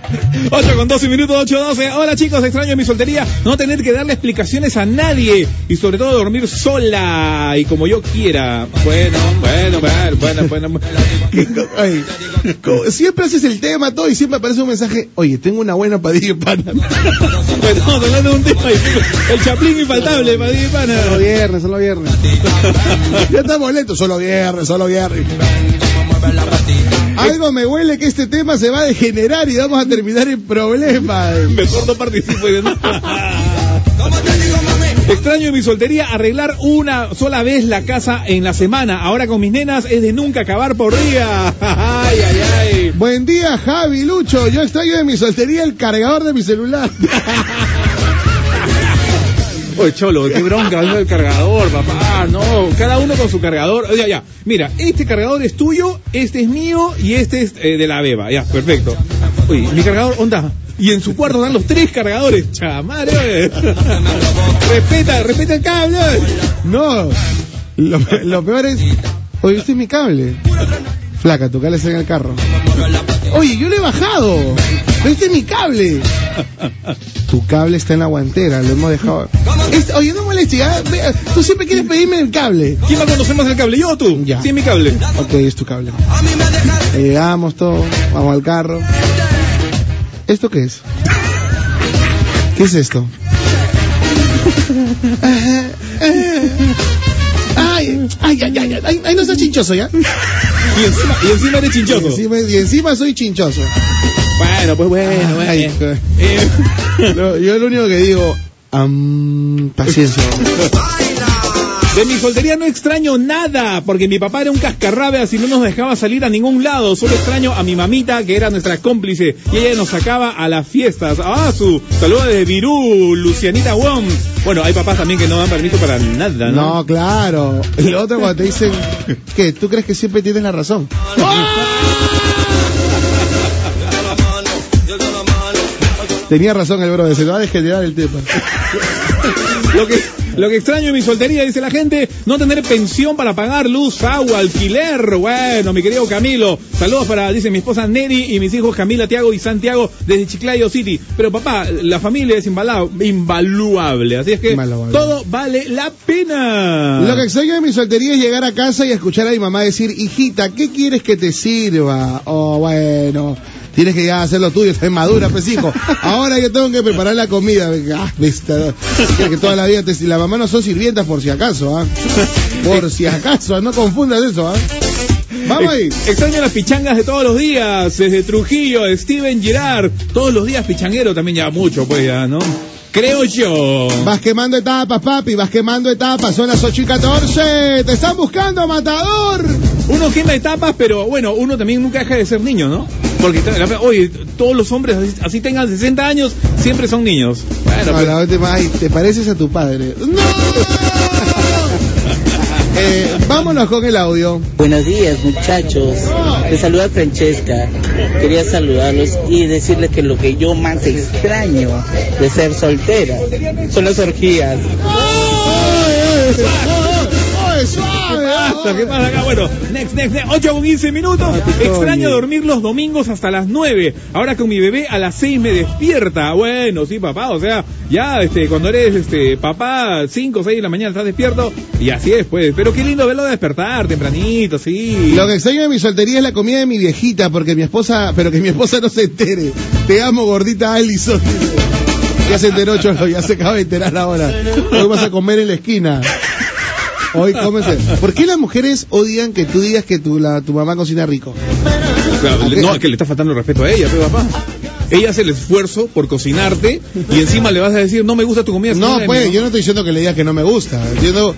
8 0.52 0.76
con 0.76 0.88
12 0.88 1.10
minutos, 1.10 1.36
8 1.40 1.60
12. 1.60 1.92
Hola 1.92 2.16
chicos, 2.16 2.44
extraño 2.44 2.76
mi 2.76 2.86
soltería. 2.86 3.26
No 3.44 3.58
tener 3.58 3.84
que 3.84 3.92
darle 3.92 4.14
explicaciones 4.14 4.78
a 4.78 4.86
nadie. 4.86 5.48
Y 5.68 5.76
sobre 5.78 5.98
todo 5.98 6.12
dormir 6.12 6.48
sola 6.48 7.56
y 7.58 7.66
como 7.66 7.88
yo 7.88 8.02
quiera. 8.02 8.68
Bueno, 8.84 9.18
bueno, 9.42 9.80
bueno, 9.80 10.48
bueno, 10.48 10.70
bueno. 10.70 10.80
Siempre 12.90 13.26
haces 13.26 13.44
el 13.44 13.60
tema, 13.60 13.94
todo, 13.94 14.10
y 14.10 14.16
siempre 14.16 14.38
aparece 14.38 14.62
un 14.62 14.68
mensaje, 14.70 15.10
oye, 15.16 15.38
tengo 15.38 15.62
una 15.62 15.74
buena 15.74 16.02
padilla 16.02 16.28
de 16.28 16.36
pana. 16.36 16.64
Pues 17.62 17.78
estamos 17.78 18.04
hablando 18.04 18.30
de 18.30 18.36
un 18.36 18.44
tema. 18.44 18.62
El 19.32 19.44
chaplín 19.44 19.80
infaltable, 19.80 20.38
para 20.38 20.52
ti, 20.52 20.58
pana. 20.72 21.04
Solo 21.04 21.18
viernes, 21.18 21.62
solo 21.62 21.78
viernes. 21.78 22.12
Ya 23.32 23.40
estamos 23.40 23.74
lentos, 23.74 23.98
solo 23.98 24.18
viernes, 24.18 24.68
solo 24.68 24.86
viernes. 24.86 25.26
Algo 27.18 27.52
me 27.52 27.66
huele 27.66 27.98
que 27.98 28.06
este 28.06 28.28
tema 28.28 28.58
se 28.58 28.70
va 28.70 28.80
a 28.80 28.84
degenerar 28.84 29.50
y 29.50 29.58
vamos 29.58 29.84
a 29.84 29.88
terminar 29.88 30.28
en 30.28 30.42
problemas. 30.42 31.50
Mejor 31.50 31.88
no 31.88 31.96
participo 31.96 32.46
de 32.48 32.62
nada. 32.62 33.82
Extraño 35.08 35.48
en 35.48 35.54
mi 35.54 35.62
soltería 35.62 36.08
arreglar 36.08 36.56
una 36.60 37.14
sola 37.14 37.44
vez 37.44 37.66
la 37.66 37.84
casa 37.84 38.24
en 38.26 38.44
la 38.44 38.54
semana. 38.56 39.04
Ahora 39.04 39.28
con 39.28 39.40
mis 39.40 39.52
nenas 39.52 39.86
es 39.86 40.02
de 40.02 40.14
nunca 40.14 40.42
acabar 40.42 40.76
por 40.76 40.98
día. 40.98 41.54
Ay, 41.62 42.18
ay, 42.20 42.42
ay. 42.42 42.92
Buen 42.96 43.26
día, 43.26 43.58
Javi 43.58 44.04
Lucho. 44.04 44.48
Yo 44.48 44.64
extraño 44.64 44.98
de 44.98 45.04
mi 45.04 45.16
soltería 45.16 45.64
el 45.64 45.76
cargador 45.76 46.24
de 46.24 46.34
mi 46.34 46.42
celular. 46.42 46.90
Oye, 49.78 49.94
cholo, 49.94 50.28
qué 50.30 50.42
bronca 50.42 50.82
¿no? 50.82 50.98
el 50.98 51.06
cargador, 51.06 51.70
papá. 51.70 52.28
No, 52.32 52.42
cada 52.78 52.98
uno 52.98 53.14
con 53.16 53.30
su 53.30 53.40
cargador. 53.40 53.96
Ya, 53.96 54.08
ya. 54.08 54.24
Mira, 54.46 54.72
este 54.78 55.06
cargador 55.06 55.44
es 55.44 55.56
tuyo, 55.56 56.00
este 56.14 56.42
es 56.42 56.48
mío 56.48 56.94
y 56.98 57.14
este 57.14 57.42
es 57.42 57.54
eh, 57.62 57.78
de 57.78 57.88
la 57.88 58.02
beba. 58.02 58.32
Ya, 58.32 58.44
perfecto. 58.44 58.96
Oye, 59.50 59.68
mi 59.74 59.84
cargador, 59.84 60.16
onda. 60.18 60.52
Y 60.78 60.92
en 60.92 61.02
su 61.02 61.16
cuarto 61.16 61.38
están 61.38 61.54
los 61.54 61.66
tres 61.66 61.92
cargadores. 61.92 62.52
Chamare, 62.52 63.18
oye. 63.18 63.50
respeta, 64.70 65.24
respeta 65.24 65.56
el 65.56 65.62
cable. 65.62 65.98
No, 66.66 67.10
lo, 67.78 68.00
lo 68.24 68.46
peor 68.46 68.66
es, 68.66 68.80
oye, 69.42 69.58
este 69.58 69.72
es 69.72 69.78
mi 69.78 69.88
cable. 69.88 70.36
Flaca, 71.22 71.50
tu 71.50 71.62
cable 71.62 71.78
está 71.78 71.90
en 71.90 71.98
el 71.98 72.06
carro. 72.06 72.36
Oye, 73.34 73.58
yo 73.58 73.70
lo 73.70 73.76
he 73.76 73.80
bajado. 73.80 74.38
Pero 75.02 75.10
este 75.14 75.26
es 75.26 75.32
mi 75.32 75.44
cable. 75.44 76.02
Tu 77.30 77.46
cable 77.46 77.78
está 77.78 77.94
en 77.94 78.00
la 78.00 78.06
guantera, 78.08 78.62
lo 78.62 78.70
hemos 78.70 78.92
dejado. 78.92 79.30
Oye, 79.96 80.14
no 80.14 80.24
molestes. 80.24 80.60
Ve, 80.92 81.02
tú 81.34 81.42
siempre 81.42 81.68
quieres 81.68 81.86
pedirme 81.86 82.20
el 82.20 82.32
cable. 82.32 82.78
¿Quién 82.88 83.00
va 83.00 83.04
a 83.04 83.08
conocer 83.08 83.36
más 83.36 83.48
el 83.48 83.56
cable? 83.56 83.78
¿Yo 83.78 83.90
o 83.90 83.98
tú? 83.98 84.24
Ya. 84.26 84.42
Sí, 84.42 84.50
es 84.50 84.54
mi 84.54 84.62
cable. 84.62 84.94
Ok, 85.20 85.34
es 85.34 85.56
tu 85.56 85.66
cable. 85.66 85.92
Llegamos 86.98 87.56
todos, 87.56 87.84
vamos 88.14 88.34
al 88.34 88.44
carro. 88.44 88.80
¿Esto 90.28 90.50
qué 90.50 90.64
es? 90.64 90.82
¿Qué 92.58 92.64
es 92.64 92.74
esto? 92.74 93.06
Ay, 97.58 98.08
ay, 98.22 98.40
ay, 98.44 98.58
ay, 98.58 98.80
ay, 98.84 99.02
ay, 99.06 99.16
no 99.16 99.24
seas 99.26 99.38
chinchoso 99.38 99.74
ya. 99.76 99.90
Y 99.94 100.86
encima, 100.86 101.16
y 101.24 101.32
encima 101.32 101.58
eres 101.60 101.70
Y 101.70 101.74
chinchoso. 101.80 102.08
encima, 102.08 102.40
y 102.40 102.56
encima 102.58 102.96
soy 102.96 103.14
chinchoso. 103.14 103.62
Bueno, 104.38 104.76
pues 104.76 104.90
bueno, 104.90 105.36
bueno. 105.36 105.52
Eh, 106.20 106.50
yo 107.00 107.58
lo 107.58 107.68
único 107.68 107.88
que 107.88 107.98
digo, 107.98 108.36
am, 108.72 109.72
paciencia. 109.76 110.24
De 111.96 112.04
mi 112.04 112.20
soltería 112.20 112.58
no 112.58 112.66
extraño 112.66 113.18
nada, 113.18 113.82
porque 113.86 114.10
mi 114.10 114.20
papá 114.20 114.42
era 114.42 114.52
un 114.52 114.58
cascarrabias 114.58 115.32
y 115.32 115.38
no 115.38 115.48
nos 115.48 115.64
dejaba 115.64 115.96
salir 115.96 116.26
a 116.26 116.30
ningún 116.30 116.62
lado. 116.62 116.94
Solo 116.98 117.14
extraño 117.14 117.54
a 117.54 117.64
mi 117.64 117.78
mamita, 117.78 118.22
que 118.26 118.36
era 118.36 118.50
nuestra 118.50 118.80
cómplice, 118.80 119.38
y 119.54 119.58
ella 119.58 119.76
nos 119.76 119.88
sacaba 119.90 120.32
a 120.32 120.50
las 120.50 120.68
fiestas. 120.68 121.20
Ah, 121.24 121.54
su 121.58 121.82
saludo 122.02 122.26
desde 122.26 122.44
Virú, 122.44 123.16
Lucianita 123.16 123.76
Wong. 123.76 124.04
Bueno, 124.44 124.62
hay 124.66 124.74
papás 124.74 124.98
también 124.98 125.18
que 125.18 125.30
no 125.30 125.38
dan 125.38 125.48
permiso 125.48 125.78
para 125.78 125.98
nada, 125.98 126.52
¿no? 126.52 126.76
No, 126.76 126.86
claro. 126.86 127.62
Lo 127.78 128.02
otro 128.02 128.20
cuando 128.20 128.36
te 128.36 128.44
dicen 128.44 128.72
que 129.34 129.54
tú 129.54 129.70
crees 129.70 129.86
que 129.86 129.96
siempre 129.96 130.22
tienes 130.22 130.44
la 130.44 130.52
razón. 130.52 130.90
Tenía 136.28 136.54
razón 136.54 136.82
el 136.82 136.92
brother, 136.92 137.16
se 137.16 137.24
va 137.24 137.38
a 137.38 137.40
degenerar 137.40 137.84
el 137.84 137.94
tema. 137.94 138.20
Lo 139.76 139.86
que, 139.86 140.02
lo 140.38 140.50
que 140.50 140.58
extraño 140.58 140.88
en 140.90 140.94
mi 140.94 141.02
soltería, 141.02 141.44
dice 141.44 141.62
la 141.62 141.72
gente, 141.72 142.10
no 142.26 142.38
tener 142.38 142.62
pensión 142.64 143.16
para 143.16 143.34
pagar 143.34 143.70
luz, 143.70 144.04
agua, 144.04 144.40
alquiler. 144.40 145.16
Bueno, 145.16 145.74
mi 145.74 145.82
querido 145.82 146.06
Camilo, 146.08 146.60
saludos 146.78 147.08
para, 147.08 147.32
dice 147.32 147.52
mi 147.52 147.60
esposa 147.60 147.88
Neri 147.88 148.36
y 148.36 148.40
mis 148.40 148.54
hijos 148.54 148.76
Camila, 148.76 149.08
Tiago 149.08 149.34
y 149.34 149.40
Santiago 149.40 149.90
desde 150.06 150.28
Chiclayo 150.28 150.70
City. 150.70 151.00
Pero 151.18 151.32
papá, 151.32 151.66
la 151.82 152.00
familia 152.00 152.38
es 152.38 152.46
invaluable, 152.48 154.18
así 154.18 154.34
es 154.34 154.40
que 154.40 154.52
Invaluable. 154.52 154.94
todo 154.94 155.24
vale 155.28 155.70
la 155.70 155.92
pena. 156.06 157.02
Lo 157.02 157.16
que 157.16 157.24
extraño 157.24 157.56
de 157.56 157.62
mi 157.62 157.74
soltería 157.74 158.14
es 158.14 158.20
llegar 158.20 158.44
a 158.44 158.54
casa 158.54 158.86
y 158.86 158.92
escuchar 158.92 159.28
a 159.28 159.32
mi 159.32 159.40
mamá 159.40 159.62
decir, 159.64 159.92
hijita, 159.92 160.50
¿qué 160.50 160.70
quieres 160.72 161.04
que 161.04 161.18
te 161.18 161.32
sirva? 161.32 162.22
Oh, 162.26 162.60
bueno, 162.60 163.38
tienes 163.76 163.94
que 163.96 164.06
ya 164.06 164.22
hacer 164.24 164.40
lo 164.42 164.52
tuyo, 164.52 164.72
estás 164.72 164.90
madura, 164.92 165.30
pues 165.30 165.48
hijo. 165.48 165.72
Ahora 166.02 166.40
yo 166.40 166.52
tengo 166.52 166.72
que 166.72 166.82
preparar 166.84 167.16
la 167.16 167.28
comida. 167.28 167.70
Ah, 167.96 168.12
que 169.30 169.38
toda 169.38 169.56
la 169.56 169.66
vida 169.66 169.84
te... 169.84 169.94
La 170.08 170.18
mamá 170.18 170.38
no 170.38 170.48
son 170.48 170.64
sirvientas 170.64 171.06
por 171.06 171.22
si 171.22 171.30
acaso, 171.30 171.78
¿ah? 171.78 171.86
Por 172.64 172.90
si 172.92 173.06
acaso, 173.06 173.62
no 173.62 173.72
confundas 173.74 174.24
eso, 174.24 174.48
¿ah? 174.48 174.54
Vamos 175.48 175.72
ahí. 175.74 175.84
Ex- 175.86 176.08
Extraño 176.08 176.42
las 176.42 176.52
pichangas 176.52 176.98
de 176.98 177.04
todos 177.04 177.24
los 177.24 177.38
días, 177.38 177.98
desde 177.98 178.24
Trujillo, 178.24 178.82
Steven 178.98 179.42
Girard, 179.42 179.92
todos 180.14 180.34
los 180.34 180.46
días 180.48 180.66
pichanguero 180.66 181.14
también 181.14 181.36
ya 181.38 181.50
mucho, 181.52 181.88
pues 181.88 182.04
ya, 182.06 182.28
¿no? 182.28 182.40
Creo 182.92 183.26
yo. 183.26 183.88
Vas 184.06 184.22
quemando 184.22 184.56
etapas, 184.58 185.02
papi, 185.02 185.36
vas 185.36 185.50
quemando 185.50 185.92
etapas, 185.92 186.34
son 186.34 186.48
las 186.48 186.64
8 186.64 186.82
y 186.82 186.86
14, 186.86 187.84
te 187.86 187.92
están 187.94 188.16
buscando, 188.16 188.66
matador. 188.68 189.46
Uno 189.90 190.10
quema 190.12 190.34
etapas, 190.34 190.74
pero 190.78 191.06
bueno, 191.06 191.34
uno 191.34 191.58
también 191.58 191.84
nunca 191.84 192.00
deja 192.00 192.16
de 192.16 192.26
ser 192.26 192.40
niño, 192.42 192.70
¿no? 192.70 192.88
Porque, 193.34 193.42
la- 193.68 193.80
oye, 193.82 194.10
todos 194.38 194.56
los 194.56 194.72
hombres, 194.72 194.98
así, 194.98 195.14
así 195.22 195.42
tengan 195.42 195.68
60 195.68 196.06
años, 196.08 196.32
siempre 196.62 196.88
son 196.88 197.04
niños. 197.04 197.40
Bueno, 197.64 197.86
No, 197.86 197.92
pues, 197.94 198.08
la 198.08 198.18
última, 198.20 198.54
ay, 198.54 198.68
te 198.80 198.90
pareces 198.90 199.28
a 199.28 199.36
tu 199.36 199.50
padre. 199.50 199.94
¡No! 200.00 200.22
Eh, 202.78 203.08
vámonos 203.30 203.70
con 203.70 203.86
el 203.86 203.96
audio. 203.96 204.42
Buenos 204.58 204.86
días 204.86 205.18
muchachos, 205.24 205.96
les 206.50 206.60
saluda 206.60 206.90
Francesca. 206.90 207.70
Quería 208.20 208.44
saludarlos 208.44 209.12
y 209.30 209.46
decirles 209.46 209.92
que 209.92 210.02
lo 210.04 210.18
que 210.18 210.36
yo 210.36 210.54
más 210.56 210.86
extraño 210.86 211.70
de 212.20 212.30
ser 212.30 212.54
soltera 212.54 213.18
son 213.72 213.86
las 213.86 213.98
orgías. 214.00 214.58
Basta, 218.66 218.80
¿Qué 218.80 218.88
pasa 218.88 219.08
acá? 219.08 219.24
Bueno, 219.24 219.48
next, 219.72 219.94
next, 219.94 220.14
next, 220.14 220.32
8 220.32 220.54
con 220.54 220.64
15 220.64 220.92
minutos. 220.92 221.38
Extraño 221.62 222.10
dormir 222.10 222.46
los 222.46 222.64
domingos 222.64 223.10
hasta 223.10 223.30
las 223.30 223.48
9. 223.48 223.94
Ahora 224.14 224.36
con 224.36 224.50
mi 224.50 224.60
bebé 224.60 224.88
a 224.88 224.98
las 224.98 225.14
6 225.16 225.40
me 225.40 225.52
despierta. 225.52 226.34
Bueno, 226.34 226.88
sí, 226.88 226.98
papá, 226.98 227.30
o 227.30 227.40
sea, 227.40 227.64
ya 227.92 228.22
este, 228.22 228.48
cuando 228.48 228.70
eres 228.70 228.96
este 228.96 229.38
papá, 229.38 230.08
5 230.08 230.40
o 230.40 230.44
6 230.44 230.56
de 230.56 230.62
la 230.64 230.70
mañana 230.70 230.90
estás 230.90 231.06
despierto. 231.06 231.54
Y 231.80 231.92
así 231.92 232.12
es, 232.14 232.26
pues. 232.26 232.54
Pero 232.56 232.74
qué 232.74 232.84
lindo 232.84 233.06
verlo 233.06 233.24
despertar 233.24 233.88
tempranito, 233.88 234.58
sí. 234.58 235.14
Lo 235.16 235.28
que 235.28 235.36
extraño 235.36 235.62
de 235.62 235.70
mi 235.70 235.78
soltería 235.78 236.18
es 236.18 236.24
la 236.24 236.34
comida 236.34 236.58
de 236.58 236.66
mi 236.66 236.80
viejita, 236.80 237.30
porque 237.30 237.56
mi 237.56 237.62
esposa, 237.62 238.14
pero 238.16 238.32
que 238.32 238.42
mi 238.42 238.50
esposa 238.50 238.80
no 238.82 238.90
se 238.90 239.04
entere. 239.04 239.52
Te 239.86 240.02
amo, 240.02 240.26
gordita 240.26 240.74
Alison. 240.74 241.22
Ya 242.30 242.40
se 242.40 242.48
enteró, 242.48 242.78
Cholo, 242.78 243.08
ya 243.08 243.22
se 243.22 243.34
acaba 243.34 243.54
de 243.54 243.62
enterar 243.62 243.96
ahora. 243.96 244.34
Hoy 244.72 244.88
vas 244.88 245.04
a 245.04 245.12
comer 245.12 245.38
en 245.40 245.50
la 245.50 245.54
esquina. 245.54 246.02
Hoy 247.18 247.34
cómese. 247.34 247.78
¿Por 248.02 248.14
qué 248.14 248.26
las 248.26 248.38
mujeres 248.38 248.88
odian 248.90 249.34
que 249.34 249.46
tú 249.46 249.62
digas 249.62 249.86
que 249.86 250.00
tu, 250.00 250.20
la, 250.20 250.42
tu 250.42 250.54
mamá 250.54 250.76
cocina 250.76 251.06
rico? 251.06 251.34
Claro, 252.22 252.48
le- 252.48 252.62
no, 252.62 252.74
es 252.74 252.80
que 252.80 252.88
le 252.88 252.94
está 252.94 253.06
faltando 253.06 253.32
el 253.32 253.38
respeto 253.38 253.64
a 253.64 253.72
ella, 253.72 253.88
pero 253.92 254.04
papá. 254.08 254.26
ella 254.92 255.10
hace 255.10 255.22
el 255.22 255.30
esfuerzo 255.30 255.88
por 255.88 256.08
cocinarte 256.08 256.82
y 257.12 257.20
encima 257.20 257.52
le 257.52 257.60
vas 257.60 257.74
a 257.74 257.78
decir, 257.78 258.04
no 258.06 258.16
me 258.16 258.24
gusta 258.24 258.44
tu 258.44 258.54
comida. 258.54 258.74
No, 258.76 259.00
pues, 259.06 259.32
yo 259.32 259.42
no 259.42 259.48
estoy 259.48 259.60
diciendo 259.62 259.84
que 259.84 259.92
le 259.92 260.00
digas 260.02 260.16
que 260.16 260.24
no 260.24 260.34
me 260.34 260.44
gusta. 260.44 260.82
Entiendo 260.92 261.36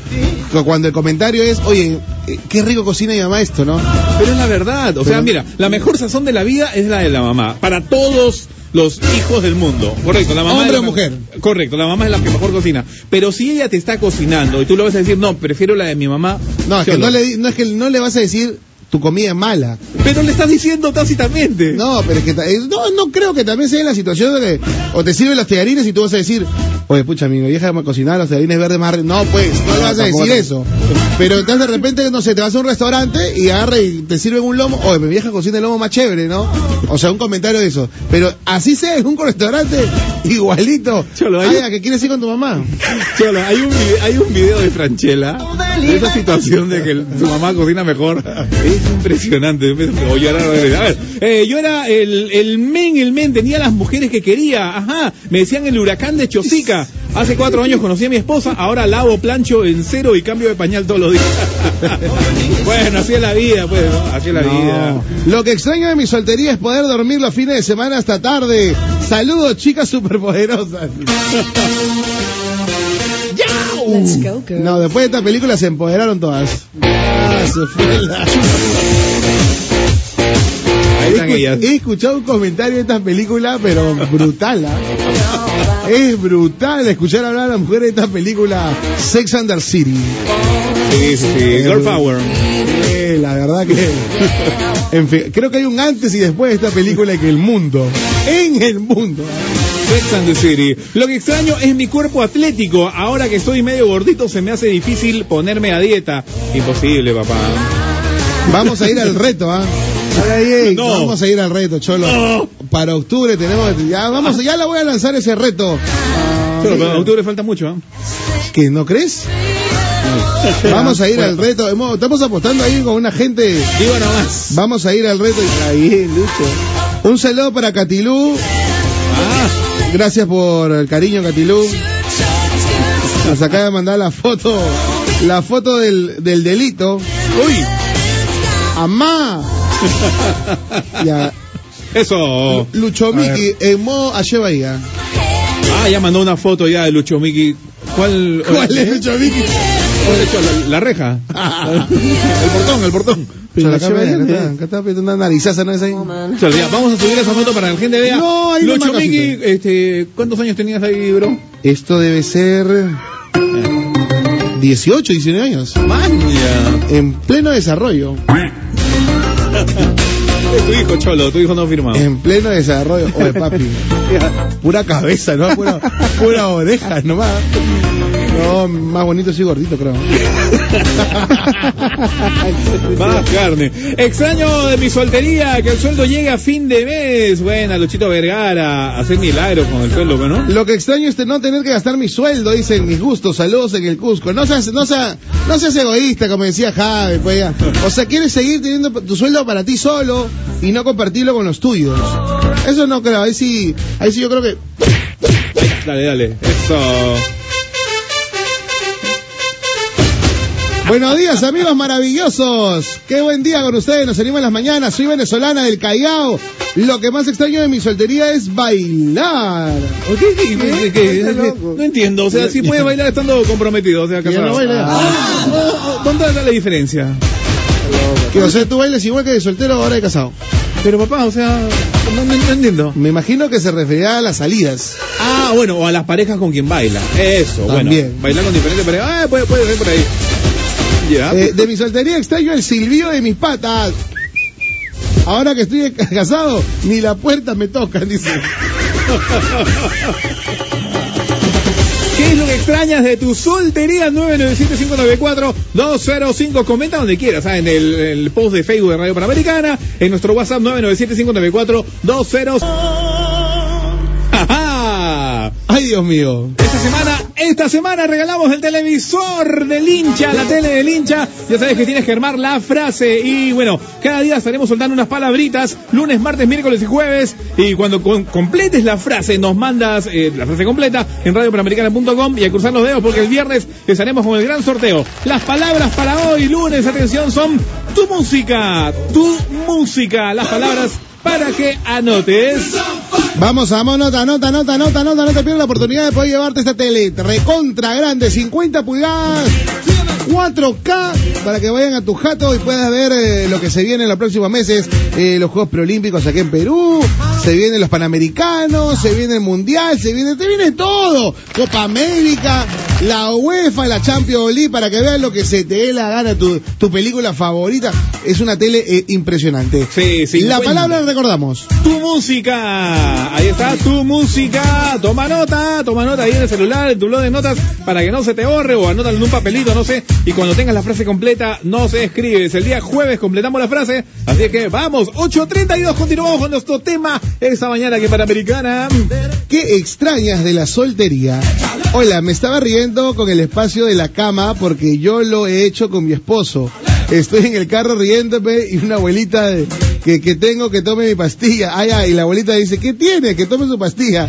cuando 0.65 0.87
el 0.87 0.93
comentario 0.93 1.43
es, 1.43 1.59
oye, 1.65 1.97
eh, 2.27 2.39
qué 2.49 2.61
rico 2.61 2.83
cocina 2.83 3.13
mi 3.13 3.19
mamá 3.21 3.41
esto, 3.41 3.65
¿no? 3.65 3.79
Pero 4.19 4.31
es 4.31 4.37
la 4.37 4.47
verdad. 4.47 4.97
O 4.97 5.03
sea, 5.05 5.21
mira, 5.21 5.45
la 5.57 5.69
mejor 5.69 5.97
sazón 5.97 6.25
de 6.25 6.33
la 6.33 6.43
vida 6.43 6.73
es 6.73 6.87
la 6.87 6.99
de 6.99 7.09
la 7.09 7.21
mamá. 7.21 7.55
Para 7.59 7.81
todos 7.81 8.47
los 8.77 8.99
hijos 9.17 9.41
del 9.41 9.55
mundo. 9.55 9.95
Correcto, 10.05 10.35
la 10.35 10.43
mamá. 10.43 10.59
Hombre 10.59 10.67
es 10.67 10.73
la 10.73 10.79
o 10.79 10.83
mujer. 10.83 11.11
Correcto, 11.39 11.77
la 11.77 11.87
mamá 11.87 12.05
es 12.05 12.11
la 12.11 12.19
que 12.19 12.29
mejor 12.29 12.51
cocina. 12.51 12.85
Pero 13.09 13.31
si 13.31 13.49
ella 13.49 13.67
te 13.69 13.75
está 13.75 13.99
cocinando 13.99 14.61
y 14.61 14.65
tú 14.65 14.77
le 14.77 14.83
vas 14.83 14.93
a 14.93 14.99
decir, 14.99 15.17
no, 15.17 15.35
prefiero 15.35 15.75
la 15.75 15.85
de 15.85 15.95
mi 15.95 16.07
mamá. 16.07 16.37
No, 16.69 16.79
es 16.79 16.85
que 16.85 16.97
no, 16.97 17.09
le, 17.09 17.37
no 17.37 17.49
es 17.49 17.55
que 17.55 17.65
no 17.65 17.89
le 17.89 17.99
vas 17.99 18.15
a 18.15 18.19
decir 18.19 18.59
tu 18.91 18.99
comida 18.99 19.29
es 19.29 19.35
mala. 19.35 19.79
Pero 20.03 20.21
le 20.21 20.31
estás 20.31 20.47
diciendo 20.47 20.93
tácitamente. 20.93 21.73
No, 21.73 22.03
pero 22.07 22.19
es 22.19 22.25
que 22.25 22.31
eh, 22.31 22.59
no, 22.69 22.91
no 22.91 23.11
creo 23.11 23.33
que 23.33 23.43
también 23.43 23.67
sea 23.67 23.83
la 23.83 23.95
situación 23.95 24.39
de 24.39 24.59
que 24.59 24.65
o 24.93 25.03
te 25.03 25.13
sirven 25.13 25.37
los 25.37 25.47
tallarines 25.47 25.87
y 25.87 25.91
tú 25.91 26.03
vas 26.03 26.13
a 26.13 26.17
decir, 26.17 26.45
oye, 26.87 27.03
pucha, 27.03 27.27
mi 27.27 27.41
vieja 27.41 27.73
me 27.73 27.83
cocinaba 27.83 28.17
los 28.19 28.29
tallarines 28.29 28.57
verdes 28.59 28.79
más. 28.79 28.95
ri-". 28.95 29.03
No, 29.03 29.23
pues, 29.25 29.47
no 29.65 29.75
le 29.75 29.81
vas 29.81 29.99
a 29.99 30.03
decir 30.05 30.31
eso. 30.39 30.65
Pero 31.17 31.39
entonces 31.39 31.67
de 31.67 31.73
repente, 31.73 32.11
no 32.11 32.21
sé, 32.21 32.35
te 32.35 32.41
vas 32.41 32.53
a 32.55 32.59
un 32.59 32.65
restaurante 32.65 33.19
y 33.39 33.49
agarra 33.49 33.79
y 33.79 34.03
te 34.07 34.17
sirven 34.19 34.43
un 34.43 34.55
lomo, 34.57 34.79
oye, 34.85 34.99
mi 34.99 35.07
vieja 35.07 35.31
cocina 35.31 35.57
el 35.57 35.63
lomo 35.63 35.77
más 35.79 35.89
chévere, 35.89 36.27
¿no? 36.27 36.47
O 36.89 36.97
sea, 36.97 37.11
un 37.11 37.17
comentario 37.17 37.59
de 37.59 37.67
eso. 37.67 37.89
Pero 38.11 38.31
así 38.45 38.75
sea 38.75 38.97
en 38.97 39.05
un 39.05 39.17
restaurante, 39.17 39.75
igualito. 40.25 41.05
Cholo, 41.15 41.41
hay- 41.41 41.55
Ay, 41.57 41.61
¿a 41.63 41.69
qué 41.69 41.81
quieres 41.81 42.01
ir 42.03 42.09
con 42.09 42.19
tu 42.19 42.27
mamá? 42.27 42.63
Cholo, 43.17 43.41
hay 43.45 43.55
un, 43.57 43.69
hay 44.01 44.17
un 44.17 44.33
video 44.33 44.59
de 44.59 44.69
Franchella 44.69 45.37
de 45.81 45.95
esa 45.97 46.13
situación 46.13 46.69
de 46.69 46.83
que 46.83 46.93
su 47.19 47.25
mamá 47.27 47.53
cocina 47.53 47.83
mejor. 47.83 48.23
Es 48.65 48.91
impresionante. 48.91 49.73
Me 49.73 49.85
voy 50.05 50.19
a 50.27 50.31
llorar. 50.31 50.41
A 50.43 50.49
ver, 50.83 50.97
eh, 51.21 51.45
yo 51.47 51.57
era 51.57 51.87
el, 51.87 52.29
el 52.31 52.57
men, 52.59 52.97
el 52.97 53.11
men, 53.11 53.33
tenía 53.33 53.59
las 53.59 53.71
mujeres 53.71 54.09
que 54.11 54.21
quería. 54.21 54.77
Ajá, 54.77 55.13
me 55.29 55.39
decían 55.39 55.65
el 55.67 55.77
huracán 55.79 56.17
de 56.17 56.27
Chosica. 56.27 56.76
Hace 57.15 57.35
cuatro 57.35 57.63
años 57.63 57.79
conocí 57.81 58.05
a 58.05 58.09
mi 58.09 58.15
esposa, 58.17 58.53
ahora 58.57 58.85
lavo, 58.85 59.17
plancho 59.17 59.65
en 59.65 59.83
cero 59.83 60.15
y 60.15 60.21
cambio 60.21 60.49
de 60.49 60.55
pañal 60.55 60.85
todos 60.85 60.99
los 60.99 61.11
días. 61.13 61.23
bueno, 62.65 62.99
así 62.99 63.13
es 63.15 63.21
la 63.21 63.33
vida, 63.33 63.65
pues, 63.67 63.83
¿no? 63.89 63.99
así 64.15 64.27
es 64.29 64.33
la 64.35 64.41
vida. 64.41 65.01
Lo 65.25 65.43
que 65.43 65.51
extraño 65.53 65.87
de 65.89 65.95
mi 65.95 66.05
soltería 66.05 66.51
es 66.51 66.57
poder 66.57 66.83
dormir 66.83 67.19
los 67.19 67.33
fines 67.33 67.55
de 67.55 67.63
semana 67.63 67.97
hasta 67.97 68.21
tarde. 68.21 68.75
Saludos, 69.07 69.57
chicas 69.57 69.89
superpoderosas. 69.89 70.89
Let's 73.87 74.21
go, 74.21 74.43
girl. 74.45 74.63
No, 74.63 74.79
después 74.79 75.03
de 75.03 75.17
esta 75.17 75.21
película 75.23 75.55
se 75.57 75.67
empoderaron 75.67 76.19
todas. 76.19 76.65
Ah, 76.81 77.41
se 77.45 77.65
fue 77.67 78.01
la- 78.01 78.25
Ahí 80.99 81.13
están 81.13 81.29
He, 81.29 81.31
escu- 81.31 81.35
ellas. 81.37 81.59
he 81.61 81.75
escuchado 81.75 82.17
un 82.17 82.23
comentario 82.23 82.75
de 82.75 82.81
esta 82.81 82.99
película, 82.99 83.57
pero 83.61 83.95
brutal. 84.11 84.65
¿ah? 84.65 84.77
Es 85.89 86.21
brutal 86.21 86.87
escuchar 86.87 87.23
hablar 87.23 87.45
a 87.45 87.47
las 87.53 87.59
mujeres 87.59 87.95
de 87.95 88.01
esta 88.01 88.07
película 88.07 88.73
Sex 88.97 89.33
and 89.35 89.49
the 89.49 89.61
City. 89.61 89.95
Sí, 90.91 91.17
sí, 91.17 91.27
sí. 91.37 91.39
Girl 91.63 91.81
Power. 91.81 92.17
Eh, 92.89 93.17
la 93.21 93.35
verdad 93.35 93.65
que. 93.65 93.89
En 94.91 95.07
fin, 95.07 95.23
creo 95.33 95.51
que 95.51 95.57
hay 95.57 95.65
un 95.65 95.79
antes 95.79 96.13
y 96.13 96.19
después 96.19 96.49
de 96.49 96.55
esta 96.55 96.69
película 96.73 97.17
que 97.17 97.29
el 97.29 97.37
mundo. 97.37 97.85
En 98.27 98.61
el 98.61 98.79
mundo. 98.79 99.23
Sex 99.89 100.13
and 100.13 100.27
the 100.27 100.35
City. 100.35 100.75
Lo 100.93 101.07
que 101.07 101.15
extraño 101.15 101.55
es 101.61 101.73
mi 101.75 101.87
cuerpo 101.87 102.21
atlético. 102.21 102.89
Ahora 102.89 103.29
que 103.29 103.37
estoy 103.37 103.63
medio 103.63 103.87
gordito 103.87 104.27
se 104.27 104.41
me 104.41 104.51
hace 104.51 104.67
difícil 104.67 105.25
ponerme 105.25 105.71
a 105.71 105.79
dieta. 105.79 106.25
Imposible, 106.53 107.13
papá. 107.13 107.35
Vamos 108.51 108.81
a 108.81 108.89
ir 108.89 108.99
al 108.99 109.15
reto, 109.15 109.51
¿ah? 109.51 109.63
No. 110.75 110.89
Vamos 110.89 111.21
a 111.21 111.27
ir 111.27 111.39
al 111.39 111.49
reto, 111.51 111.79
Cholo. 111.79 112.07
No. 112.07 112.49
Para 112.69 112.95
octubre 112.95 113.37
tenemos. 113.37 113.73
Ya, 113.89 114.09
vamos, 114.09 114.37
ya 114.43 114.57
la 114.57 114.65
voy 114.65 114.79
a 114.79 114.83
lanzar 114.83 115.15
ese 115.15 115.35
reto. 115.35 115.77
Pero 116.63 116.77
para 116.77 116.97
octubre 116.99 117.23
falta 117.23 117.43
mucho. 117.43 117.67
¿eh? 117.69 117.75
¿Que 118.53 118.69
no 118.69 118.85
crees? 118.85 119.23
Vamos 120.71 121.01
a 121.01 121.09
ir 121.09 121.19
al 121.21 121.37
reto. 121.37 121.67
Hemos- 121.69 121.95
Estamos 121.95 122.21
apostando 122.21 122.63
ahí 122.63 122.81
con 122.81 122.93
una 122.95 123.11
gente. 123.11 123.47
Digo 123.79 123.99
nomás. 123.99 124.47
Vamos 124.51 124.85
a 124.85 124.93
ir 124.95 125.05
al 125.07 125.19
reto. 125.19 125.41
Ahí, 125.67 126.07
Lucho. 126.07 127.09
Un 127.09 127.17
saludo 127.19 127.51
para 127.53 127.71
Catilú. 127.73 128.35
Ah, 128.35 129.47
Gracias 129.93 130.25
por 130.27 130.71
el 130.71 130.87
cariño, 130.87 131.21
Catilú. 131.23 131.61
Nos 133.29 133.41
acaba 133.41 133.65
de 133.65 133.71
mandar 133.71 133.99
la 133.99 134.11
foto. 134.11 134.57
La 135.25 135.41
foto 135.41 135.77
del, 135.77 136.23
del 136.23 136.43
delito. 136.43 136.95
uy, 136.97 137.55
¡Amá! 138.77 139.41
Ya. 141.05 141.31
eso. 141.93 142.67
Lucho 142.73 143.13
Miki 143.13 143.55
en 143.59 143.83
modo 143.83 144.15
Aye 144.15 144.37
Bahía. 144.37 144.79
Ah, 145.79 145.89
ya 145.89 145.99
mandó 145.99 146.21
una 146.21 146.37
foto 146.37 146.67
ya 146.67 146.85
de 146.85 146.91
Lucho 146.91 147.19
Miki. 147.19 147.55
¿Cuál? 147.95 148.43
¿Cuál 148.47 148.77
es 148.77 148.95
Lucho 148.95 149.17
Miki? 149.17 149.41
¿Cuál 150.05 150.19
es 150.19 150.61
la, 150.63 150.69
la 150.69 150.79
reja? 150.79 151.19
el 151.29 152.49
portón, 152.51 152.83
el 152.83 152.91
portón. 152.91 153.27
Pero 153.53 153.73
acá 153.73 153.87
está, 153.87 154.63
está 154.63 154.77
apretando 154.77 155.01
una 155.01 155.17
narizaza, 155.17 155.63
¿no 155.63 155.71
es 155.71 155.81
ahí? 155.81 155.91
Vamos 155.91 156.93
a 156.93 156.97
subir 156.97 157.17
esa 157.17 157.31
foto 157.31 157.53
para 157.53 157.67
que 157.67 157.73
la 157.73 157.79
gente 157.79 157.99
vea. 157.99 158.17
No, 158.17 158.53
ahí 158.53 158.63
Lucho 158.65 158.93
Miki, 158.93 159.39
este, 159.41 160.07
¿cuántos 160.15 160.39
años 160.39 160.55
tenías 160.55 160.83
ahí, 160.83 161.11
bro? 161.11 161.37
Esto 161.63 161.99
debe 161.99 162.21
ser 162.21 162.67
18, 164.61 165.13
19 165.13 165.43
años. 165.43 165.75
Maña. 165.75 166.87
En 166.91 167.13
pleno 167.13 167.49
desarrollo. 167.49 168.15
Tu 170.65 170.73
hijo, 170.73 170.95
Cholo, 170.97 171.31
tu 171.31 171.39
hijo 171.39 171.53
no 171.53 171.67
firmado. 171.67 171.97
En 171.97 172.19
pleno 172.19 172.49
desarrollo. 172.49 173.07
Oye, 173.15 173.33
papi. 173.33 173.67
Pura 174.61 174.83
cabeza, 174.85 175.35
¿no? 175.35 175.49
Pura, 175.55 175.79
pura 176.19 176.47
oreja 176.47 177.01
nomás. 177.01 177.33
No, 178.37 178.67
más 178.67 179.05
bonito 179.05 179.33
soy 179.33 179.45
gordito, 179.45 179.77
creo. 179.77 179.93
Más 182.97 183.29
carne. 183.29 183.71
Extraño 183.97 184.67
de 184.67 184.77
mi 184.77 184.89
soltería, 184.89 185.61
que 185.61 185.69
el 185.71 185.77
sueldo 185.77 186.05
llegue 186.05 186.29
a 186.29 186.37
fin 186.37 186.69
de 186.69 186.85
mes. 186.85 187.41
Buena, 187.41 187.77
Luchito 187.77 188.09
Vergara, 188.09 188.97
hacer 188.99 189.17
milagros 189.17 189.67
con 189.67 189.81
el 189.81 189.91
sueldo, 189.91 190.27
¿no? 190.27 190.43
Lo 190.47 190.65
que 190.65 190.73
extraño 190.73 191.09
es 191.09 191.17
no 191.25 191.41
tener 191.41 191.63
que 191.63 191.69
gastar 191.71 191.97
mi 191.97 192.07
sueldo, 192.07 192.51
dicen 192.51 192.85
mis 192.87 192.99
gustos, 192.99 193.37
saludos 193.37 193.73
en 193.73 193.85
el 193.85 193.97
Cusco. 193.97 194.33
No 194.33 194.45
seas, 194.45 194.71
no 194.71 194.85
seas, 194.85 195.17
no 195.47 195.57
seas 195.59 195.75
egoísta, 195.75 196.27
como 196.29 196.43
decía 196.43 196.71
Javi, 196.71 197.19
pues 197.19 197.39
ya. 197.39 197.53
O 197.85 197.89
sea, 197.89 198.05
quieres 198.05 198.31
seguir 198.31 198.61
teniendo 198.61 198.91
tu 198.91 199.15
sueldo 199.15 199.45
para 199.45 199.63
ti 199.63 199.77
solo 199.77 200.27
y 200.61 200.71
no 200.71 200.83
compartirlo 200.83 201.33
con 201.33 201.45
los 201.45 201.59
tuyos. 201.59 201.99
Eso 202.67 202.87
no 202.87 203.01
creo, 203.01 203.21
ahí 203.21 203.33
sí, 203.33 203.75
ahí 203.99 204.11
sí 204.11 204.21
yo 204.21 204.29
creo 204.29 204.41
que 204.41 204.57
Dale, 205.85 206.03
dale. 206.03 206.35
Eso. 206.41 207.36
Buenos 210.87 211.17
días, 211.17 211.43
amigos 211.43 211.75
maravillosos. 211.75 213.01
Qué 213.09 213.21
buen 213.21 213.43
día 213.43 213.61
con 213.61 213.75
ustedes. 213.75 214.05
Nos 214.07 214.15
salimos 214.15 214.37
en 214.39 214.43
las 214.43 214.51
mañanas. 214.53 214.93
Soy 214.95 215.05
venezolana 215.05 215.63
del 215.63 215.77
Callao. 215.79 216.39
Lo 216.75 216.99
que 217.01 217.11
más 217.11 217.27
extraño 217.27 217.59
de 217.61 217.67
mi 217.67 217.81
soltería 217.81 218.31
es 218.31 218.53
bailar. 218.55 219.73
¿Qué, 220.19 220.91
qué- 220.93 221.53
no 221.77 221.83
entiendo, 221.83 222.25
o 222.25 222.29
sea, 222.29 222.49
si 222.49 222.61
puedes 222.61 222.83
bailar 222.85 223.07
estando 223.07 223.41
comprometido, 223.43 224.03
o 224.03 224.07
sea, 224.07 224.23
casado. 224.23 224.45
no 224.47 224.53
baila. 224.53 224.85
Ah, 224.87 226.01
¿Dónde 226.05 226.25
está 226.25 226.41
la 226.43 226.51
diferencia? 226.51 227.07
Que 228.31 228.43
o 228.43 228.49
sea, 228.49 228.65
tú 228.65 228.77
bailes 228.77 229.03
igual 229.05 229.25
que 229.25 229.31
de 229.31 229.41
soltero 229.41 229.73
ahora 229.75 229.95
de 229.95 230.01
casado. 230.01 230.31
Pero 230.83 230.99
papá, 230.99 231.25
o 231.25 231.31
sea, 231.31 231.59
no, 232.15 232.23
no- 232.23 232.35
no 232.35 232.51
entiendo. 232.53 232.93
Me 232.95 233.09
imagino 233.09 233.49
que 233.49 233.59
se 233.59 233.71
refería 233.71 234.19
a 234.19 234.21
las 234.21 234.37
salidas. 234.37 234.93
Ah, 235.19 235.51
bueno, 235.55 235.77
o 235.77 235.87
a 235.87 235.91
las 235.91 236.05
parejas 236.05 236.37
con 236.37 236.51
quien 236.51 236.69
baila. 236.69 237.01
Eso, 237.19 237.63
También. 237.63 238.05
bueno. 238.05 238.21
Bailar 238.21 238.43
con 238.45 238.53
diferentes 238.53 238.85
parejas. 238.85 239.07
Ah, 239.11 239.25
puede, 239.27 239.45
puede 239.45 239.65
ser 239.65 239.75
por 239.77 239.89
ahí. 239.89 240.05
Eh, 241.09 241.53
de 241.55 241.67
mi 241.67 241.77
soltería 241.77 242.17
extraño 242.17 242.51
el 242.53 242.61
silbido 242.61 243.11
de 243.11 243.21
mis 243.21 243.35
patas. 243.35 243.93
Ahora 245.25 245.55
que 245.55 245.61
estoy 245.61 245.91
casado, 245.91 246.61
ni 246.83 247.01
la 247.01 247.15
puerta 247.15 247.55
me 247.55 247.67
tocan, 247.67 248.07
dice. 248.09 248.29
¿Qué 252.17 252.31
es 252.31 252.37
lo 252.37 252.45
que 252.45 252.55
extrañas 252.55 253.03
de 253.03 253.15
tu 253.15 253.35
soltería? 253.35 254.09
997-594-205. 254.09 256.65
Comenta 256.65 256.97
donde 256.97 257.15
quieras, 257.17 257.45
¿ah? 257.45 257.57
en 257.57 257.67
el, 257.67 257.93
el 257.93 258.31
post 258.31 258.55
de 258.55 258.63
Facebook 258.63 258.89
de 258.91 258.97
Radio 258.97 259.13
Panamericana, 259.13 259.77
en 259.99 260.09
nuestro 260.09 260.33
WhatsApp 260.33 260.61
997-594-205. 260.61 263.06
Ay, 265.69 265.85
Dios 265.85 266.03
mío. 266.03 266.49
Esta 266.57 266.79
semana, 266.79 267.21
esta 267.35 267.69
semana 267.69 268.07
regalamos 268.07 268.51
el 268.53 268.61
televisor 268.61 269.67
del 269.67 269.87
hincha, 269.87 270.33
la 270.33 270.45
tele 270.45 270.69
del 270.69 270.87
hincha. 270.87 271.27
Ya 271.49 271.59
sabes 271.59 271.75
que 271.75 271.85
tienes 271.85 272.05
que 272.05 272.13
armar 272.13 272.39
la 272.39 272.59
frase. 272.61 273.19
Y 273.19 273.51
bueno, 273.51 273.79
cada 274.01 274.21
día 274.21 274.37
estaremos 274.37 274.69
soltando 274.69 274.93
unas 274.93 275.07
palabritas, 275.07 275.77
lunes, 275.91 276.21
martes, 276.21 276.47
miércoles 276.47 276.81
y 276.81 276.85
jueves. 276.85 277.35
Y 277.57 277.73
cuando 277.73 278.01
completes 278.01 278.85
la 278.85 278.97
frase, 278.97 279.37
nos 279.37 279.55
mandas 279.55 280.07
eh, 280.07 280.31
la 280.35 280.45
frase 280.45 280.63
completa 280.63 281.05
en 281.25 281.35
radiopanamericana.com 281.35 282.37
y 282.37 282.45
a 282.45 282.49
cruzar 282.49 282.71
los 282.71 282.83
dedos 282.83 283.03
porque 283.03 283.21
el 283.21 283.27
viernes 283.27 283.67
estaremos 283.87 284.25
con 284.25 284.39
el 284.39 284.45
gran 284.45 284.63
sorteo. 284.63 285.05
Las 285.25 285.43
palabras 285.43 285.93
para 285.95 286.29
hoy, 286.29 286.47
lunes, 286.47 286.87
atención, 286.87 287.29
son 287.29 287.59
tu 287.93 288.07
música, 288.07 288.93
tu 289.13 289.37
música. 289.67 290.33
Las 290.33 290.47
palabras 290.47 290.91
para 291.23 291.51
que 291.51 291.77
anotes. 291.85 292.73
Vamos, 293.35 293.69
vamos, 293.69 293.97
nota, 293.97 294.25
nota, 294.25 294.51
nota, 294.51 294.77
nota, 294.77 295.03
nota, 295.03 295.25
no 295.25 295.33
te 295.33 295.43
pierdas 295.43 295.57
la 295.59 295.65
oportunidad 295.65 296.05
de 296.05 296.11
poder 296.11 296.31
llevarte 296.31 296.59
esta 296.59 296.73
tele 296.73 297.13
recontra 297.15 297.93
grande, 297.93 298.31
50 298.31 298.83
pulgadas, 298.83 299.47
4K, 300.27 301.43
para 301.43 301.59
que 301.59 301.69
vayan 301.69 301.93
a 301.93 302.01
tu 302.01 302.13
jato 302.15 302.55
y 302.55 302.59
puedas 302.59 302.89
ver 302.89 303.11
eh, 303.11 303.47
lo 303.47 303.61
que 303.61 303.69
se 303.69 303.83
viene 303.83 304.03
en 304.03 304.09
los 304.09 304.17
próximos 304.17 304.49
meses, 304.49 304.89
eh, 305.15 305.37
los 305.39 305.51
Juegos 305.51 305.69
Preolímpicos 305.69 306.25
aquí 306.25 306.39
en 306.39 306.51
Perú, 306.51 306.99
se 307.43 307.53
vienen 307.53 307.79
los 307.79 307.89
Panamericanos, 307.89 308.99
se 308.99 309.13
viene 309.13 309.35
el 309.35 309.41
Mundial, 309.41 309.99
se 309.99 310.13
viene, 310.13 310.35
te 310.35 310.47
viene 310.47 310.71
todo, 310.71 311.33
Copa 311.55 311.83
América, 311.83 312.65
la 313.01 313.31
UEFA, 313.35 313.87
la 313.87 314.01
Champions 314.01 314.55
League, 314.55 314.69
para 314.71 314.89
que 314.89 314.99
vean 314.99 315.21
lo 315.21 315.31
que 315.31 315.45
se 315.45 315.63
te 315.63 315.75
dé 315.75 315.93
la 315.93 316.09
gana, 316.09 316.35
tu, 316.35 316.59
tu 316.59 316.89
película 316.89 317.31
favorita, 317.33 317.91
es 318.25 318.39
una 318.39 318.57
tele 318.57 318.83
eh, 318.87 319.05
impresionante. 319.09 319.87
Sí, 319.93 320.25
sí. 320.25 320.41
La 320.41 320.59
palabra 320.61 321.01
recordamos. 321.03 321.67
Tu 321.83 321.99
música. 321.99 323.35
Ahí 323.35 323.47
está 323.47 323.75
tu 323.75 324.03
música. 324.03 324.97
Toma 325.01 325.27
nota, 325.27 325.83
toma 325.85 326.05
nota 326.05 326.23
ahí 326.23 326.31
en 326.31 326.41
el 326.41 326.49
celular, 326.49 326.89
en 326.89 326.97
tu 326.97 327.05
blog 327.07 327.21
de 327.21 327.29
notas, 327.29 327.57
para 327.85 328.01
que 328.01 328.11
no 328.11 328.23
se 328.23 328.33
te 328.33 328.45
borre 328.45 328.73
o 328.73 328.87
anótalo 328.87 329.17
en 329.17 329.23
un 329.23 329.29
papelito, 329.29 329.75
no 329.75 329.83
sé. 329.83 330.03
Y 330.25 330.31
cuando 330.31 330.55
tengas 330.55 330.73
la 330.73 330.81
frase 330.81 331.05
completa, 331.05 331.59
no 331.63 331.87
se 331.87 332.05
escribes. 332.05 332.55
El 332.55 332.63
día 332.63 332.81
jueves 332.81 333.19
completamos 333.19 333.61
la 333.61 333.67
frase. 333.67 334.05
Así 334.25 334.49
que 334.49 334.69
vamos, 334.69 335.09
8.32, 335.09 335.93
continuamos 335.93 336.39
con 336.39 336.51
nuestro 336.51 336.79
tema 336.79 337.21
esta 337.39 337.69
mañana 337.69 337.99
que 337.99 338.09
Panamericana. 338.09 338.87
¿Qué 339.47 339.77
extrañas 339.77 340.43
de 340.43 340.53
la 340.53 340.65
soltería? 340.65 341.39
Hola, 341.93 342.21
me 342.21 342.31
estaba 342.31 342.59
riendo 342.59 342.86
con 342.95 343.29
el 343.29 343.39
espacio 343.41 343.85
de 343.85 343.95
la 343.95 344.07
cama 344.09 344.53
porque 344.53 344.97
yo 344.97 345.21
lo 345.21 345.45
he 345.47 345.65
hecho 345.65 345.89
con 345.89 346.05
mi 346.05 346.13
esposo. 346.13 346.71
Estoy 347.11 347.45
en 347.47 347.55
el 347.55 347.67
carro 347.67 347.95
riéndome 347.95 348.59
y 348.71 348.77
una 348.77 348.95
abuelita 348.95 349.47
de- 349.49 349.65
que, 350.03 350.21
que 350.21 350.35
tengo 350.35 350.69
que 350.69 350.81
tome 350.81 351.05
mi 351.07 351.15
pastilla. 351.15 351.77
Ay, 351.77 351.89
ay, 351.91 352.11
y 352.11 352.13
la 352.13 352.21
abuelita 352.21 352.53
dice, 352.53 352.77
¿qué 352.77 352.93
tiene? 352.93 353.35
Que 353.35 353.45
tome 353.45 353.67
su 353.67 353.77
pastilla. 353.77 354.27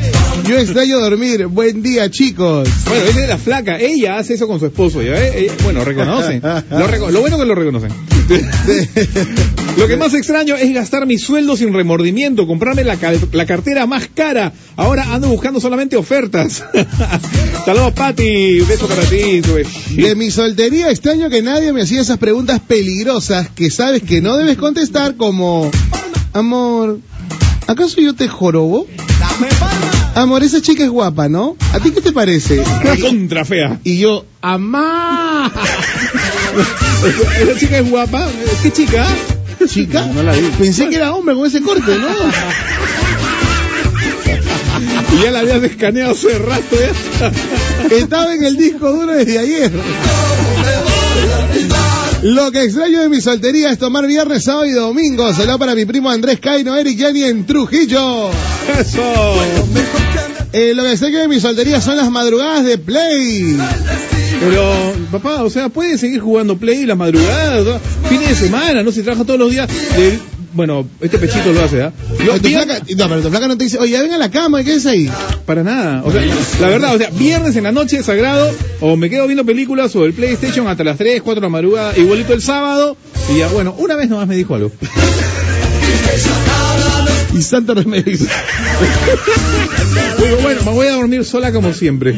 Yo 0.48 0.58
extraño 0.58 0.98
dormir. 0.98 1.46
Buen 1.46 1.82
día, 1.82 2.10
chicos. 2.10 2.68
Bueno, 2.86 3.04
esa 3.04 3.22
es 3.22 3.28
la 3.28 3.38
flaca. 3.38 3.78
Ella 3.78 4.18
hace 4.18 4.34
eso 4.34 4.48
con 4.48 4.58
su 4.58 4.66
esposo. 4.66 5.02
¿ya? 5.02 5.24
Ella- 5.24 5.52
bueno, 5.62 5.84
reconoce. 5.84 6.40
Lo, 6.70 6.88
reco- 6.88 7.10
lo 7.10 7.20
bueno 7.20 7.38
que 7.38 7.44
lo 7.44 7.54
reconocen. 7.54 7.90
Lo 9.78 9.86
que 9.86 9.96
más 9.96 10.12
extraño 10.12 10.56
es 10.56 10.74
gastar 10.74 11.06
mi 11.06 11.18
sueldo 11.18 11.56
sin 11.56 11.72
remordimiento, 11.72 12.48
comprarme 12.48 12.82
la, 12.82 12.98
la 13.32 13.46
cartera 13.46 13.86
más 13.86 14.08
cara. 14.12 14.52
Ahora 14.76 15.14
ando 15.14 15.28
buscando 15.28 15.60
solamente 15.60 15.96
ofertas. 15.96 16.64
Saludos, 17.64 17.92
Pati. 17.92 18.60
Un 18.60 18.68
beso 18.68 18.88
para 18.88 19.02
ti. 19.02 19.40
De 19.94 20.14
mi 20.16 20.32
soltería 20.32 20.90
extraño 20.90 21.30
que 21.30 21.42
nadie 21.42 21.72
me 21.72 21.82
hacía 21.82 22.00
esas 22.00 22.18
preguntas 22.18 22.60
peligrosas 22.60 23.50
que 23.50 23.70
sabes 23.70 24.02
que 24.02 24.20
no 24.20 24.36
debes 24.36 24.56
contestar 24.56 25.16
como, 25.16 25.70
amor, 26.32 26.98
¿acaso 27.68 28.00
yo 28.00 28.14
te 28.14 28.26
jorobo? 28.26 28.88
Amor, 30.16 30.42
esa 30.42 30.60
chica 30.60 30.82
es 30.82 30.90
guapa, 30.90 31.28
¿no? 31.28 31.56
¿A 31.72 31.78
ti 31.78 31.92
qué 31.92 32.00
te 32.00 32.10
parece? 32.10 32.60
Contra 33.00 33.44
fea. 33.44 33.78
Y 33.84 33.98
yo, 33.98 34.26
amá. 34.40 35.52
Esa 37.40 37.60
chica 37.60 37.78
es 37.78 37.88
guapa. 37.88 38.26
¿Qué 38.62 38.72
chica? 38.72 39.06
¿Chica? 39.66 40.06
Pensé 40.58 40.88
que 40.88 40.96
era 40.96 41.14
hombre 41.14 41.34
con 41.34 41.46
ese 41.46 41.60
corte, 41.60 41.98
¿no? 41.98 42.08
Y 45.10 45.22
ya 45.22 45.30
la 45.30 45.40
habías 45.40 45.62
escaneado 45.62 46.12
hace 46.12 46.38
rato. 46.38 46.76
¿ya? 46.76 47.32
Estaba 47.96 48.34
en 48.34 48.44
el 48.44 48.56
disco 48.56 48.92
duro 48.92 49.14
desde 49.14 49.38
ayer. 49.38 49.72
Lo 52.22 52.52
que 52.52 52.64
extraño 52.64 53.00
de 53.00 53.08
mi 53.08 53.20
soltería 53.20 53.70
es 53.70 53.78
tomar 53.78 54.06
viernes, 54.06 54.44
sábado 54.44 54.66
y 54.66 54.72
domingo. 54.72 55.32
Saludos 55.32 55.58
para 55.58 55.74
mi 55.74 55.86
primo 55.86 56.10
Andrés 56.10 56.40
Caino, 56.40 56.76
Eric 56.76 56.98
Yani 56.98 57.24
en 57.24 57.46
Trujillo. 57.46 58.30
Eso. 58.78 59.02
Eh, 60.52 60.72
lo 60.74 60.82
que 60.82 60.92
extraño 60.92 61.18
de 61.18 61.28
mi 61.28 61.40
soltería 61.40 61.80
son 61.80 61.96
las 61.96 62.10
madrugadas 62.10 62.64
de 62.64 62.78
Play. 62.78 63.56
Pero, 64.40 64.94
papá, 65.12 65.42
o 65.42 65.50
sea, 65.50 65.68
puedes 65.68 66.00
seguir 66.00 66.20
jugando 66.20 66.56
Play 66.56 66.86
las 66.86 66.96
madrugadas, 66.96 67.64
¿no? 67.64 67.78
fines 68.08 68.28
de 68.30 68.34
semana, 68.34 68.82
¿no? 68.82 68.90
Si 68.92 69.02
trabaja 69.02 69.24
todos 69.24 69.38
los 69.38 69.50
días. 69.50 69.68
de- 69.68 70.18
bueno, 70.54 70.88
este 71.02 71.18
pechito 71.18 71.52
lo 71.52 71.62
hace, 71.62 71.82
¿ah? 71.82 71.92
No, 72.96 73.08
pero 73.08 73.20
tu 73.22 73.28
flaca 73.30 73.46
no 73.48 73.58
te 73.58 73.64
dice, 73.64 73.78
oye, 73.78 74.00
ven 74.00 74.12
a 74.12 74.18
la 74.18 74.30
cama, 74.30 74.64
¿qué 74.64 74.74
es 74.76 74.86
ahí? 74.86 75.10
Para 75.44 75.62
nada. 75.62 76.02
O 76.04 76.10
sea, 76.10 76.22
la 76.60 76.68
verdad, 76.68 76.94
o 76.94 76.98
sea, 76.98 77.10
viernes 77.10 77.54
en 77.56 77.64
la 77.64 77.72
noche 77.72 78.02
sagrado, 78.02 78.50
o 78.80 78.96
me 78.96 79.10
quedo 79.10 79.26
viendo 79.26 79.44
películas 79.44 79.94
o 79.94 80.06
el 80.06 80.14
PlayStation 80.14 80.66
hasta 80.66 80.82
las 80.84 80.96
3, 80.96 81.20
4 81.22 81.40
de 81.42 81.46
la 81.46 81.50
madrugada, 81.50 81.96
igualito 81.98 82.32
el 82.32 82.40
sábado. 82.40 82.96
Y 83.32 83.38
ya, 83.38 83.48
bueno, 83.48 83.74
una 83.78 83.94
vez 83.96 84.08
nomás 84.08 84.26
me 84.26 84.36
dijo 84.36 84.54
algo. 84.54 84.72
Y 87.36 87.42
santo 87.42 87.74
remedio. 87.74 88.16
Bueno, 90.64 90.70
me 90.70 90.72
voy 90.76 90.86
a 90.86 90.92
dormir 90.92 91.24
sola 91.24 91.52
como 91.52 91.72
siempre. 91.72 92.12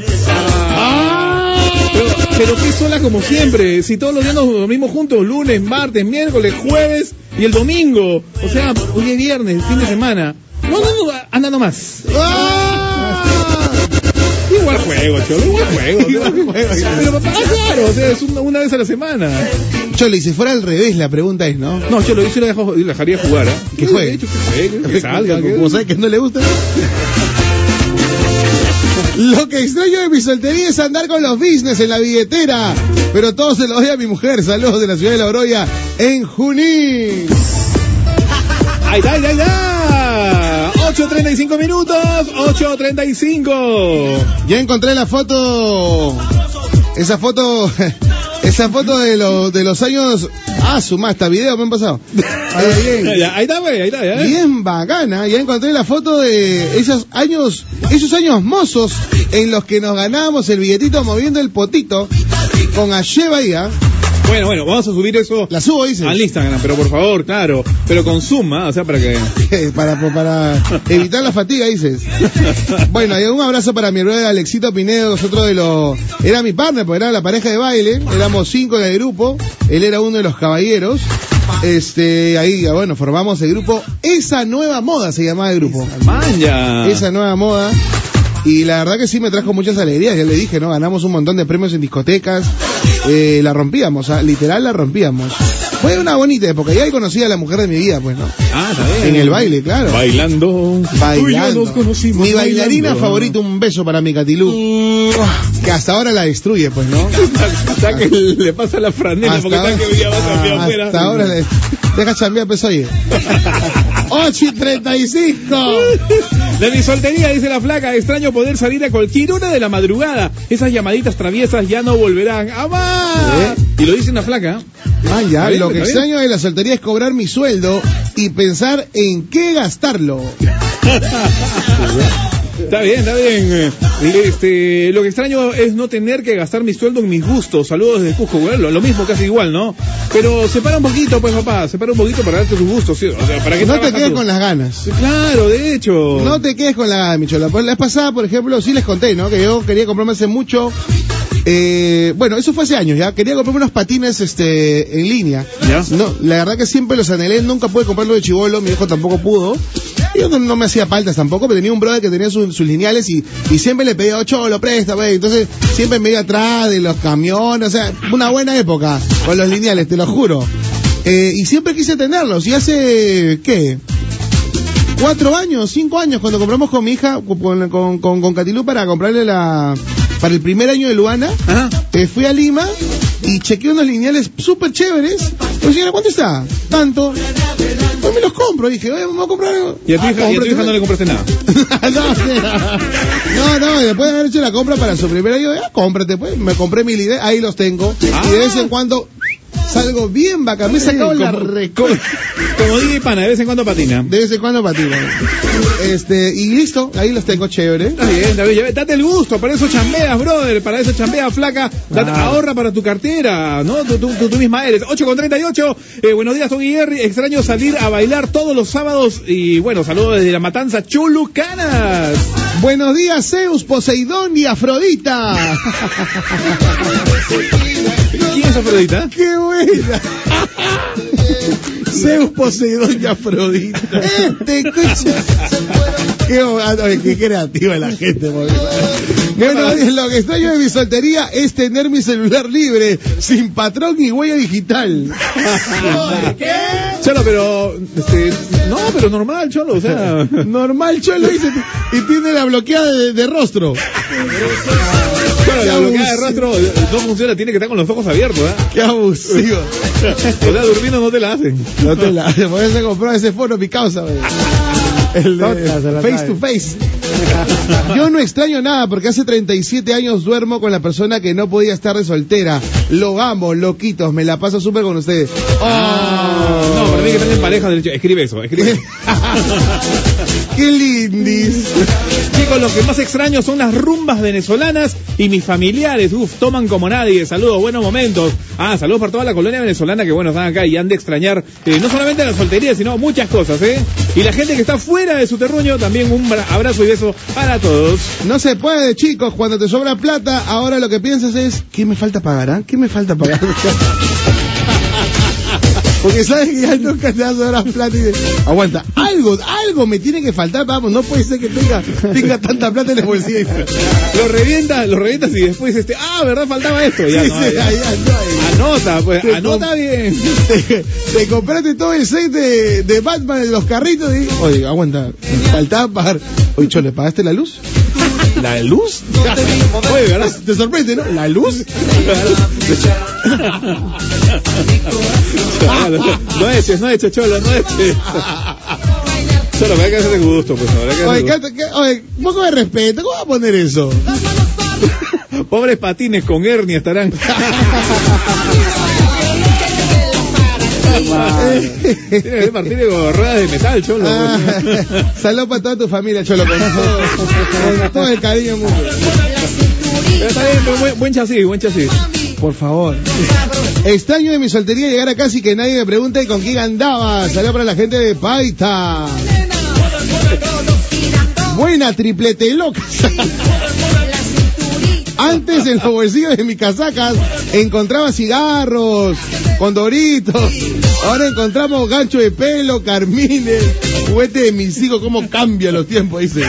Pero, 1.92 2.06
pero 2.38 2.54
qué 2.56 2.72
sola 2.72 3.00
como 3.00 3.20
siempre, 3.20 3.82
si 3.82 3.96
todos 3.96 4.14
los 4.14 4.22
días 4.22 4.34
nos 4.34 4.46
dormimos 4.46 4.90
juntos, 4.90 5.24
lunes, 5.24 5.60
martes, 5.60 6.04
miércoles, 6.04 6.54
jueves 6.66 7.12
y 7.38 7.44
el 7.44 7.52
domingo. 7.52 8.22
O 8.42 8.48
sea, 8.48 8.72
hoy 8.94 9.10
es 9.10 9.18
viernes, 9.18 9.62
fin 9.66 9.78
de 9.78 9.86
semana. 9.86 10.34
No, 10.62 10.70
no, 10.70 10.80
no, 10.80 11.12
anda 11.30 11.50
nomás. 11.50 12.02
¡Ah! 12.16 13.24
Igual 14.60 14.78
juego, 14.78 15.18
cholo, 15.28 15.44
igual 15.46 15.64
juego. 15.74 16.52
Pero 16.52 17.12
papá, 17.12 17.32
ah, 17.36 17.42
claro, 17.48 17.86
o 17.88 17.92
sea, 17.92 18.10
es 18.10 18.22
una, 18.22 18.40
una 18.40 18.58
vez 18.60 18.72
a 18.72 18.78
la 18.78 18.84
semana. 18.84 19.30
Chole, 19.96 20.16
y 20.16 20.20
si 20.20 20.32
fuera 20.32 20.52
al 20.52 20.62
revés, 20.62 20.96
la 20.96 21.08
pregunta 21.08 21.46
es, 21.46 21.56
¿no? 21.58 21.78
No, 21.90 22.02
cholo, 22.02 22.22
yo 22.22 22.30
sí 22.30 22.40
dejo, 22.40 22.74
la 22.76 22.86
dejaría 22.86 23.18
jugar, 23.18 23.48
¿ah? 23.48 23.54
Que 23.76 23.86
juegue. 23.86 24.18
Que 24.18 24.26
juegue, 24.50 24.82
que 24.92 25.00
salga. 25.00 25.40
que- 25.40 25.54
Como 25.54 25.70
sabes 25.70 25.86
que 25.86 25.94
no 25.96 26.08
le 26.08 26.18
gusta. 26.18 26.40
Lo 29.20 29.48
que 29.50 29.58
extraño 29.58 30.00
de 30.00 30.08
mi 30.08 30.18
soltería 30.18 30.70
es 30.70 30.78
andar 30.78 31.06
con 31.06 31.22
los 31.22 31.38
business 31.38 31.78
en 31.80 31.90
la 31.90 31.98
billetera. 31.98 32.74
Pero 33.12 33.34
todo 33.34 33.54
se 33.54 33.68
lo 33.68 33.74
doy 33.74 33.90
a 33.90 33.98
mi 33.98 34.06
mujer. 34.06 34.42
Saludos 34.42 34.80
de 34.80 34.86
la 34.86 34.96
ciudad 34.96 35.12
de 35.12 35.18
La 35.18 35.26
Oroya, 35.26 35.68
en 35.98 36.24
Junín. 36.24 37.28
¡Ahí 38.88 39.00
está, 39.00 39.12
ahí 39.12 39.18
está, 39.18 39.28
ahí 39.28 39.38
está! 39.38 40.72
8.35 40.72 41.58
minutos, 41.58 41.98
8.35. 41.98 44.46
Ya 44.48 44.58
encontré 44.58 44.94
la 44.94 45.04
foto. 45.04 46.16
Esa 46.96 47.18
foto. 47.18 47.70
Esa 48.50 48.68
foto 48.68 48.98
de, 48.98 49.16
los 49.16 49.52
de 49.52 49.62
los 49.62 49.80
años. 49.80 50.28
Ah, 50.64 50.80
suma, 50.80 51.10
hasta 51.10 51.28
video 51.28 51.56
me 51.56 51.62
han 51.62 51.70
pasado. 51.70 52.00
Eh, 52.16 52.82
bien. 52.82 53.06
Ahí 53.32 53.42
está, 53.42 53.58
ahí 53.58 53.80
está. 53.82 54.22
Bien 54.24 54.64
bacana, 54.64 55.28
ya 55.28 55.38
encontré 55.38 55.72
la 55.72 55.84
foto 55.84 56.18
de 56.18 56.80
esos 56.80 57.06
años, 57.12 57.64
esos 57.92 58.12
años 58.12 58.42
mozos 58.42 58.92
en 59.30 59.52
los 59.52 59.64
que 59.64 59.80
nos 59.80 59.94
ganábamos 59.94 60.48
el 60.48 60.58
billetito 60.58 61.04
moviendo 61.04 61.38
el 61.38 61.50
potito 61.50 62.08
con 62.74 62.92
Aye 62.92 63.28
Bahía. 63.28 63.70
Bueno, 64.30 64.46
bueno, 64.46 64.64
vamos 64.64 64.86
a 64.86 64.92
subir 64.92 65.16
eso 65.16 65.48
La 65.50 65.60
subo, 65.60 65.86
dice. 65.86 66.06
al 66.06 66.20
Instagram, 66.20 66.60
pero 66.62 66.76
por 66.76 66.88
favor, 66.88 67.24
claro, 67.24 67.64
pero 67.88 68.04
con 68.04 68.22
suma, 68.22 68.68
o 68.68 68.72
sea, 68.72 68.84
para 68.84 69.00
que... 69.00 69.18
para, 69.74 70.00
para 70.14 70.62
evitar 70.88 71.24
la 71.24 71.32
fatiga, 71.32 71.66
dices. 71.66 72.02
Bueno, 72.92 73.18
y 73.18 73.24
un 73.24 73.40
abrazo 73.40 73.74
para 73.74 73.90
mi 73.90 74.04
brother 74.04 74.26
Alexito 74.26 74.72
Pinedo, 74.72 75.16
es 75.16 75.24
otro 75.24 75.42
de 75.42 75.54
los... 75.54 75.98
Era 76.22 76.44
mi 76.44 76.52
partner, 76.52 76.86
porque 76.86 77.02
era 77.02 77.10
la 77.10 77.22
pareja 77.22 77.50
de 77.50 77.56
baile, 77.56 78.00
éramos 78.14 78.48
cinco 78.48 78.78
en 78.78 78.84
el 78.84 78.94
grupo, 78.94 79.36
él 79.68 79.82
era 79.82 80.00
uno 80.00 80.18
de 80.18 80.22
los 80.22 80.36
caballeros. 80.36 81.00
Este, 81.64 82.38
ahí, 82.38 82.64
bueno, 82.66 82.94
formamos 82.94 83.42
el 83.42 83.50
grupo 83.50 83.82
Esa 84.00 84.44
Nueva 84.44 84.80
Moda, 84.80 85.10
se 85.10 85.24
llamaba 85.24 85.50
el 85.50 85.58
grupo. 85.58 85.84
¡Manja! 86.04 86.86
esa 86.88 87.10
nueva 87.10 87.34
moda. 87.34 87.72
Y 88.44 88.64
la 88.64 88.78
verdad 88.78 88.96
que 88.96 89.08
sí 89.08 89.18
me 89.18 89.30
trajo 89.30 89.52
muchas 89.52 89.76
alegrías, 89.76 90.16
ya 90.16 90.24
le 90.24 90.34
dije, 90.34 90.60
¿no? 90.60 90.70
Ganamos 90.70 91.02
un 91.02 91.12
montón 91.12 91.36
de 91.36 91.44
premios 91.46 91.74
en 91.74 91.80
discotecas, 91.80 92.46
eh, 93.08 93.40
la 93.42 93.52
rompíamos, 93.52 94.06
sea, 94.06 94.22
literal 94.22 94.64
la 94.64 94.72
rompíamos. 94.72 95.32
Fue 95.82 95.98
una 95.98 96.16
bonita 96.16 96.46
época, 96.46 96.74
y 96.74 96.78
ahí 96.78 96.90
conocí 96.90 97.22
a 97.22 97.28
la 97.28 97.38
mujer 97.38 97.60
de 97.60 97.66
mi 97.66 97.78
vida, 97.78 98.00
pues, 98.00 98.14
¿no? 98.18 98.26
Ah, 98.52 98.68
está. 98.70 99.06
En 99.08 99.16
el 99.16 99.30
baile, 99.30 99.62
claro. 99.62 99.90
Bailando. 99.90 100.82
Bailando. 100.98 101.64
nos 101.64 101.70
conocimos 101.70 102.26
Mi 102.26 102.34
bailarina 102.34 102.88
bailando. 102.90 103.00
favorita, 103.00 103.38
un 103.38 103.58
beso 103.60 103.82
para 103.82 104.02
mi 104.02 104.12
Catilú. 104.12 105.10
Que 105.64 105.70
hasta 105.70 105.92
ahora 105.94 106.12
la 106.12 106.22
destruye, 106.26 106.70
pues, 106.70 106.86
¿no? 106.88 107.08
Hasta 107.70 107.96
que 107.96 108.08
le 108.10 108.52
pasa 108.52 108.78
la 108.78 108.92
franela 108.92 109.38
porque 109.40 109.56
está 109.56 109.76
que 109.78 109.84
hoy 109.86 109.94
día 109.94 110.10
va 110.10 110.16
a 110.16 110.20
cambiar 110.34 110.54
Ah, 110.58 110.62
afuera. 110.64 110.86
hasta 110.86 111.00
ahora 111.00 111.26
le- 111.26 111.44
deja 111.96 112.14
chambear, 112.14 112.46
pues, 112.46 112.62
oye. 112.64 112.86
8 114.10 114.44
y 114.44 114.52
35. 114.52 115.56
De 116.58 116.70
mi 116.70 116.82
soltería, 116.82 117.28
dice 117.28 117.48
la 117.48 117.60
flaca, 117.60 117.94
extraño 117.94 118.32
poder 118.32 118.56
salir 118.56 118.84
a 118.84 118.90
cualquier 118.90 119.32
hora 119.32 119.50
de 119.50 119.60
la 119.60 119.68
madrugada. 119.68 120.30
Esas 120.50 120.72
llamaditas 120.72 121.16
traviesas 121.16 121.68
ya 121.68 121.82
no 121.82 121.96
volverán. 121.96 122.50
¡Amá! 122.50 123.54
Y 123.78 123.86
lo 123.86 123.94
dice 123.94 124.10
una 124.10 124.22
flaca. 124.22 124.60
Ah, 125.10 125.22
ya, 125.22 125.48
bien, 125.48 125.60
lo 125.60 125.70
que 125.70 125.78
extraño 125.78 126.18
de 126.18 126.28
la 126.28 126.38
soltería 126.38 126.74
es 126.74 126.80
cobrar 126.80 127.14
mi 127.14 127.26
sueldo 127.26 127.80
y 128.16 128.28
pensar 128.30 128.86
en 128.92 129.28
qué 129.28 129.54
gastarlo. 129.54 130.20
Está 132.70 132.82
bien, 132.82 133.00
está 133.00 133.16
bien. 133.16 133.72
Este, 134.24 134.92
lo 134.92 135.02
que 135.02 135.08
extraño 135.08 135.52
es 135.52 135.74
no 135.74 135.88
tener 135.88 136.22
que 136.22 136.36
gastar 136.36 136.62
mi 136.62 136.72
sueldo 136.72 137.00
en 137.00 137.08
mis 137.08 137.26
gustos. 137.26 137.66
Saludos 137.66 138.02
desde 138.02 138.16
Cusco, 138.16 138.38
güey. 138.38 138.58
Lo, 138.58 138.80
mismo, 138.80 139.04
casi 139.06 139.24
igual, 139.24 139.52
¿no? 139.52 139.74
Pero 140.12 140.46
separa 140.46 140.76
un 140.76 140.84
poquito, 140.84 141.20
pues, 141.20 141.34
papá. 141.34 141.66
Separa 141.66 141.90
un 141.90 141.98
poquito 141.98 142.22
para 142.22 142.38
darte 142.38 142.54
tus 142.54 142.68
gustos, 142.68 142.96
¿sí? 142.96 143.06
O 143.06 143.26
sea, 143.26 143.42
para 143.42 143.58
que 143.58 143.66
No 143.66 143.80
te 143.80 143.92
quedes 143.92 144.10
tú? 144.10 144.14
con 144.14 144.26
las 144.28 144.38
ganas. 144.38 144.88
Claro, 145.00 145.48
de 145.48 145.74
hecho. 145.74 146.20
No 146.24 146.40
te 146.40 146.54
quedes 146.54 146.76
con 146.76 146.88
la 146.88 146.96
gana, 146.96 147.18
Michola. 147.18 147.48
Pues 147.48 147.64
la 147.64 147.72
vez 147.72 147.78
pasada, 147.78 148.12
por 148.12 148.24
ejemplo, 148.24 148.60
sí 148.62 148.72
les 148.72 148.84
conté, 148.84 149.16
¿no? 149.16 149.28
Que 149.28 149.42
yo 149.42 149.66
quería 149.66 149.84
comprarme 149.84 150.12
hace 150.12 150.28
mucho. 150.28 150.72
eh, 151.46 152.14
bueno, 152.16 152.36
eso 152.36 152.52
fue 152.52 152.62
hace 152.62 152.76
años 152.76 152.96
ya. 152.96 153.12
Quería 153.16 153.34
comprarme 153.34 153.62
unos 153.62 153.72
patines 153.72 154.20
este, 154.20 155.00
en 155.00 155.08
línea. 155.08 155.44
¿Ya? 155.68 155.84
No, 155.90 156.14
la 156.22 156.36
verdad 156.36 156.56
que 156.56 156.66
siempre 156.66 156.96
los 156.96 157.10
anhelé. 157.10 157.42
Nunca 157.42 157.66
pude 157.66 157.84
comprarlo 157.84 158.14
de 158.14 158.22
chivolo. 158.22 158.60
Mi 158.60 158.70
hijo 158.70 158.86
tampoco 158.86 159.18
pudo. 159.18 159.56
Yo 160.14 160.28
no, 160.28 160.38
no 160.38 160.56
me 160.56 160.66
hacía 160.66 160.86
faltas 160.86 161.16
tampoco, 161.16 161.46
pero 161.46 161.58
tenía 161.58 161.72
un 161.72 161.80
brother 161.80 162.00
que 162.00 162.10
tenía 162.10 162.30
sus, 162.30 162.54
sus 162.54 162.66
lineales 162.66 163.08
y, 163.08 163.24
y 163.50 163.58
siempre 163.58 163.86
le 163.86 163.94
pedía, 163.94 164.18
ocho, 164.18 164.48
lo 164.48 164.60
presta, 164.60 164.94
güey. 164.94 165.14
Entonces, 165.14 165.48
siempre 165.74 165.98
me 165.98 166.10
iba 166.10 166.20
atrás 166.20 166.70
de 166.70 166.80
los 166.80 166.96
camiones. 166.96 167.68
O 167.68 167.70
sea, 167.70 167.92
una 168.12 168.30
buena 168.30 168.58
época 168.58 168.98
con 169.24 169.36
los 169.38 169.48
lineales, 169.48 169.88
te 169.88 169.96
lo 169.96 170.06
juro. 170.06 170.44
Eh, 171.04 171.32
y 171.34 171.46
siempre 171.46 171.74
quise 171.74 171.96
tenerlos. 171.96 172.46
Y 172.46 172.54
hace, 172.54 173.40
¿qué? 173.42 173.78
cuatro 175.00 175.34
años, 175.34 175.70
cinco 175.70 175.98
años, 175.98 176.20
cuando 176.20 176.38
compramos 176.38 176.68
con 176.68 176.84
mi 176.84 176.92
hija, 176.92 177.20
con, 177.26 177.68
con, 177.70 177.98
con, 177.98 178.20
con 178.20 178.34
Catilú 178.34 178.64
para 178.64 178.84
comprarle 178.84 179.24
la, 179.24 179.74
para 180.20 180.34
el 180.34 180.40
primer 180.40 180.68
año 180.68 180.88
de 180.88 180.94
Luana, 180.94 181.28
eh, 181.94 182.06
fui 182.06 182.26
a 182.26 182.32
Lima 182.32 182.66
y 183.22 183.38
chequeé 183.40 183.72
unos 183.72 183.86
lineales 183.86 184.30
súper 184.38 184.72
chéveres. 184.72 185.32
Pues 185.60 185.74
señora, 185.74 185.92
¿cuánto 185.92 186.08
está? 186.08 186.44
Tanto. 186.68 187.12
Pues 188.00 188.14
me 188.14 188.20
los 188.20 188.32
compro, 188.32 188.68
dije, 188.68 188.90
oye, 188.90 189.04
vamos 189.04 189.24
a 189.24 189.28
comprar. 189.28 189.54
Y 189.86 189.94
a 189.94 189.98
tu 189.98 190.06
Ah, 190.06 190.12
y 190.12 190.36
a 190.36 190.40
tu 190.40 190.46
hija 190.46 190.62
no 190.62 190.72
le 190.72 190.78
compraste 190.78 191.04
nada. 191.04 191.22
no, 191.90 193.58
no, 193.58 193.58
no, 193.58 193.80
después 193.80 194.08
de 194.08 194.14
haber 194.14 194.26
hecho 194.26 194.40
la 194.40 194.52
compra 194.52 194.76
para 194.76 194.96
su 194.96 195.08
primer 195.08 195.34
año, 195.34 195.54
ya 195.54 195.70
cómprate, 195.70 196.16
pues. 196.16 196.36
Me 196.38 196.54
compré 196.54 196.84
mi 196.84 196.96
lineal, 196.96 197.20
ahí 197.22 197.40
los 197.40 197.56
tengo. 197.56 197.94
Ah. 198.12 198.22
Y 198.26 198.30
de 198.30 198.38
vez 198.38 198.56
en 198.56 198.68
cuando 198.68 199.08
salgo 199.72 200.08
bien 200.08 200.44
bacán. 200.44 200.72
Me 200.72 200.78
he 200.78 200.80
sacado 200.80 201.14
la 201.14 201.32
Como- 201.32 201.44
reco... 201.46 201.86
Como 202.58 202.78
DJ 202.80 203.00
Pana, 203.00 203.22
de 203.22 203.28
vez 203.28 203.40
en 203.40 203.46
cuando 203.46 203.64
patina. 203.64 204.02
De 204.06 204.18
vez 204.18 204.30
en 204.32 204.40
cuando 204.40 204.62
patina. 204.62 204.96
Este, 205.84 206.34
y 206.34 206.48
listo, 206.54 206.90
ahí 206.96 207.12
los 207.12 207.24
tengo 207.24 207.46
chévere. 207.48 207.88
Está 207.88 208.04
bien. 208.06 208.36
Ya- 208.54 208.72
Date 208.72 208.94
el 208.94 209.02
gusto, 209.02 209.38
para 209.38 209.54
eso 209.54 209.68
chambeas, 209.68 210.18
brother. 210.18 210.62
Para 210.62 210.80
eso 210.80 210.92
chambeas, 210.92 211.32
flaca. 211.34 211.70
Date- 211.88 212.10
ahorra 212.10 212.54
para 212.54 212.72
tu 212.72 212.82
cartera, 212.82 213.62
¿no? 213.64 213.76
Tú, 213.84 213.98
tú, 213.98 214.10
tú, 214.18 214.28
tú 214.28 214.36
misma 214.36 214.66
eres. 214.66 214.82
8 214.86 215.04
con 215.04 215.16
38. 215.16 215.76
Eh, 216.02 216.12
buenos 216.12 216.34
días, 216.34 216.48
Tony 216.48 216.72
Jerry. 216.72 217.00
Extraño 217.00 217.42
salir 217.42 217.76
a 217.78 217.88
bailar 217.88 218.28
todos 218.28 218.54
los 218.56 218.68
sábados. 218.68 219.22
Y 219.26 219.58
bueno, 219.60 219.84
saludos 219.84 220.16
desde 220.18 220.32
la 220.32 220.40
matanza 220.40 220.84
Chulucanas. 220.84 222.16
Buenos 222.60 222.96
días, 222.96 223.28
Zeus, 223.30 223.64
Poseidón 223.64 224.36
y 224.36 224.46
Afrodita. 224.46 225.56
¿Quién 228.34 228.48
es 228.48 228.56
Afrodita? 228.56 229.08
¡Qué 229.08 229.36
buena! 229.36 230.00
Zeus, 231.90 232.30
Poseidón 232.30 232.96
y 233.00 233.06
Afrodita. 233.06 234.00
Este, 234.00 234.60
escucha. 234.60 235.24
Qué, 236.30 236.38
ah, 236.40 236.76
qué 237.02 237.18
creativa 237.18 237.76
la 237.76 237.90
gente. 237.90 238.28
Bueno, 238.28 238.52
lo 239.90 240.08
que 240.08 240.18
extraño 240.18 240.52
de 240.52 240.58
mi 240.58 240.70
soltería 240.70 241.26
es 241.26 241.54
tener 241.54 241.90
mi 241.90 242.02
celular 242.02 242.48
libre, 242.48 243.00
sin 243.18 243.52
patrón 243.52 243.96
ni 243.98 244.12
huella 244.12 244.36
digital. 244.36 245.12
Cholo, 247.02 247.22
pero. 247.24 247.74
Este, 247.96 248.32
no, 248.68 248.76
pero 248.94 249.10
normal, 249.10 249.48
Cholo. 249.48 249.74
O 249.74 249.80
sea. 249.80 250.28
Normal, 250.46 251.00
cholo, 251.00 251.26
dice, 251.26 251.50
y 251.92 252.00
tiene 252.02 252.32
la 252.32 252.44
bloqueada 252.44 252.92
de, 252.92 253.12
de 253.12 253.26
rostro. 253.26 253.72
Claro, 255.44 255.64
la 255.64 255.78
bloqueada 255.78 256.10
de 256.10 256.16
rostro 256.16 256.52
no 256.92 256.98
funciona, 257.00 257.34
tiene 257.34 257.50
que 257.50 257.56
estar 257.56 257.68
con 257.68 257.76
los 257.76 257.90
ojos 257.90 258.06
abiertos, 258.06 258.38
¿eh? 258.38 258.54
Qué 258.72 258.82
abusivo. 258.82 259.58
O 260.00 260.52
sea, 260.52 260.62
durmiendo 260.62 260.98
no 260.98 261.10
te 261.10 261.20
la 261.20 261.32
hacen. 261.34 261.62
No 261.84 261.94
te 261.94 262.10
la, 262.10 262.32
por 262.48 262.62
eso 262.62 262.82
compró 262.82 263.12
ese 263.12 263.32
foro 263.32 263.58
mi 263.58 263.68
causa, 263.68 264.00
güey. 264.00 264.14
El 265.14 265.38
de 265.38 266.02
face 266.02 266.26
to 266.26 266.36
face. 266.36 266.76
Yo 267.96 268.10
no 268.10 268.18
extraño 268.20 268.62
nada 268.62 268.86
porque 268.86 269.08
hace 269.08 269.24
37 269.24 269.92
años 269.92 270.24
duermo 270.24 270.60
con 270.60 270.70
la 270.70 270.80
persona 270.80 271.20
que 271.20 271.34
no 271.34 271.48
podía 271.50 271.74
estar 271.74 271.96
de 271.96 272.04
soltera. 272.04 272.60
Lo 272.90 273.20
amo, 273.20 273.54
loquitos, 273.54 274.12
me 274.12 274.24
la 274.24 274.38
paso 274.38 274.60
súper 274.60 274.82
con 274.84 274.96
ustedes. 274.96 275.30
No, 275.60 276.90
para 276.90 277.02
mí 277.02 277.10
que 277.10 277.16
están 277.16 277.32
en 277.32 277.40
pareja 277.40 277.68
derecho. 277.68 277.90
Escribe 277.90 278.22
eso, 278.22 278.42
escribe. 278.42 278.80
¡Qué 280.56 280.70
lindis! 280.70 281.64
Chicos, 282.36 282.60
lo 282.60 282.72
que 282.72 282.82
más 282.82 282.98
extraño 282.98 283.42
son 283.42 283.58
las 283.58 283.74
rumbas 283.74 284.20
venezolanas 284.20 284.96
y 285.18 285.28
mis 285.28 285.44
familiares. 285.44 286.12
Uf, 286.12 286.34
toman 286.34 286.68
como 286.68 286.88
nadie. 286.88 287.26
Saludos, 287.26 287.60
buenos 287.60 287.82
momentos. 287.82 288.32
Ah, 288.58 288.76
saludos 288.78 289.00
para 289.00 289.12
toda 289.12 289.24
la 289.24 289.34
colonia 289.34 289.60
venezolana 289.60 290.04
que, 290.04 290.12
bueno, 290.12 290.30
están 290.30 290.46
acá 290.46 290.66
y 290.66 290.76
han 290.76 290.88
de 290.88 290.94
extrañar 290.94 291.42
eh, 291.66 291.78
no 291.80 291.88
solamente 291.88 292.24
la 292.24 292.34
soltería, 292.34 292.74
sino 292.74 292.98
muchas 292.98 293.28
cosas, 293.28 293.60
¿eh? 293.62 293.78
Y 294.14 294.22
la 294.22 294.32
gente 294.32 294.54
que 294.54 294.60
está 294.60 294.78
fuera 294.78 294.99
de 295.06 295.26
su 295.26 295.38
terruño, 295.38 295.78
también 295.78 296.10
un 296.12 296.28
bra- 296.30 296.44
abrazo 296.50 296.84
y 296.84 296.88
beso 296.88 297.14
para 297.34 297.58
todos. 297.58 298.00
No 298.26 298.38
se 298.38 298.56
puede, 298.56 298.94
chicos, 298.94 299.34
cuando 299.34 299.58
te 299.58 299.68
sobra 299.68 299.96
plata, 299.96 300.44
ahora 300.46 300.78
lo 300.78 300.88
que 300.88 301.00
piensas 301.00 301.34
es, 301.34 301.64
¿qué 301.72 301.84
me 301.86 301.96
falta 301.96 302.20
pagar? 302.20 302.50
ah? 302.50 302.62
¿Qué 302.66 302.76
me 302.76 302.88
falta 302.88 303.16
pagar? 303.16 303.40
Porque 306.02 306.24
sabes 306.24 306.48
que 306.48 306.60
ya 306.62 306.76
nunca 306.76 307.12
te 307.12 307.20
vas 307.22 307.32
a 307.32 307.36
sobrar 307.36 307.64
plata 307.64 307.94
y 307.96 308.00
dices, 308.00 308.16
aguanta, 308.46 308.84
algo, 308.94 309.38
algo 309.66 309.86
me 309.86 309.98
tiene 309.98 310.22
que 310.22 310.32
faltar, 310.32 310.64
vamos, 310.64 310.92
no 310.92 311.02
puede 311.02 311.24
ser 311.24 311.38
que 311.38 311.48
tenga, 311.48 311.82
tenga 312.12 312.38
tanta 312.38 312.70
plata 312.72 312.92
en 312.92 312.98
el 313.00 313.04
bolsillo. 313.04 313.46
Lo 314.16 314.28
revientas, 314.28 314.88
lo 314.88 314.98
revientas 314.98 315.30
y 315.32 315.40
después, 315.40 315.76
este, 315.76 315.94
ah, 315.94 316.22
¿verdad? 316.24 316.46
Faltaba 316.48 316.82
esto. 316.84 317.06
Ya, 317.06 317.22
Sí, 317.22 317.28
no, 317.28 317.42
sí, 317.42 317.44
ya. 317.54 317.70
ya, 317.70 317.70
ya, 317.70 317.94
ya. 318.06 318.54
Anota, 318.54 319.00
pues, 319.04 319.20
Te 319.22 319.34
anota 319.34 319.74
bien. 319.74 320.16
Te, 320.48 320.84
te 321.12 321.26
compraste 321.28 321.74
todo 321.74 321.92
el 321.92 322.06
set 322.06 322.32
de, 322.32 322.82
de 322.82 323.00
Batman 323.00 323.42
en 323.42 323.52
los 323.52 323.64
carritos 323.64 324.10
y, 324.14 324.26
oye, 324.42 324.66
aguanta, 324.66 325.10
faltaba 325.52 325.88
pagar. 325.92 326.18
Oye, 326.56 326.68
Chole, 326.68 326.92
¿pagaste 326.92 327.22
la 327.22 327.34
luz? 327.34 327.58
¿La 328.42 328.62
luz? 328.62 329.00
Oye, 329.92 330.06
¿verdad? 330.12 330.30
Te 330.46 330.54
sorprende, 330.54 330.96
¿no? 330.96 331.04
¿La 331.12 331.28
luz? 331.28 331.62
no 335.98 336.50
eches, 336.50 336.80
no 336.80 336.88
eches, 336.90 337.12
cholo, 337.12 337.38
no 337.40 337.52
eches. 337.54 337.96
Cholo, 339.58 339.76
me 339.76 339.84
hay 339.84 339.90
que 339.90 339.96
hacer 339.96 340.10
de 340.12 340.18
gusto, 340.18 340.54
pues, 340.56 340.70
que 340.96 341.04
Oye, 341.04 341.22
de 341.22 341.26
¿qué- 341.40 341.54
qué- 341.54 341.64
oye, 341.74 342.02
un 342.18 342.24
poco 342.24 342.42
de 342.42 342.50
respeto, 342.50 343.02
¿cómo 343.02 343.14
va 343.14 343.20
a 343.22 343.26
poner 343.26 343.54
eso? 343.54 343.90
gusto. 343.90 345.44
Pobres 345.50 345.76
patines 345.78 346.24
con 346.24 346.44
hernia 346.46 346.78
estarán. 346.78 347.12
Tiene 352.10 352.40
que 352.44 352.52
partir 352.52 352.78
con 352.88 353.14
ruedas 353.14 353.36
de 353.36 353.48
metal, 353.48 353.82
cholo. 353.82 354.04
Ah, 354.06 354.38
pues. 354.62 354.86
Salud 355.22 355.48
para 355.48 355.62
toda 355.62 355.76
tu 355.76 355.88
familia, 355.88 356.24
Cholo, 356.24 356.44
con 356.46 356.58
todo, 356.58 356.98
con 357.80 357.92
todo 357.92 358.08
el 358.08 358.20
cariño 358.20 358.56
mundo. 358.56 358.76
Pero 360.18 360.28
está 360.28 360.42
bien, 360.50 360.80
buen, 360.80 360.98
buen 360.98 361.14
chasis, 361.14 361.44
buen 361.46 361.60
chasis. 361.60 361.90
Por 362.40 362.54
favor. 362.54 362.96
Extraño 363.84 364.32
de 364.32 364.38
mi 364.38 364.48
soltería 364.48 364.88
llegar 364.88 365.08
a 365.08 365.14
casa 365.14 365.38
y 365.38 365.42
que 365.42 365.56
nadie 365.56 365.74
me 365.74 365.86
pregunte 365.86 366.26
con 366.26 366.40
quién 366.40 366.58
andaba. 366.58 367.28
Salud 367.28 367.52
para 367.52 367.64
la 367.64 367.74
gente 367.74 367.98
de 367.98 368.14
Paita. 368.14 369.06
Buena 371.56 371.92
triplete 371.92 372.54
loca. 372.54 372.82
Antes 375.16 375.66
en 375.66 375.76
los 375.76 375.92
bolsillos 375.92 376.36
de 376.36 376.44
mis 376.44 376.56
casacas 376.56 377.14
encontraba 377.52 378.12
cigarros, 378.12 379.16
condoritos. 379.58 380.52
Ahora 381.02 381.28
encontramos 381.28 381.88
gancho 381.88 382.18
de 382.18 382.30
pelo, 382.30 382.82
carmines, 382.82 383.62
juguete 384.08 384.40
de 384.40 384.52
mis 384.52 384.80
hijos. 384.82 385.00
¿Cómo 385.00 385.28
cambian 385.30 385.74
los 385.74 385.86
tiempos? 385.86 386.20
Dice. 386.20 386.42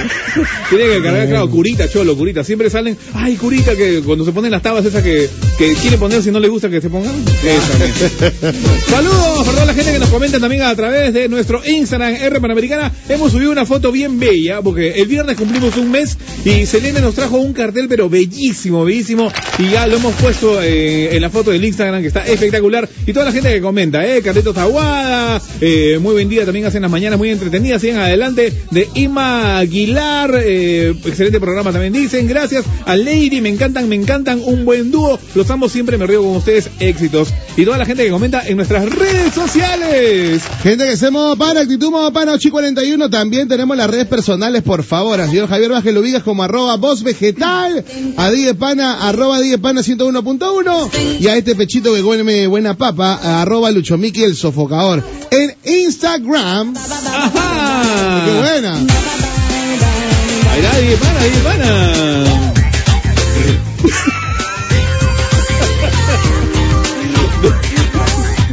Tiene 0.70 0.86
que 0.86 1.02
cargar, 1.02 1.28
claro, 1.30 1.50
curita, 1.50 1.90
cholo, 1.90 2.16
curita. 2.16 2.44
Siempre 2.44 2.70
salen, 2.70 2.98
ay, 3.14 3.36
curita, 3.38 3.76
que 3.76 4.02
cuando 4.02 4.26
se 4.26 4.32
ponen 4.32 4.52
las 4.52 4.62
tabas 4.62 4.86
esas 4.86 5.04
que, 5.04 5.30
que 5.58 5.74
quiere 5.76 5.98
poner 5.98 6.22
si 6.22 6.32
no 6.32 6.40
le 6.40 6.50
gusta 6.50 6.70
que 6.70 6.82
se 6.82 6.90
pongan. 6.90 7.14
Esa. 7.44 8.52
Saludos 8.90 9.38
para 9.46 9.52
toda 9.52 9.66
la 9.66 9.74
gente 9.74 9.94
que 9.94 10.00
nos 10.00 10.10
comenta 10.10 10.40
también 10.40 10.64
a 10.64 10.76
través 10.76 11.14
de 11.14 11.30
nuestro 11.30 11.62
Instagram 11.66 12.16
R 12.16 12.42
Panamericana. 12.42 12.92
Hemos 13.10 13.32
subido 13.32 13.52
una 13.52 13.66
foto 13.66 13.92
bien 13.92 14.20
bella, 14.20 14.62
porque 14.62 15.02
el 15.02 15.08
viernes 15.08 15.38
cumplimos 15.38 15.78
un 15.78 15.92
mes 15.92 16.18
y 16.44 16.66
Selene 16.66 17.00
nos 17.00 17.16
trajo 17.16 17.38
un 17.38 17.54
cartel, 17.54 17.88
pero 17.88 18.10
bellísimo, 18.10 18.84
bellísimo. 18.84 19.32
Y 19.60 19.70
ya 19.70 19.88
lo 19.88 19.98
hemos 19.98 20.14
puesto 20.16 20.62
eh, 20.62 21.16
en 21.16 21.22
la 21.22 21.30
foto 21.30 21.52
del 21.52 21.64
Instagram, 21.64 22.02
que 22.02 22.08
está 22.08 22.26
espectacular. 22.26 22.88
Y 23.06 23.14
toda 23.14 23.26
la 23.26 23.32
gente 23.32 23.50
que 23.50 23.62
comenta, 23.62 24.06
eh, 24.06 24.22
Aguada, 24.50 25.40
eh, 25.62 26.00
muy 26.02 26.14
buen 26.14 26.28
día, 26.28 26.46
también 26.46 26.66
hacen 26.66 26.82
las 26.82 26.90
mañanas 26.90 27.20
muy 27.20 27.30
entretenidas. 27.30 27.80
Siguen 27.80 27.98
adelante 27.98 28.52
de 28.72 28.90
Ima 28.96 29.60
Aguilar, 29.60 30.34
eh, 30.44 30.96
excelente 31.06 31.40
programa 31.40 31.72
también 31.72 31.94
dicen. 31.94 32.28
Gracias 32.28 32.66
a 32.86 32.98
Lady, 32.98 33.40
me 33.40 33.50
encantan, 33.50 33.88
me 33.88 33.96
encantan, 33.96 34.42
un 34.44 34.66
buen 34.66 34.90
dúo. 34.90 35.20
Los 35.36 35.50
amo, 35.52 35.70
siempre 35.70 35.98
me 35.98 36.08
río 36.08 36.24
con 36.24 36.36
ustedes. 36.38 36.70
Éxitos. 36.80 37.30
Y 37.58 37.66
toda 37.66 37.78
la 37.78 37.86
gente 37.86 38.06
que 38.06 38.12
comenta 38.12 38.48
en 38.48 38.58
nuestras 38.58 38.86
redes 38.86 39.34
sociales. 39.34 40.44
Gente 40.64 40.86
que 40.86 40.98
se 40.98 41.12
modo 41.12 41.36
para, 41.36 41.62
actitud 41.62 41.92
modo 41.92 42.12
para 42.14 42.34
841. 42.34 43.10
También 43.10 43.48
tenemos 43.48 43.76
las 43.76 43.90
redes 43.90 44.08
personales, 44.08 44.62
por 44.64 44.84
favor. 44.84 45.20
Al 45.20 45.30
señor 45.30 45.50
Javier 45.50 45.72
Vázquez 45.72 45.94
lo 45.94 46.00
ubicas 46.02 46.24
como 46.24 46.44
arroba 46.44 46.78
voz 46.78 47.04
vegetal, 47.04 47.84
a 48.18 48.32
Diepana, 48.32 49.08
arroba 49.08 49.40
Diepana 49.40 49.82
101.1 49.82 51.20
y 51.20 51.28
a 51.28 51.36
este 51.36 51.56
pechito 51.56 51.94
que 51.94 52.02
come 52.02 52.48
buena 52.48 52.76
papa, 52.76 53.42
arroba 53.42 53.72
Luchomiki 53.72 54.24
el 54.24 54.36
sofocador. 54.36 55.04
En 55.32 55.56
Instagram. 55.64 56.74
Ajá. 56.76 58.26
¡Qué 58.26 58.40
buena! 58.40 58.76
Ahí 60.52 60.62
va, 60.62 60.72
ahí 61.22 62.51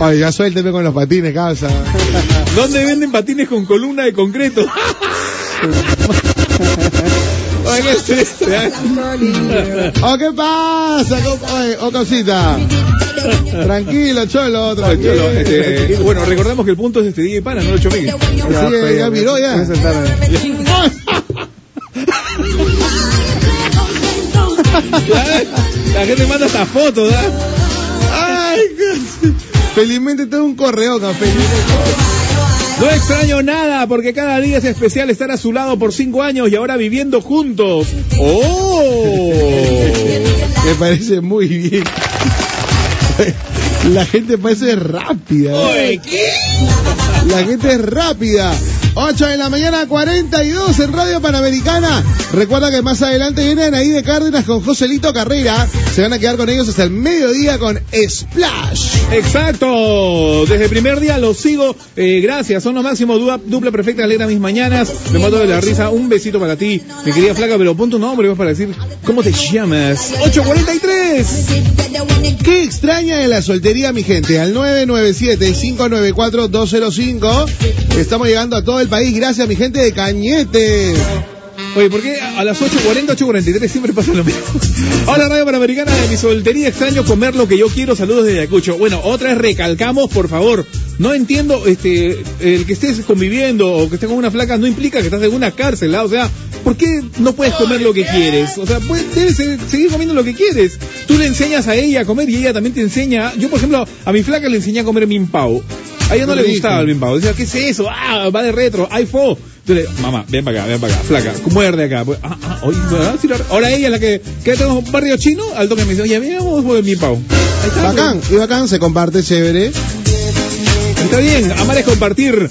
Ay, 0.00 0.18
ya 0.20 0.32
suélteme 0.32 0.70
con 0.70 0.84
los 0.84 0.94
patines, 0.94 1.34
casa. 1.34 1.68
¿Dónde 2.56 2.84
venden 2.84 3.10
patines 3.10 3.48
con 3.48 3.64
columna 3.66 4.04
de 4.04 4.12
concreto? 4.12 4.64
Qué 7.82 7.90
estrés, 7.92 8.34
¿eh? 8.42 9.92
¿O 10.02 10.18
qué 10.18 10.32
pasa? 10.34 11.16
oye, 11.58 11.76
Oh, 11.80 11.90
cosita. 11.92 12.58
Tranquilo, 13.64 14.26
cholo, 14.26 14.74
tranquilo. 14.76 15.14
Cholo, 15.14 15.30
este, 15.30 15.96
bueno, 15.96 16.24
recordamos 16.24 16.64
que 16.64 16.70
el 16.72 16.76
punto 16.76 17.00
es 17.00 17.06
este 17.08 17.22
DJ 17.22 17.42
Pana, 17.42 17.62
no 17.62 17.72
lo 17.72 17.78
Chomiki. 17.78 18.06
Sí, 18.08 18.96
ya 18.98 19.10
miró 19.10 19.38
ya. 19.38 19.54
Voy 19.54 19.62
a 19.62 19.66
sentarme. 19.66 20.08
La 25.94 26.06
gente 26.06 26.26
manda 26.26 26.46
esta 26.46 26.66
foto, 26.66 27.04
¿verdad? 27.04 27.57
Felizmente 29.74 30.26
tengo 30.26 30.44
un 30.44 30.56
correo, 30.56 31.00
café. 31.00 31.26
No 32.80 32.88
extraño 32.90 33.42
nada 33.42 33.86
porque 33.88 34.14
cada 34.14 34.40
día 34.40 34.58
es 34.58 34.64
especial 34.64 35.10
estar 35.10 35.30
a 35.30 35.36
su 35.36 35.52
lado 35.52 35.78
por 35.78 35.92
cinco 35.92 36.22
años 36.22 36.48
y 36.50 36.56
ahora 36.56 36.76
viviendo 36.76 37.20
juntos. 37.20 37.88
¡Oh! 38.18 39.32
Me 40.64 40.74
parece 40.74 41.20
muy 41.20 41.48
bien. 41.48 41.84
La 43.92 44.04
gente 44.04 44.38
parece 44.38 44.76
rápida. 44.76 45.52
¿eh? 45.76 46.00
La 47.26 47.44
gente 47.44 47.72
es 47.72 47.80
rápida. 47.80 48.54
8 48.94 49.26
de 49.26 49.36
la 49.36 49.48
mañana, 49.48 49.86
42 49.86 50.78
en 50.80 50.92
Radio 50.92 51.20
Panamericana. 51.20 52.02
Recuerda 52.32 52.70
que 52.70 52.82
más 52.82 53.00
adelante 53.02 53.44
vienen 53.44 53.74
ahí 53.74 53.90
de 53.90 54.02
Cárdenas 54.02 54.44
con 54.44 54.62
Joselito 54.62 55.12
Carrera. 55.12 55.66
Se 55.94 56.02
van 56.02 56.12
a 56.12 56.18
quedar 56.18 56.36
con 56.36 56.48
ellos 56.48 56.68
hasta 56.68 56.82
el 56.82 56.90
mediodía 56.90 57.58
con 57.58 57.78
Splash. 57.92 59.12
Exacto. 59.12 60.44
Desde 60.46 60.64
el 60.64 60.70
primer 60.70 61.00
día 61.00 61.18
los 61.18 61.38
sigo. 61.38 61.74
Eh, 61.96 62.20
gracias. 62.20 62.62
Son 62.62 62.74
lo 62.74 62.82
máximo. 62.82 63.18
Dupla, 63.18 63.40
dupla 63.44 63.70
perfecta. 63.70 64.04
Alegra 64.04 64.26
mis 64.26 64.40
mañanas. 64.40 64.92
Me 65.12 65.18
mato 65.18 65.38
de 65.38 65.46
la 65.46 65.60
risa. 65.60 65.90
Un 65.90 66.08
besito 66.08 66.40
para 66.40 66.56
ti. 66.56 66.82
Mi 67.04 67.12
querida 67.12 67.34
flaca, 67.34 67.56
pero 67.56 67.76
pon 67.76 67.90
tu 67.90 67.98
nombre 67.98 68.34
para 68.34 68.50
decir 68.50 68.74
cómo 69.04 69.22
te 69.22 69.32
llamas. 69.32 70.12
843. 70.24 71.26
¿Qué 72.44 72.62
extraña 72.62 73.18
de 73.18 73.28
la 73.28 73.42
soltería, 73.42 73.92
mi 73.92 74.02
gente? 74.02 74.40
Al 74.40 74.54
997-594-205. 74.54 77.46
Estamos 77.98 78.28
llegando 78.28 78.56
a 78.56 78.64
todo 78.64 78.80
el 78.80 78.87
país. 78.88 79.14
Gracias, 79.16 79.46
mi 79.48 79.56
gente 79.56 79.80
de 79.80 79.92
Cañete. 79.92 80.94
Oye, 81.76 81.90
¿por 81.90 82.00
qué 82.00 82.18
a 82.20 82.44
las 82.44 82.60
8.40, 82.60 83.16
8.43 83.16 83.68
siempre 83.68 83.92
pasa 83.92 84.12
lo 84.14 84.24
mismo? 84.24 84.40
Hola, 85.06 85.28
Radio 85.28 85.44
Panamericana 85.44 85.92
de 85.94 86.08
mi 86.08 86.16
soltería. 86.16 86.68
Extraño 86.68 87.04
comer 87.04 87.34
lo 87.36 87.46
que 87.48 87.58
yo 87.58 87.66
quiero. 87.68 87.94
Saludos 87.96 88.24
desde 88.26 88.40
Ayacucho. 88.40 88.78
Bueno, 88.78 89.00
otra 89.04 89.30
vez 89.30 89.38
recalcamos, 89.38 90.08
por 90.10 90.28
favor. 90.28 90.64
No 90.98 91.14
entiendo, 91.14 91.66
este, 91.66 92.16
el 92.40 92.64
que 92.64 92.72
estés 92.72 93.00
conviviendo 93.00 93.72
o 93.72 93.88
que 93.88 93.94
estés 93.96 94.08
con 94.08 94.18
una 94.18 94.30
flaca 94.30 94.56
no 94.56 94.66
implica 94.66 94.98
que 95.00 95.06
estás 95.06 95.22
en 95.22 95.32
una 95.34 95.50
cárcel, 95.52 95.94
¿ah? 95.94 96.04
O 96.04 96.08
sea, 96.08 96.28
¿por 96.64 96.76
qué 96.76 97.02
no 97.18 97.34
puedes 97.34 97.54
comer 97.54 97.80
lo 97.82 97.92
que 97.92 98.04
quieres? 98.04 98.56
O 98.58 98.66
sea, 98.66 98.80
puedes, 98.80 99.14
debes 99.14 99.36
se- 99.36 99.58
seguir 99.68 99.90
comiendo 99.90 100.14
lo 100.14 100.24
que 100.24 100.34
quieres. 100.34 100.78
Tú 101.06 101.18
le 101.18 101.26
enseñas 101.26 101.68
a 101.68 101.74
ella 101.76 102.00
a 102.00 102.04
comer 102.04 102.28
y 102.30 102.36
ella 102.36 102.52
también 102.52 102.74
te 102.74 102.80
enseña. 102.80 103.32
Yo, 103.36 103.48
por 103.50 103.58
ejemplo, 103.58 103.86
a 104.04 104.12
mi 104.12 104.22
flaca 104.22 104.48
le 104.48 104.56
enseñé 104.56 104.80
a 104.80 104.84
comer 104.84 105.06
mimpao. 105.06 105.62
A 106.10 106.14
ella 106.16 106.26
no 106.26 106.34
le 106.34 106.42
gustaba 106.44 106.80
el 106.80 106.86
mimpao. 106.86 107.16
Decía, 107.16 107.32
¿qué 107.34 107.42
es 107.42 107.54
eso? 107.54 107.86
Ah, 107.90 108.30
va 108.30 108.42
de 108.42 108.52
retro, 108.52 108.88
fo. 109.06 109.38
Entonces, 109.66 110.00
mamá, 110.00 110.24
ven 110.28 110.44
para 110.44 110.60
acá, 110.60 110.68
ven 110.68 110.80
para 110.80 110.94
acá, 110.94 111.02
flaca, 111.02 111.34
muerde 111.50 111.84
acá. 111.84 112.04
Pues, 112.04 112.18
Ah, 112.22 112.36
ah, 112.42 112.60
oye, 112.62 112.78
Ahora 113.50 113.70
ella 113.70 113.86
es 113.88 113.92
la 113.92 113.98
que, 113.98 114.22
que 114.42 114.54
tengo 114.56 114.78
un 114.78 114.90
barrio 114.90 115.16
chino, 115.18 115.42
al 115.56 115.68
toque 115.68 115.84
me 115.84 115.90
dice, 115.90 116.02
oye, 116.02 116.18
por 116.64 116.78
el 116.78 116.84
está, 117.66 117.82
Bacán, 117.82 118.20
y 118.30 118.34
bacán, 118.36 118.68
se 118.68 118.78
comparte 118.78 119.22
chévere. 119.22 119.70
pues. 119.70 121.04
Está 121.04 121.18
bien, 121.18 121.52
amar 121.52 121.76
es 121.76 121.84
compartir. 121.84 122.48